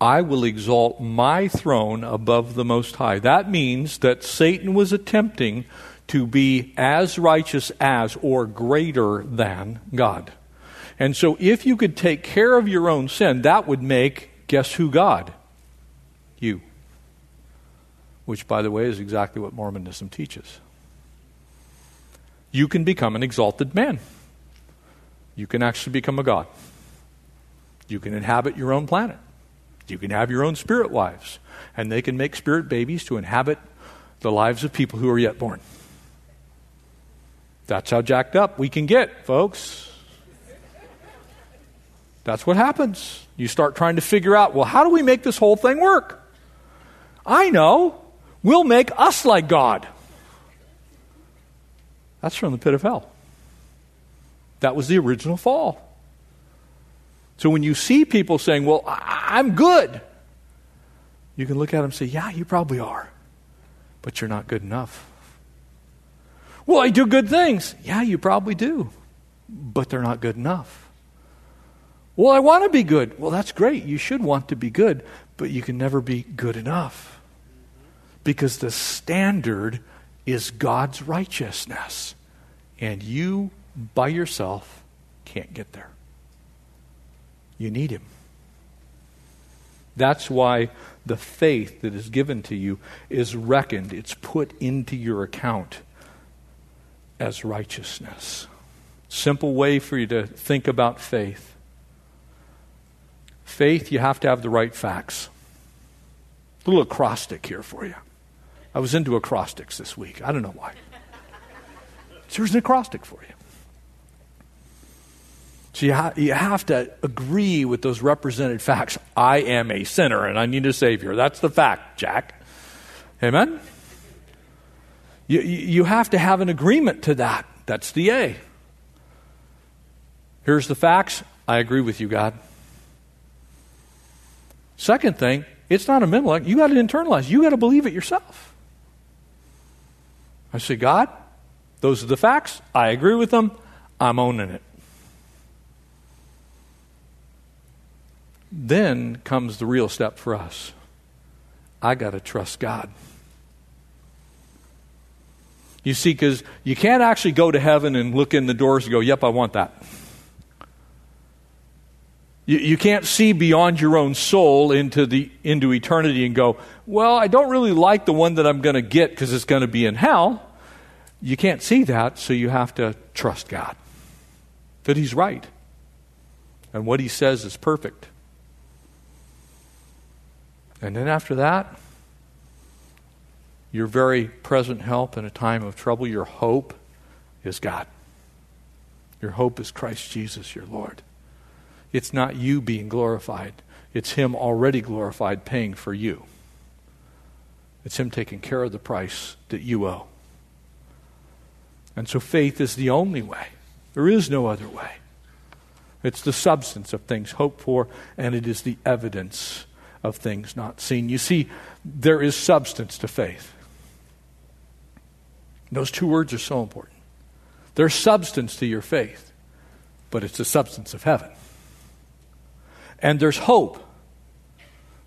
I 0.00 0.20
will 0.22 0.44
exalt 0.44 1.00
my 1.00 1.48
throne 1.48 2.02
above 2.02 2.54
the 2.54 2.64
Most 2.64 2.96
High. 2.96 3.20
That 3.20 3.50
means 3.50 3.98
that 3.98 4.24
Satan 4.24 4.74
was 4.74 4.92
attempting 4.92 5.64
to 6.08 6.26
be 6.26 6.74
as 6.76 7.18
righteous 7.18 7.70
as 7.80 8.18
or 8.20 8.46
greater 8.46 9.22
than 9.24 9.80
God. 9.94 10.32
And 10.98 11.16
so, 11.16 11.36
if 11.40 11.64
you 11.64 11.76
could 11.76 11.96
take 11.96 12.22
care 12.22 12.56
of 12.56 12.68
your 12.68 12.88
own 12.88 13.08
sin, 13.08 13.42
that 13.42 13.66
would 13.66 13.82
make, 13.82 14.46
guess 14.46 14.74
who 14.74 14.90
God? 14.90 15.32
You. 16.38 16.60
Which, 18.26 18.46
by 18.46 18.62
the 18.62 18.70
way, 18.70 18.84
is 18.86 19.00
exactly 19.00 19.40
what 19.40 19.52
Mormonism 19.52 20.08
teaches. 20.08 20.60
You 22.54 22.68
can 22.68 22.84
become 22.84 23.16
an 23.16 23.24
exalted 23.24 23.74
man, 23.74 23.98
you 25.34 25.48
can 25.48 25.60
actually 25.60 25.90
become 25.90 26.20
a 26.20 26.22
God. 26.22 26.46
You 27.88 27.98
can 27.98 28.14
inhabit 28.14 28.56
your 28.56 28.72
own 28.72 28.86
planet. 28.86 29.18
You 29.88 29.98
can 29.98 30.10
have 30.10 30.30
your 30.30 30.44
own 30.44 30.54
spirit 30.54 30.92
wives, 30.92 31.40
and 31.76 31.90
they 31.90 32.00
can 32.00 32.16
make 32.16 32.36
spirit 32.36 32.68
babies 32.68 33.04
to 33.06 33.16
inhabit 33.16 33.58
the 34.20 34.30
lives 34.30 34.62
of 34.62 34.72
people 34.72 35.00
who 35.00 35.10
are 35.10 35.18
yet 35.18 35.36
born. 35.36 35.58
That's 37.66 37.90
how 37.90 38.02
jacked 38.02 38.36
up 38.36 38.56
we 38.56 38.68
can 38.68 38.86
get, 38.86 39.26
folks. 39.26 39.90
That's 42.22 42.46
what 42.46 42.56
happens. 42.56 43.26
You 43.36 43.48
start 43.48 43.74
trying 43.74 43.96
to 43.96 44.02
figure 44.02 44.36
out, 44.36 44.54
well, 44.54 44.64
how 44.64 44.84
do 44.84 44.90
we 44.90 45.02
make 45.02 45.24
this 45.24 45.38
whole 45.38 45.56
thing 45.56 45.80
work? 45.80 46.22
I 47.26 47.50
know. 47.50 48.00
We'll 48.44 48.64
make 48.64 48.92
us 48.96 49.24
like 49.24 49.48
God. 49.48 49.88
That's 52.24 52.36
from 52.36 52.52
the 52.52 52.58
pit 52.58 52.72
of 52.72 52.80
hell. 52.80 53.06
That 54.60 54.74
was 54.74 54.88
the 54.88 54.98
original 54.98 55.36
fall. 55.36 55.94
So 57.36 57.50
when 57.50 57.62
you 57.62 57.74
see 57.74 58.06
people 58.06 58.38
saying, 58.38 58.64
Well, 58.64 58.82
I'm 58.86 59.54
good, 59.54 60.00
you 61.36 61.44
can 61.44 61.58
look 61.58 61.74
at 61.74 61.76
them 61.76 61.84
and 61.84 61.92
say, 61.92 62.06
Yeah, 62.06 62.30
you 62.30 62.46
probably 62.46 62.78
are, 62.78 63.10
but 64.00 64.22
you're 64.22 64.28
not 64.28 64.46
good 64.46 64.62
enough. 64.62 65.06
Well, 66.64 66.80
I 66.80 66.88
do 66.88 67.06
good 67.06 67.28
things. 67.28 67.74
Yeah, 67.84 68.00
you 68.00 68.16
probably 68.16 68.54
do, 68.54 68.88
but 69.50 69.90
they're 69.90 70.00
not 70.00 70.22
good 70.22 70.36
enough. 70.36 70.88
Well, 72.16 72.32
I 72.32 72.38
want 72.38 72.64
to 72.64 72.70
be 72.70 72.84
good. 72.84 73.18
Well, 73.18 73.30
that's 73.30 73.52
great. 73.52 73.84
You 73.84 73.98
should 73.98 74.22
want 74.22 74.48
to 74.48 74.56
be 74.56 74.70
good, 74.70 75.04
but 75.36 75.50
you 75.50 75.60
can 75.60 75.76
never 75.76 76.00
be 76.00 76.22
good 76.22 76.56
enough 76.56 77.20
because 78.22 78.60
the 78.60 78.70
standard 78.70 79.80
is 80.26 80.50
God's 80.50 81.02
righteousness, 81.02 82.14
and 82.80 83.02
you 83.02 83.50
by 83.94 84.08
yourself 84.08 84.82
can't 85.24 85.52
get 85.52 85.72
there. 85.72 85.90
You 87.58 87.70
need 87.70 87.90
Him. 87.90 88.02
That's 89.96 90.28
why 90.28 90.70
the 91.06 91.16
faith 91.16 91.82
that 91.82 91.94
is 91.94 92.08
given 92.10 92.42
to 92.44 92.56
you 92.56 92.78
is 93.08 93.36
reckoned, 93.36 93.92
it's 93.92 94.14
put 94.14 94.52
into 94.60 94.96
your 94.96 95.22
account 95.22 95.80
as 97.20 97.44
righteousness. 97.44 98.46
Simple 99.08 99.54
way 99.54 99.78
for 99.78 99.96
you 99.96 100.06
to 100.08 100.26
think 100.26 100.66
about 100.66 101.00
faith. 101.00 101.54
Faith, 103.44 103.92
you 103.92 104.00
have 104.00 104.18
to 104.20 104.28
have 104.28 104.42
the 104.42 104.50
right 104.50 104.74
facts. 104.74 105.28
A 106.66 106.70
little 106.70 106.82
acrostic 106.82 107.46
here 107.46 107.62
for 107.62 107.86
you. 107.86 107.94
I 108.74 108.80
was 108.80 108.94
into 108.94 109.14
acrostics 109.16 109.78
this 109.78 109.96
week. 109.96 110.22
I 110.22 110.32
don't 110.32 110.42
know 110.42 110.54
why. 110.56 110.72
So 112.28 112.38
here's 112.38 112.50
an 112.52 112.58
acrostic 112.58 113.04
for 113.04 113.20
you. 113.22 113.34
So 115.74 115.86
you, 115.86 115.92
ha- 115.92 116.12
you 116.16 116.32
have 116.32 116.66
to 116.66 116.90
agree 117.02 117.64
with 117.64 117.82
those 117.82 118.00
represented 118.00 118.62
facts. 118.62 118.98
I 119.16 119.38
am 119.38 119.70
a 119.70 119.84
sinner 119.84 120.26
and 120.26 120.38
I 120.38 120.46
need 120.46 120.66
a 120.66 120.72
Savior. 120.72 121.14
That's 121.16 121.40
the 121.40 121.50
fact, 121.50 121.98
Jack. 121.98 122.40
Amen? 123.22 123.60
You, 125.26 125.40
you 125.40 125.84
have 125.84 126.10
to 126.10 126.18
have 126.18 126.40
an 126.40 126.48
agreement 126.48 127.04
to 127.04 127.14
that. 127.16 127.46
That's 127.66 127.92
the 127.92 128.10
A. 128.10 128.36
Here's 130.44 130.68
the 130.68 130.74
facts. 130.74 131.22
I 131.48 131.58
agree 131.58 131.80
with 131.80 132.00
you, 132.00 132.08
God. 132.08 132.34
Second 134.76 135.18
thing, 135.18 135.44
it's 135.68 135.88
not 135.88 136.02
a 136.02 136.06
act. 136.06 136.46
You 136.46 136.56
got 136.56 136.68
to 136.68 136.74
internalize. 136.74 137.28
You 137.28 137.42
got 137.42 137.50
to 137.50 137.56
believe 137.56 137.86
it 137.86 137.92
yourself. 137.92 138.53
I 140.54 140.58
say, 140.58 140.76
God, 140.76 141.08
those 141.80 142.04
are 142.04 142.06
the 142.06 142.16
facts. 142.16 142.62
I 142.72 142.90
agree 142.90 143.16
with 143.16 143.30
them. 143.30 143.50
I'm 144.00 144.20
owning 144.20 144.50
it. 144.50 144.62
Then 148.52 149.16
comes 149.24 149.58
the 149.58 149.66
real 149.66 149.88
step 149.88 150.16
for 150.16 150.32
us. 150.36 150.72
I 151.82 151.96
got 151.96 152.10
to 152.10 152.20
trust 152.20 152.60
God. 152.60 152.88
You 155.82 155.92
see, 155.92 156.12
because 156.12 156.44
you 156.62 156.76
can't 156.76 157.02
actually 157.02 157.32
go 157.32 157.50
to 157.50 157.58
heaven 157.58 157.96
and 157.96 158.14
look 158.14 158.32
in 158.32 158.46
the 158.46 158.54
doors 158.54 158.84
and 158.84 158.92
go, 158.92 159.00
Yep, 159.00 159.24
I 159.24 159.28
want 159.28 159.54
that. 159.54 159.74
You, 162.46 162.58
you 162.58 162.76
can't 162.76 163.04
see 163.04 163.32
beyond 163.32 163.80
your 163.80 163.96
own 163.96 164.14
soul 164.14 164.72
into, 164.72 165.06
the, 165.06 165.30
into 165.42 165.72
eternity 165.72 166.26
and 166.26 166.34
go, 166.34 166.58
Well, 166.86 167.14
I 167.16 167.26
don't 167.26 167.48
really 167.48 167.72
like 167.72 168.04
the 168.04 168.12
one 168.12 168.34
that 168.34 168.46
I'm 168.46 168.60
going 168.60 168.74
to 168.74 168.82
get 168.82 169.10
because 169.10 169.32
it's 169.32 169.44
going 169.44 169.62
to 169.62 169.68
be 169.68 169.86
in 169.86 169.94
hell. 169.94 170.42
You 171.22 171.36
can't 171.36 171.62
see 171.62 171.84
that, 171.84 172.18
so 172.18 172.34
you 172.34 172.50
have 172.50 172.74
to 172.74 172.94
trust 173.14 173.48
God 173.48 173.76
that 174.84 174.96
He's 174.96 175.14
right. 175.14 175.46
And 176.72 176.84
what 176.86 177.00
He 177.00 177.08
says 177.08 177.44
is 177.44 177.56
perfect. 177.56 178.08
And 180.82 180.94
then 180.94 181.08
after 181.08 181.34
that, 181.36 181.78
your 183.72 183.86
very 183.86 184.26
present 184.26 184.82
help 184.82 185.16
in 185.16 185.24
a 185.24 185.30
time 185.30 185.64
of 185.64 185.76
trouble, 185.76 186.06
your 186.06 186.24
hope 186.24 186.74
is 187.42 187.58
God. 187.58 187.86
Your 189.22 189.32
hope 189.32 189.58
is 189.58 189.70
Christ 189.70 190.10
Jesus, 190.10 190.54
your 190.54 190.66
Lord. 190.66 191.00
It's 191.94 192.12
not 192.12 192.34
you 192.34 192.60
being 192.60 192.88
glorified, 192.88 193.54
it's 193.94 194.12
Him 194.12 194.34
already 194.34 194.80
glorified 194.80 195.44
paying 195.44 195.74
for 195.74 195.94
you. 195.94 196.24
It's 197.84 198.00
Him 198.00 198.10
taking 198.10 198.40
care 198.40 198.64
of 198.64 198.72
the 198.72 198.80
price 198.80 199.36
that 199.50 199.62
you 199.62 199.86
owe. 199.86 200.06
And 201.94 202.08
so 202.08 202.18
faith 202.18 202.60
is 202.60 202.74
the 202.74 202.90
only 202.90 203.22
way. 203.22 203.46
There 203.94 204.08
is 204.08 204.28
no 204.28 204.48
other 204.48 204.68
way. 204.68 204.96
It's 206.02 206.20
the 206.20 206.32
substance 206.32 206.92
of 206.92 207.02
things 207.02 207.30
hoped 207.30 207.60
for, 207.60 207.86
and 208.18 208.34
it 208.34 208.48
is 208.48 208.62
the 208.62 208.76
evidence 208.84 209.64
of 210.02 210.16
things 210.16 210.56
not 210.56 210.80
seen. 210.80 211.08
You 211.08 211.18
see, 211.18 211.48
there 211.84 212.20
is 212.20 212.34
substance 212.34 212.98
to 212.98 213.08
faith. 213.08 213.52
Those 215.70 215.92
two 215.92 216.08
words 216.08 216.32
are 216.32 216.38
so 216.38 216.60
important. 216.60 216.96
There's 217.76 217.94
substance 217.94 218.56
to 218.56 218.66
your 218.66 218.82
faith, 218.82 219.30
but 220.10 220.24
it's 220.24 220.38
the 220.38 220.44
substance 220.44 220.92
of 220.92 221.04
heaven. 221.04 221.30
And 223.04 223.20
there's 223.20 223.36
hope 223.36 223.84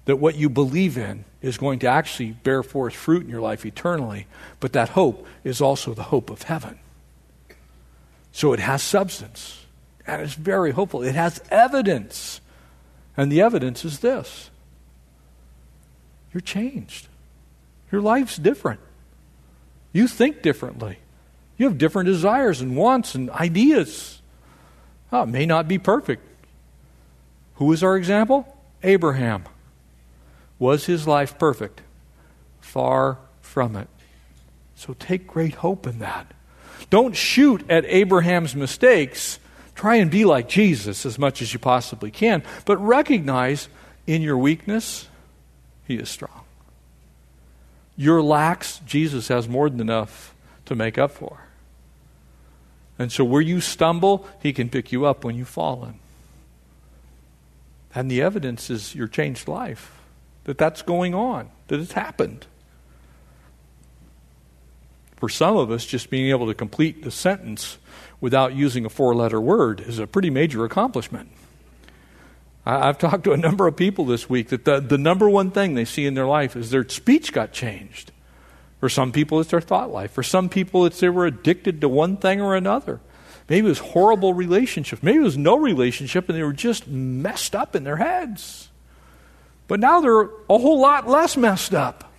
that 0.05 0.17
what 0.17 0.35
you 0.35 0.49
believe 0.49 0.99
in 0.99 1.25
is 1.41 1.57
going 1.57 1.79
to 1.79 1.87
actually 1.87 2.31
bear 2.31 2.61
forth 2.61 2.93
fruit 2.93 3.23
in 3.23 3.29
your 3.29 3.41
life 3.41 3.65
eternally, 3.65 4.27
but 4.59 4.73
that 4.73 4.89
hope 4.89 5.25
is 5.43 5.61
also 5.61 5.95
the 5.95 6.03
hope 6.03 6.29
of 6.29 6.43
heaven. 6.43 6.77
So 8.31 8.53
it 8.53 8.59
has 8.59 8.83
substance, 8.83 9.65
and 10.05 10.21
it's 10.21 10.35
very 10.35 10.71
hopeful. 10.71 11.01
It 11.01 11.15
has 11.15 11.41
evidence, 11.49 12.39
and 13.17 13.31
the 13.31 13.41
evidence 13.41 13.83
is 13.83 13.99
this 13.99 14.51
you're 16.31 16.41
changed. 16.41 17.07
Your 17.91 18.01
life's 18.01 18.37
different. 18.37 18.79
You 19.91 20.07
think 20.07 20.43
differently. 20.43 20.99
You 21.57 21.67
have 21.67 21.79
different 21.79 22.05
desires 22.05 22.61
and 22.61 22.77
wants 22.77 23.15
and 23.15 23.31
ideas. 23.31 24.21
Oh, 25.11 25.23
it 25.23 25.29
may 25.29 25.47
not 25.47 25.67
be 25.67 25.79
perfect. 25.79 26.21
Who 27.57 27.71
is 27.73 27.83
our 27.83 27.97
example? 27.97 28.57
Abraham. 28.83 29.43
Was 30.59 30.85
his 30.85 31.07
life 31.07 31.37
perfect? 31.37 31.81
Far 32.61 33.19
from 33.41 33.75
it. 33.75 33.87
So 34.75 34.95
take 34.99 35.27
great 35.27 35.55
hope 35.55 35.87
in 35.87 35.99
that. 35.99 36.33
Don't 36.89 37.15
shoot 37.15 37.63
at 37.69 37.85
Abraham's 37.85 38.55
mistakes. 38.55 39.39
Try 39.75 39.95
and 39.95 40.09
be 40.09 40.23
like 40.25 40.47
Jesus 40.47 41.05
as 41.05 41.19
much 41.19 41.41
as 41.41 41.53
you 41.53 41.59
possibly 41.59 42.11
can. 42.11 42.43
But 42.65 42.77
recognize 42.77 43.69
in 44.05 44.21
your 44.21 44.37
weakness, 44.37 45.07
he 45.85 45.95
is 45.95 46.09
strong. 46.09 46.43
Your 47.95 48.21
lacks, 48.21 48.79
Jesus 48.85 49.27
has 49.29 49.47
more 49.47 49.69
than 49.69 49.79
enough 49.79 50.35
to 50.65 50.75
make 50.75 50.97
up 50.97 51.11
for. 51.11 51.39
And 52.99 53.11
so 53.11 53.23
where 53.23 53.41
you 53.41 53.61
stumble, 53.61 54.27
he 54.41 54.53
can 54.53 54.69
pick 54.69 54.91
you 54.91 55.05
up 55.05 55.23
when 55.23 55.35
you've 55.35 55.47
fallen. 55.47 55.99
And 57.97 58.11
the 58.11 58.21
evidence 58.21 58.69
is 58.69 58.93
your 58.93 59.07
changed 59.07 59.47
life, 59.47 59.91
that 60.43 60.59
that's 60.59 60.83
going 60.83 61.15
on, 61.15 61.49
that 61.67 61.79
it's 61.79 61.93
happened. 61.93 62.45
For 65.15 65.29
some 65.29 65.57
of 65.57 65.71
us, 65.71 65.83
just 65.83 66.11
being 66.11 66.29
able 66.29 66.45
to 66.45 66.53
complete 66.53 67.01
the 67.01 67.09
sentence 67.09 67.79
without 68.21 68.53
using 68.53 68.85
a 68.85 68.89
four 68.89 69.15
letter 69.15 69.41
word 69.41 69.81
is 69.81 69.97
a 69.97 70.05
pretty 70.05 70.29
major 70.29 70.63
accomplishment. 70.63 71.31
I've 72.67 72.99
talked 72.99 73.23
to 73.23 73.31
a 73.31 73.37
number 73.37 73.65
of 73.65 73.75
people 73.75 74.05
this 74.05 74.29
week 74.29 74.49
that 74.49 74.63
the, 74.63 74.79
the 74.79 74.99
number 74.99 75.27
one 75.27 75.49
thing 75.49 75.73
they 75.73 75.83
see 75.83 76.05
in 76.05 76.13
their 76.13 76.27
life 76.27 76.55
is 76.55 76.69
their 76.69 76.87
speech 76.87 77.33
got 77.33 77.51
changed. 77.51 78.11
For 78.79 78.89
some 78.89 79.11
people, 79.11 79.39
it's 79.39 79.49
their 79.49 79.59
thought 79.59 79.91
life. 79.91 80.11
For 80.11 80.21
some 80.21 80.49
people, 80.49 80.85
it's 80.85 80.99
they 80.99 81.09
were 81.09 81.25
addicted 81.25 81.81
to 81.81 81.89
one 81.89 82.17
thing 82.17 82.41
or 82.41 82.55
another. 82.55 82.99
Maybe 83.49 83.67
it 83.67 83.69
was 83.69 83.79
horrible 83.79 84.33
relationships. 84.33 85.01
Maybe 85.01 85.19
it 85.19 85.23
was 85.23 85.37
no 85.37 85.57
relationship 85.57 86.27
and 86.27 86.37
they 86.37 86.43
were 86.43 86.53
just 86.53 86.87
messed 86.87 87.55
up 87.55 87.75
in 87.75 87.83
their 87.83 87.97
heads. 87.97 88.69
But 89.67 89.79
now 89.79 90.01
they're 90.01 90.21
a 90.21 90.57
whole 90.57 90.79
lot 90.79 91.07
less 91.07 91.37
messed 91.37 91.73
up. 91.73 92.11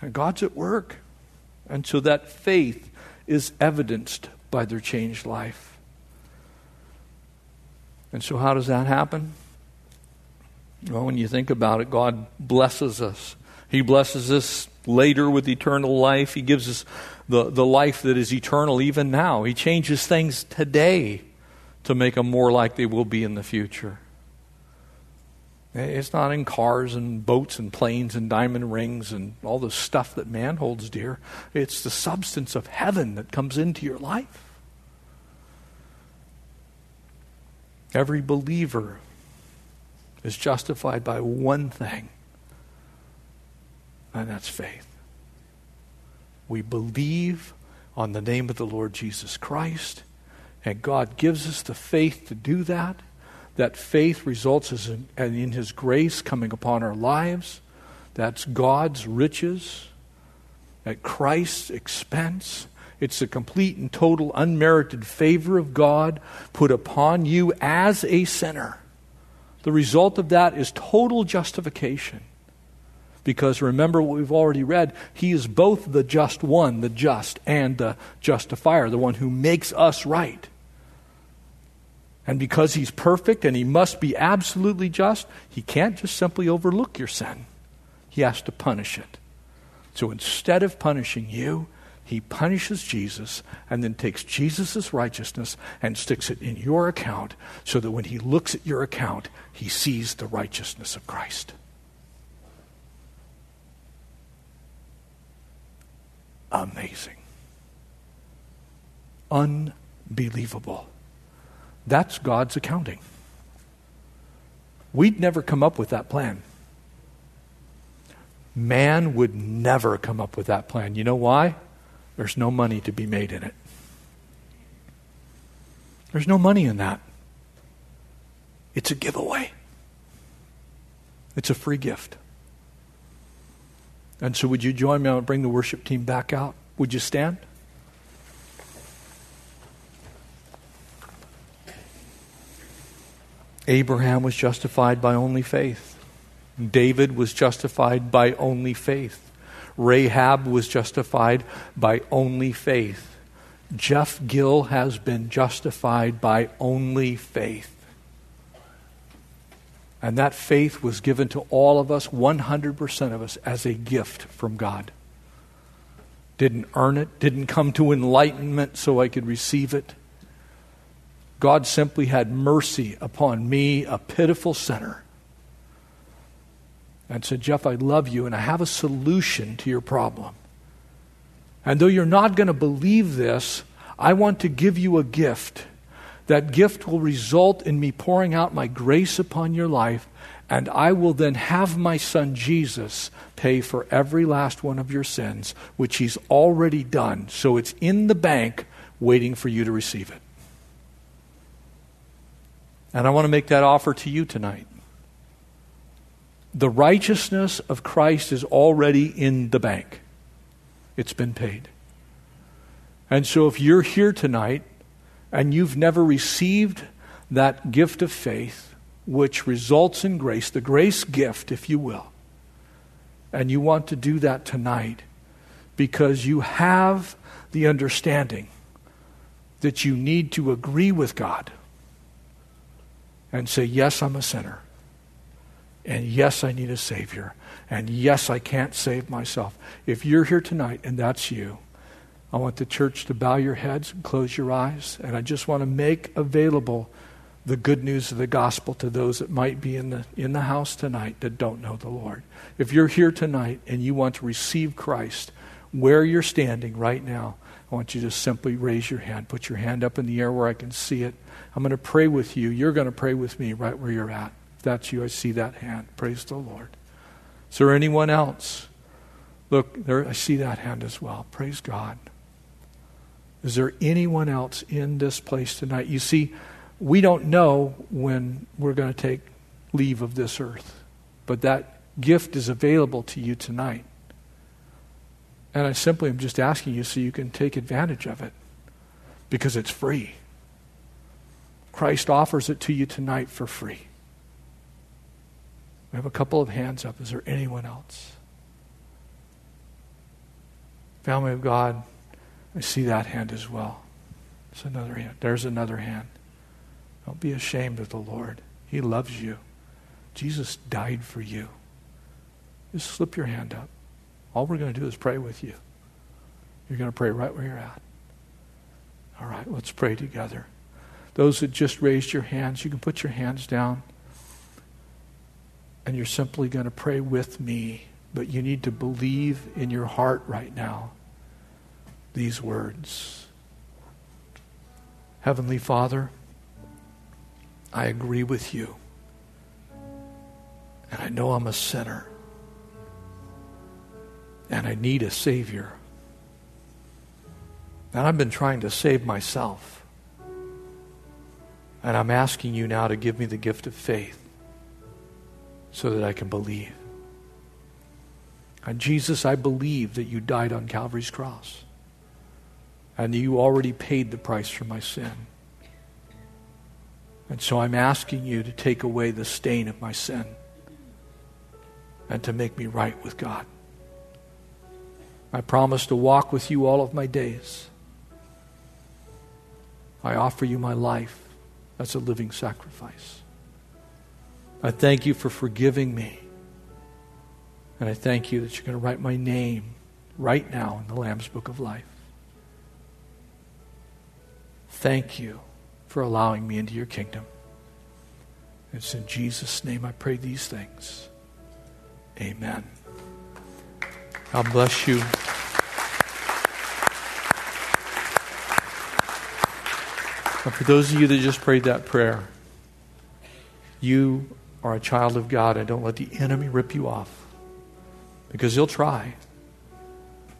And 0.00 0.12
God's 0.12 0.42
at 0.42 0.56
work. 0.56 0.96
And 1.68 1.86
so 1.86 2.00
that 2.00 2.28
faith 2.28 2.90
is 3.26 3.52
evidenced 3.60 4.28
by 4.50 4.64
their 4.64 4.80
changed 4.80 5.26
life. 5.26 5.78
And 8.12 8.22
so, 8.22 8.36
how 8.36 8.52
does 8.52 8.66
that 8.66 8.86
happen? 8.86 9.32
Well, 10.90 11.06
when 11.06 11.16
you 11.16 11.28
think 11.28 11.48
about 11.48 11.80
it, 11.80 11.88
God 11.88 12.26
blesses 12.38 13.00
us. 13.00 13.36
He 13.68 13.80
blesses 13.80 14.30
us 14.30 14.68
later 14.86 15.30
with 15.30 15.48
eternal 15.48 15.98
life. 15.98 16.34
He 16.34 16.42
gives 16.42 16.68
us 16.68 16.84
the, 17.28 17.50
the 17.50 17.66
life 17.66 18.02
that 18.02 18.16
is 18.16 18.32
eternal 18.32 18.80
even 18.80 19.10
now. 19.10 19.44
He 19.44 19.54
changes 19.54 20.06
things 20.06 20.44
today 20.44 21.22
to 21.84 21.94
make 21.94 22.14
them 22.14 22.30
more 22.30 22.52
like 22.52 22.76
they 22.76 22.86
will 22.86 23.04
be 23.04 23.24
in 23.24 23.34
the 23.34 23.42
future. 23.42 23.98
It's 25.74 26.12
not 26.12 26.32
in 26.32 26.44
cars 26.44 26.94
and 26.94 27.24
boats 27.24 27.58
and 27.58 27.72
planes 27.72 28.14
and 28.14 28.28
diamond 28.28 28.72
rings 28.72 29.10
and 29.10 29.34
all 29.42 29.58
the 29.58 29.70
stuff 29.70 30.14
that 30.16 30.26
man 30.26 30.58
holds 30.58 30.90
dear. 30.90 31.18
It's 31.54 31.82
the 31.82 31.88
substance 31.88 32.54
of 32.54 32.66
heaven 32.66 33.14
that 33.14 33.32
comes 33.32 33.56
into 33.56 33.86
your 33.86 33.98
life. 33.98 34.44
Every 37.94 38.20
believer 38.20 38.98
is 40.22 40.36
justified 40.36 41.02
by 41.02 41.20
one 41.20 41.70
thing, 41.70 42.10
and 44.14 44.28
that's 44.28 44.48
faith. 44.48 44.86
We 46.48 46.62
believe 46.62 47.54
on 47.96 48.12
the 48.12 48.20
name 48.20 48.50
of 48.50 48.56
the 48.56 48.66
Lord 48.66 48.92
Jesus 48.92 49.36
Christ, 49.36 50.02
and 50.64 50.82
God 50.82 51.16
gives 51.16 51.48
us 51.48 51.62
the 51.62 51.74
faith 51.74 52.28
to 52.28 52.34
do 52.34 52.64
that. 52.64 52.96
That 53.56 53.76
faith 53.76 54.24
results 54.24 54.88
in, 54.88 55.08
in 55.18 55.52
His 55.52 55.72
grace 55.72 56.22
coming 56.22 56.52
upon 56.52 56.82
our 56.82 56.94
lives. 56.94 57.60
That's 58.14 58.44
God's 58.46 59.06
riches 59.06 59.88
at 60.86 61.02
Christ's 61.02 61.68
expense. 61.70 62.66
It's 62.98 63.18
the 63.18 63.26
complete 63.26 63.76
and 63.76 63.92
total 63.92 64.30
unmerited 64.34 65.06
favor 65.06 65.58
of 65.58 65.74
God 65.74 66.20
put 66.52 66.70
upon 66.70 67.26
you 67.26 67.52
as 67.60 68.04
a 68.04 68.24
sinner. 68.24 68.78
The 69.64 69.72
result 69.72 70.18
of 70.18 70.28
that 70.30 70.56
is 70.56 70.72
total 70.74 71.24
justification. 71.24 72.20
Because 73.24 73.62
remember 73.62 74.02
what 74.02 74.18
we've 74.18 74.32
already 74.32 74.64
read, 74.64 74.92
he 75.14 75.32
is 75.32 75.46
both 75.46 75.92
the 75.92 76.02
just 76.02 76.42
one, 76.42 76.80
the 76.80 76.88
just, 76.88 77.38
and 77.46 77.78
the 77.78 77.96
justifier, 78.20 78.90
the 78.90 78.98
one 78.98 79.14
who 79.14 79.30
makes 79.30 79.72
us 79.72 80.04
right. 80.04 80.48
And 82.26 82.38
because 82.38 82.74
he's 82.74 82.90
perfect 82.90 83.44
and 83.44 83.56
he 83.56 83.64
must 83.64 84.00
be 84.00 84.16
absolutely 84.16 84.88
just, 84.88 85.26
he 85.48 85.62
can't 85.62 85.96
just 85.96 86.16
simply 86.16 86.48
overlook 86.48 86.98
your 86.98 87.08
sin. 87.08 87.46
He 88.08 88.22
has 88.22 88.42
to 88.42 88.52
punish 88.52 88.98
it. 88.98 89.18
So 89.94 90.10
instead 90.10 90.62
of 90.62 90.78
punishing 90.78 91.28
you, 91.28 91.66
he 92.04 92.20
punishes 92.20 92.82
Jesus 92.82 93.42
and 93.70 93.82
then 93.82 93.94
takes 93.94 94.24
Jesus' 94.24 94.92
righteousness 94.92 95.56
and 95.80 95.96
sticks 95.96 96.30
it 96.30 96.42
in 96.42 96.56
your 96.56 96.88
account 96.88 97.34
so 97.64 97.80
that 97.80 97.90
when 97.90 98.04
he 98.04 98.18
looks 98.18 98.54
at 98.54 98.66
your 98.66 98.82
account, 98.82 99.28
he 99.52 99.68
sees 99.68 100.14
the 100.14 100.26
righteousness 100.26 100.96
of 100.96 101.06
Christ. 101.06 101.52
Amazing. 106.52 107.16
Unbelievable. 109.30 110.86
That's 111.86 112.18
God's 112.18 112.56
accounting. 112.56 113.00
We'd 114.92 115.18
never 115.18 115.42
come 115.42 115.62
up 115.62 115.78
with 115.78 115.88
that 115.88 116.08
plan. 116.08 116.42
Man 118.54 119.14
would 119.14 119.34
never 119.34 119.96
come 119.96 120.20
up 120.20 120.36
with 120.36 120.46
that 120.46 120.68
plan. 120.68 120.94
You 120.94 121.04
know 121.04 121.14
why? 121.14 121.56
There's 122.16 122.36
no 122.36 122.50
money 122.50 122.80
to 122.82 122.92
be 122.92 123.06
made 123.06 123.32
in 123.32 123.42
it. 123.42 123.54
There's 126.12 126.28
no 126.28 126.36
money 126.36 126.66
in 126.66 126.76
that. 126.76 127.00
It's 128.74 128.90
a 128.90 128.94
giveaway, 128.94 129.52
it's 131.36 131.50
a 131.50 131.54
free 131.54 131.78
gift. 131.78 132.16
And 134.22 134.36
so, 134.36 134.46
would 134.46 134.62
you 134.62 134.72
join 134.72 135.02
me? 135.02 135.10
I'll 135.10 135.20
bring 135.20 135.42
the 135.42 135.48
worship 135.48 135.82
team 135.82 136.04
back 136.04 136.32
out. 136.32 136.54
Would 136.78 136.94
you 136.94 137.00
stand? 137.00 137.38
Abraham 143.66 144.22
was 144.22 144.36
justified 144.36 145.02
by 145.02 145.14
only 145.14 145.42
faith. 145.42 145.98
David 146.70 147.16
was 147.16 147.34
justified 147.34 148.12
by 148.12 148.32
only 148.34 148.74
faith. 148.74 149.30
Rahab 149.76 150.46
was 150.46 150.68
justified 150.68 151.42
by 151.76 152.02
only 152.12 152.52
faith. 152.52 153.16
Jeff 153.74 154.20
Gill 154.24 154.64
has 154.64 154.98
been 154.98 155.30
justified 155.30 156.20
by 156.20 156.50
only 156.60 157.16
faith. 157.16 157.71
And 160.02 160.18
that 160.18 160.34
faith 160.34 160.82
was 160.82 161.00
given 161.00 161.28
to 161.28 161.46
all 161.48 161.78
of 161.78 161.92
us, 161.92 162.08
100% 162.08 163.12
of 163.12 163.22
us, 163.22 163.36
as 163.38 163.64
a 163.64 163.72
gift 163.72 164.22
from 164.24 164.56
God. 164.56 164.90
Didn't 166.38 166.66
earn 166.74 166.98
it, 166.98 167.20
didn't 167.20 167.46
come 167.46 167.72
to 167.74 167.92
enlightenment 167.92 168.76
so 168.76 169.00
I 169.00 169.06
could 169.06 169.26
receive 169.26 169.72
it. 169.72 169.94
God 171.38 171.68
simply 171.68 172.06
had 172.06 172.32
mercy 172.32 172.96
upon 173.00 173.48
me, 173.48 173.84
a 173.84 173.98
pitiful 173.98 174.54
sinner, 174.54 175.04
and 177.08 177.24
said, 177.24 177.40
Jeff, 177.40 177.64
I 177.64 177.74
love 177.74 178.08
you 178.08 178.26
and 178.26 178.34
I 178.34 178.38
have 178.40 178.60
a 178.60 178.66
solution 178.66 179.56
to 179.58 179.70
your 179.70 179.80
problem. 179.80 180.34
And 181.64 181.78
though 181.78 181.86
you're 181.86 182.06
not 182.06 182.34
going 182.34 182.48
to 182.48 182.52
believe 182.52 183.14
this, 183.14 183.62
I 183.98 184.14
want 184.14 184.40
to 184.40 184.48
give 184.48 184.78
you 184.78 184.98
a 184.98 185.04
gift 185.04 185.66
that 186.32 186.50
gift 186.50 186.88
will 186.88 186.98
result 186.98 187.60
in 187.66 187.78
me 187.78 187.92
pouring 187.92 188.32
out 188.32 188.54
my 188.54 188.66
grace 188.66 189.18
upon 189.18 189.52
your 189.52 189.68
life, 189.68 190.08
and 190.48 190.66
I 190.70 190.92
will 190.92 191.12
then 191.12 191.34
have 191.34 191.76
my 191.76 191.98
son 191.98 192.34
Jesus 192.34 193.10
pay 193.36 193.60
for 193.60 193.86
every 193.90 194.24
last 194.24 194.64
one 194.64 194.78
of 194.78 194.90
your 194.90 195.04
sins, 195.04 195.54
which 195.76 195.98
he's 195.98 196.16
already 196.30 196.84
done. 196.84 197.28
So 197.28 197.58
it's 197.58 197.74
in 197.82 198.06
the 198.06 198.14
bank 198.14 198.64
waiting 198.98 199.34
for 199.34 199.50
you 199.50 199.64
to 199.64 199.70
receive 199.70 200.10
it. 200.10 200.22
And 202.94 203.06
I 203.06 203.10
want 203.10 203.26
to 203.26 203.30
make 203.30 203.48
that 203.48 203.62
offer 203.62 203.92
to 203.92 204.08
you 204.08 204.24
tonight. 204.24 204.66
The 206.54 206.70
righteousness 206.70 207.60
of 207.60 207.82
Christ 207.82 208.32
is 208.32 208.42
already 208.42 209.04
in 209.04 209.50
the 209.50 209.60
bank, 209.60 210.00
it's 210.96 211.12
been 211.12 211.34
paid. 211.34 211.68
And 213.10 213.26
so 213.26 213.48
if 213.48 213.60
you're 213.60 213.82
here 213.82 214.14
tonight 214.14 214.62
and 215.32 215.54
you've 215.54 215.76
never 215.76 216.04
received 216.04 216.84
that 217.30 217.70
gift 217.72 218.02
of 218.02 218.12
faith, 218.12 218.74
which 219.06 219.46
results 219.46 220.04
in 220.04 220.18
grace, 220.18 220.50
the 220.50 220.60
grace 220.60 221.04
gift, 221.04 221.50
if 221.50 221.68
you 221.68 221.78
will, 221.78 222.12
and 223.32 223.50
you 223.50 223.60
want 223.60 223.86
to 223.86 223.96
do 223.96 224.18
that 224.18 224.44
tonight 224.44 225.02
because 225.76 226.26
you 226.26 226.40
have 226.40 227.16
the 227.52 227.66
understanding 227.66 228.48
that 229.60 229.84
you 229.84 229.96
need 229.96 230.30
to 230.32 230.52
agree 230.52 230.92
with 230.92 231.14
God 231.14 231.50
and 233.32 233.48
say, 233.48 233.64
Yes, 233.64 234.02
I'm 234.02 234.16
a 234.16 234.22
sinner. 234.22 234.60
And 235.84 236.04
yes, 236.04 236.44
I 236.44 236.52
need 236.52 236.70
a 236.70 236.76
Savior. 236.76 237.34
And 237.70 237.88
yes, 237.90 238.30
I 238.30 238.38
can't 238.38 238.74
save 238.74 239.08
myself. 239.08 239.58
If 239.86 240.04
you're 240.04 240.24
here 240.24 240.40
tonight 240.40 240.80
and 240.84 240.98
that's 240.98 241.30
you, 241.30 241.58
I 242.32 242.38
want 242.38 242.56
the 242.56 242.66
church 242.66 243.04
to 243.06 243.14
bow 243.14 243.36
your 243.36 243.54
heads 243.54 243.92
and 243.92 244.02
close 244.02 244.36
your 244.36 244.50
eyes. 244.50 244.98
And 245.02 245.16
I 245.16 245.20
just 245.20 245.48
want 245.48 245.60
to 245.60 245.66
make 245.66 246.16
available 246.16 246.90
the 247.44 247.56
good 247.56 247.82
news 247.82 248.12
of 248.12 248.18
the 248.18 248.26
gospel 248.26 248.72
to 248.74 248.88
those 248.88 249.18
that 249.18 249.28
might 249.28 249.60
be 249.60 249.76
in 249.76 249.90
the, 249.90 250.04
in 250.16 250.32
the 250.32 250.42
house 250.42 250.76
tonight 250.76 251.16
that 251.20 251.36
don't 251.38 251.60
know 251.60 251.76
the 251.76 251.88
Lord. 251.88 252.22
If 252.56 252.72
you're 252.72 252.86
here 252.86 253.10
tonight 253.10 253.60
and 253.66 253.82
you 253.82 253.94
want 253.94 254.14
to 254.16 254.26
receive 254.26 254.76
Christ, 254.76 255.32
where 255.72 256.04
you're 256.04 256.22
standing 256.22 256.76
right 256.76 257.02
now, 257.04 257.36
I 257.70 257.74
want 257.74 257.94
you 257.94 258.00
to 258.02 258.10
simply 258.10 258.56
raise 258.56 258.90
your 258.90 259.00
hand. 259.00 259.28
Put 259.28 259.48
your 259.48 259.58
hand 259.58 259.82
up 259.82 259.98
in 259.98 260.06
the 260.06 260.20
air 260.20 260.30
where 260.30 260.46
I 260.46 260.54
can 260.54 260.70
see 260.70 261.02
it. 261.02 261.14
I'm 261.56 261.62
going 261.62 261.70
to 261.70 261.78
pray 261.78 262.06
with 262.06 262.36
you. 262.36 262.50
You're 262.50 262.72
going 262.72 262.86
to 262.86 262.92
pray 262.92 263.14
with 263.14 263.40
me 263.40 263.54
right 263.54 263.76
where 263.78 263.90
you're 263.90 264.10
at. 264.10 264.32
If 264.58 264.62
that's 264.62 264.92
you, 264.92 265.02
I 265.02 265.08
see 265.08 265.32
that 265.32 265.56
hand. 265.56 265.88
Praise 265.96 266.24
the 266.24 266.36
Lord. 266.36 266.68
Is 267.50 267.58
there 267.58 267.74
anyone 267.74 268.08
else? 268.10 268.68
Look, 269.50 269.84
there 269.84 270.06
I 270.06 270.12
see 270.12 270.36
that 270.36 270.58
hand 270.58 270.84
as 270.84 271.02
well. 271.02 271.26
Praise 271.30 271.60
God. 271.60 271.98
Is 273.42 273.56
there 273.56 273.72
anyone 273.80 274.28
else 274.28 274.62
in 274.68 274.98
this 274.98 275.20
place 275.20 275.58
tonight? 275.58 275.86
You 275.86 275.98
see, 275.98 276.32
we 276.80 277.00
don't 277.00 277.26
know 277.26 277.74
when 277.90 278.46
we're 278.58 278.72
going 278.72 278.92
to 278.92 279.00
take 279.00 279.20
leave 279.72 280.02
of 280.02 280.14
this 280.14 280.40
earth, 280.40 280.80
but 281.26 281.40
that 281.42 281.80
gift 282.00 282.36
is 282.36 282.48
available 282.48 283.02
to 283.04 283.20
you 283.20 283.34
tonight. 283.34 283.84
And 285.54 285.66
I 285.66 285.72
simply 285.72 286.08
am 286.08 286.18
just 286.18 286.40
asking 286.40 286.74
you 286.74 286.84
so 286.84 287.00
you 287.00 287.12
can 287.12 287.30
take 287.30 287.56
advantage 287.56 288.06
of 288.06 288.22
it 288.22 288.32
because 289.28 289.56
it's 289.56 289.70
free. 289.70 290.14
Christ 291.72 292.08
offers 292.08 292.48
it 292.48 292.60
to 292.60 292.72
you 292.72 292.86
tonight 292.86 293.28
for 293.28 293.46
free. 293.46 293.80
We 295.92 295.96
have 295.96 296.06
a 296.06 296.10
couple 296.10 296.40
of 296.40 296.48
hands 296.48 296.84
up. 296.84 297.00
Is 297.00 297.10
there 297.10 297.22
anyone 297.26 297.66
else? 297.66 298.12
Family 301.02 301.32
of 301.32 301.42
God, 301.42 301.82
I 302.54 302.60
see 302.60 302.82
that 302.84 303.06
hand 303.06 303.32
as 303.32 303.48
well. 303.48 303.82
There's 304.52 304.64
another 304.66 304.94
hand. 304.94 305.16
There's 305.20 305.44
another 305.44 305.78
hand. 305.78 306.08
Don't 307.06 307.20
be 307.20 307.32
ashamed 307.32 307.80
of 307.80 307.88
the 307.88 307.96
Lord. 307.96 308.42
He 308.66 308.80
loves 308.80 309.22
you. 309.22 309.38
Jesus 310.14 310.56
died 310.68 311.04
for 311.04 311.20
you. 311.20 311.48
Just 312.72 312.90
slip 312.90 313.16
your 313.16 313.26
hand 313.26 313.54
up. 313.54 313.68
All 314.34 314.46
we're 314.46 314.58
going 314.58 314.72
to 314.72 314.80
do 314.80 314.86
is 314.86 314.96
pray 314.96 315.18
with 315.18 315.42
you. 315.42 315.54
You're 316.68 316.78
going 316.78 316.90
to 316.90 316.96
pray 316.96 317.10
right 317.10 317.34
where 317.34 317.44
you're 317.44 317.58
at. 317.58 317.80
All 319.20 319.26
right, 319.26 319.50
let's 319.50 319.70
pray 319.70 319.94
together. 319.94 320.46
Those 321.14 321.40
that 321.40 321.50
just 321.50 321.82
raised 321.82 322.12
your 322.12 322.22
hands, 322.22 322.64
you 322.64 322.70
can 322.70 322.80
put 322.80 323.02
your 323.02 323.12
hands 323.12 323.46
down. 323.46 323.82
And 325.84 325.96
you're 325.96 326.06
simply 326.06 326.48
going 326.48 326.64
to 326.64 326.70
pray 326.70 327.00
with 327.00 327.40
me. 327.40 327.86
But 328.14 328.28
you 328.28 328.42
need 328.42 328.62
to 328.64 328.70
believe 328.70 329.46
in 329.56 329.70
your 329.70 329.86
heart 329.86 330.22
right 330.26 330.54
now 330.54 330.92
these 332.14 332.42
words 332.42 333.26
Heavenly 335.22 335.58
Father, 335.58 336.10
I 337.72 337.86
agree 337.86 338.24
with 338.24 338.52
you. 338.52 338.74
And 340.90 341.00
I 341.00 341.08
know 341.08 341.32
I'm 341.32 341.46
a 341.46 341.52
sinner. 341.52 342.06
And 344.50 344.66
I 344.66 344.74
need 344.74 345.02
a 345.02 345.10
Savior. 345.10 345.72
And 347.94 348.04
I've 348.06 348.18
been 348.18 348.30
trying 348.30 348.60
to 348.60 348.70
save 348.70 349.06
myself. 349.06 349.84
And 351.84 351.96
I'm 351.96 352.10
asking 352.10 352.54
you 352.54 352.66
now 352.66 352.88
to 352.88 352.96
give 352.96 353.18
me 353.18 353.26
the 353.26 353.36
gift 353.36 353.68
of 353.68 353.74
faith 353.74 354.18
so 355.70 355.90
that 355.90 356.02
I 356.02 356.12
can 356.12 356.28
believe. 356.28 356.72
And 358.66 358.80
Jesus, 358.80 359.24
I 359.24 359.36
believe 359.36 359.94
that 359.94 360.04
you 360.04 360.20
died 360.20 360.52
on 360.52 360.66
Calvary's 360.66 361.10
cross 361.10 361.61
and 362.98 363.14
you 363.14 363.40
already 363.40 363.72
paid 363.72 364.10
the 364.10 364.18
price 364.18 364.48
for 364.48 364.64
my 364.64 364.80
sin. 364.80 365.12
And 367.28 367.40
so 367.40 367.60
I'm 367.60 367.74
asking 367.74 368.24
you 368.26 368.42
to 368.42 368.52
take 368.52 368.82
away 368.82 369.10
the 369.10 369.24
stain 369.24 369.68
of 369.68 369.80
my 369.80 369.92
sin 369.92 370.26
and 372.10 372.22
to 372.24 372.32
make 372.32 372.58
me 372.58 372.66
right 372.66 373.02
with 373.02 373.16
God. 373.16 373.46
I 375.32 375.40
promise 375.40 375.86
to 375.86 375.96
walk 375.96 376.32
with 376.32 376.50
you 376.50 376.66
all 376.66 376.82
of 376.82 376.92
my 376.92 377.06
days. 377.06 377.70
I 380.04 380.14
offer 380.14 380.44
you 380.44 380.58
my 380.58 380.74
life 380.74 381.18
as 381.78 381.94
a 381.94 381.98
living 381.98 382.30
sacrifice. 382.30 383.22
I 384.62 384.70
thank 384.70 385.06
you 385.06 385.14
for 385.14 385.30
forgiving 385.30 385.94
me. 385.94 386.18
And 387.80 387.88
I 387.88 387.94
thank 387.94 388.30
you 388.30 388.42
that 388.42 388.56
you're 388.56 388.66
going 388.66 388.78
to 388.78 388.84
write 388.84 389.00
my 389.00 389.16
name 389.16 389.74
right 390.18 390.48
now 390.52 390.82
in 390.82 390.94
the 390.94 391.00
Lamb's 391.00 391.28
Book 391.28 391.48
of 391.48 391.58
Life. 391.58 391.91
Thank 394.82 395.20
you 395.20 395.38
for 395.86 396.02
allowing 396.02 396.44
me 396.44 396.58
into 396.58 396.74
your 396.74 396.86
kingdom. 396.86 397.24
It's 398.72 398.94
in 398.94 399.06
Jesus' 399.06 399.62
name 399.62 399.84
I 399.84 399.92
pray 399.92 400.16
these 400.16 400.48
things. 400.48 401.08
Amen. 402.20 402.64
God 404.32 404.50
bless 404.50 404.88
you. 404.88 404.94
And 410.44 410.52
for 410.52 410.64
those 410.64 410.92
of 410.92 411.00
you 411.00 411.06
that 411.06 411.18
just 411.20 411.40
prayed 411.42 411.62
that 411.62 411.86
prayer, 411.86 412.24
you 413.80 414.28
are 414.64 414.74
a 414.74 414.80
child 414.80 415.16
of 415.16 415.28
God 415.28 415.56
and 415.56 415.68
don't 415.68 415.84
let 415.84 415.94
the 415.94 416.08
enemy 416.18 416.48
rip 416.48 416.74
you 416.74 416.88
off 416.88 417.24
because 418.32 418.56
he'll 418.56 418.66
try. 418.66 419.14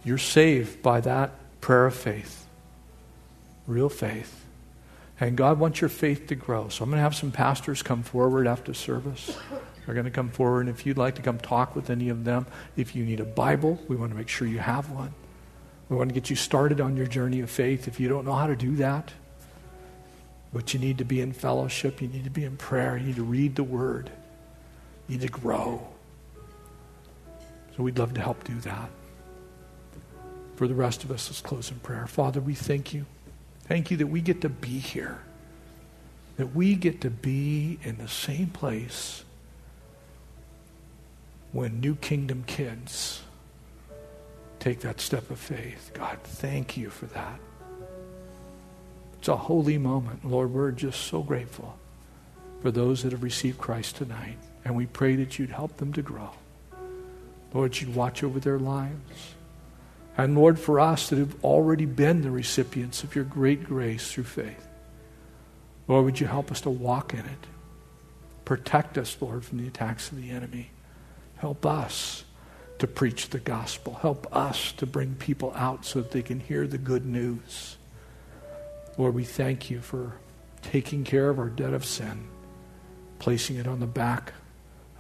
You're 0.03 0.19
saved 0.19 0.83
by 0.83 1.01
that 1.03 1.31
prayer 1.61 1.87
of 1.87 1.95
faith 1.95 2.42
real 3.67 3.89
faith. 3.89 4.45
And 5.21 5.37
God 5.37 5.59
wants 5.59 5.81
your 5.81 5.91
faith 5.91 6.27
to 6.29 6.35
grow. 6.35 6.69
So 6.69 6.83
I'm 6.83 6.91
going 6.91 6.99
to 6.99 7.03
have 7.03 7.15
some 7.15 7.31
pastors 7.31 7.83
come 7.83 8.03
forward 8.03 8.47
after 8.47 8.75
service. 8.75 9.39
They're 9.85 9.95
going 9.95 10.05
to 10.05 10.11
come 10.11 10.31
forward. 10.31 10.63
And 10.63 10.71
if 10.71 10.85
you'd 10.85 10.99
like 10.99 11.15
to 11.17 11.23
come 11.23 11.39
talk 11.39 11.77
with 11.77 11.91
any 11.91 12.09
of 12.09 12.25
them, 12.25 12.47
if 12.77 12.97
you 12.97 13.05
need 13.05 13.21
a 13.21 13.25
Bible, 13.25 13.79
we 13.89 13.97
want 13.97 14.11
to 14.11 14.17
make 14.17 14.29
sure 14.29 14.49
you 14.49 14.59
have 14.59 14.91
one. 14.91 15.15
We 15.89 15.97
want 15.97 16.09
to 16.09 16.15
get 16.15 16.31
you 16.31 16.37
started 16.37 16.81
on 16.81 16.97
your 16.97 17.07
journey 17.07 17.41
of 17.41 17.51
faith. 17.51 17.87
If 17.87 18.01
you 18.01 18.09
don't 18.09 18.25
know 18.25 18.33
how 18.33 18.47
to 18.47 18.57
do 18.57 18.77
that, 18.77 19.13
but 20.53 20.75
you 20.75 20.81
need 20.81 20.99
to 20.99 21.05
be 21.05 21.21
in 21.21 21.33
fellowship, 21.33 22.01
you 22.01 22.09
need 22.09 22.25
to 22.25 22.31
be 22.31 22.45
in 22.45 22.57
prayer, 22.57 22.97
you 22.97 23.07
need 23.07 23.17
to 23.17 23.23
read 23.23 23.57
the 23.57 23.65
Word, 23.65 24.11
you 25.09 25.19
need 25.19 25.27
to 25.27 25.33
grow. 25.33 25.87
So 27.77 27.83
we'd 27.83 27.99
love 27.99 28.15
to 28.15 28.21
help 28.21 28.45
do 28.45 28.59
that. 28.61 28.91
For 30.57 30.69
the 30.69 30.75
rest 30.75 31.05
of 31.05 31.11
us, 31.11 31.29
let's 31.29 31.41
close 31.41 31.71
in 31.71 31.79
prayer. 31.81 32.07
Father, 32.07 32.41
we 32.41 32.55
thank 32.55 32.93
you. 32.93 33.07
Thank 33.73 33.91
you 33.91 33.97
that 33.97 34.09
we 34.09 34.21
get 34.21 34.43
to 34.43 34.51
be 34.51 34.79
here, 34.79 35.19
that 36.37 36.55
we 36.55 36.75
get 36.75 37.01
to 37.01 37.09
be 37.09 37.79
in 37.83 37.97
the 37.97 38.07
same 38.07 38.49
place 38.49 39.25
when 41.53 41.81
New 41.81 41.95
Kingdom 41.95 42.45
kids 42.47 43.23
take 44.61 44.81
that 44.81 45.01
step 45.01 45.31
of 45.31 45.39
faith. 45.39 45.91
God, 45.95 46.19
thank 46.23 46.77
you 46.77 46.91
for 46.91 47.07
that. 47.07 47.41
It's 49.19 49.29
a 49.29 49.37
holy 49.37 49.79
moment. 49.79 50.23
Lord, 50.23 50.53
we're 50.53 50.73
just 50.73 51.07
so 51.07 51.23
grateful 51.23 51.79
for 52.61 52.71
those 52.71 53.03
that 53.05 53.13
have 53.13 53.23
received 53.23 53.57
Christ 53.57 53.97
tonight. 53.97 54.37
And 54.67 54.77
we 54.77 54.85
pray 54.85 55.17
that 55.17 55.39
you'd 55.39 55.49
help 55.49 55.79
them 55.79 55.95
to 55.95 56.03
grow. 56.03 56.29
Lord, 57.55 57.81
you'd 57.81 57.95
watch 57.95 58.23
over 58.23 58.39
their 58.39 58.59
lives. 58.59 59.33
And 60.17 60.37
Lord, 60.37 60.59
for 60.59 60.79
us 60.79 61.09
that 61.09 61.19
have 61.19 61.43
already 61.45 61.87
been 61.87 62.23
the 62.23 62.31
recipients 62.31 63.03
of 63.03 63.15
your 63.15 63.25
great 63.25 63.65
grace 63.65 64.13
through 64.13 64.25
faith, 64.25 64.69
Lord, 65.89 66.05
would 66.05 66.21
you 66.21 66.27
help 66.27 66.51
us 66.51 66.61
to 66.63 66.71
walk 66.71 67.13
in 67.15 67.21
it? 67.21 67.47
Protect 68.45 68.99
us, 68.99 69.17
Lord, 69.21 69.45
from 69.45 69.59
the 69.59 69.67
attacks 69.67 70.11
of 70.11 70.21
the 70.21 70.31
enemy. 70.31 70.71
Help 71.37 71.65
us 71.65 72.25
to 72.79 72.87
preach 72.87 73.31
the 73.31 73.39
gospel. 73.39 73.95
Help 73.95 74.35
us 74.35 74.73
to 74.73 74.87
bring 74.87 75.15
people 75.15 75.53
out 75.55 75.85
so 75.85 76.01
that 76.01 76.11
they 76.11 76.23
can 76.23 76.41
hear 76.41 76.67
the 76.67 76.79
good 76.79 77.07
news. 77.07 77.77
Lord, 78.99 79.15
we 79.15 79.25
thank 79.25 79.71
you 79.71 79.81
for 79.81 80.13
taking 80.63 81.05
care 81.05 81.31
of 81.31 81.39
our 81.39 81.49
debt 81.49 81.73
of 81.73 81.85
sin, 81.85 82.29
placing 83.19 83.57
it 83.57 83.67
on 83.67 83.81
the 83.81 83.87
back 83.87 84.33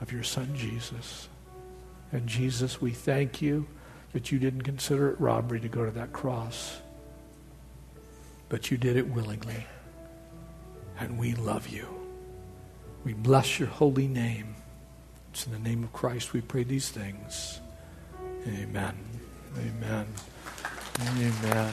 of 0.00 0.12
your 0.12 0.22
Son, 0.22 0.54
Jesus. 0.56 1.28
And 2.10 2.26
Jesus, 2.26 2.80
we 2.80 2.90
thank 2.90 3.42
you 3.42 3.66
that 4.12 4.30
you 4.30 4.38
didn't 4.38 4.62
consider 4.62 5.10
it 5.10 5.20
robbery 5.20 5.60
to 5.60 5.68
go 5.68 5.84
to 5.84 5.90
that 5.92 6.12
cross, 6.12 6.80
but 8.48 8.70
you 8.70 8.76
did 8.76 8.96
it 8.96 9.08
willingly. 9.08 9.66
And 10.98 11.18
we 11.18 11.34
love 11.34 11.68
you. 11.68 11.86
We 13.04 13.14
bless 13.14 13.58
your 13.58 13.68
holy 13.68 14.06
name. 14.06 14.54
It's 15.32 15.46
in 15.46 15.52
the 15.52 15.58
name 15.58 15.82
of 15.82 15.92
Christ 15.92 16.32
we 16.32 16.42
pray 16.42 16.62
these 16.62 16.90
things. 16.90 17.60
Amen. 18.46 18.94
Amen. 19.58 20.06
Amen. 21.00 21.72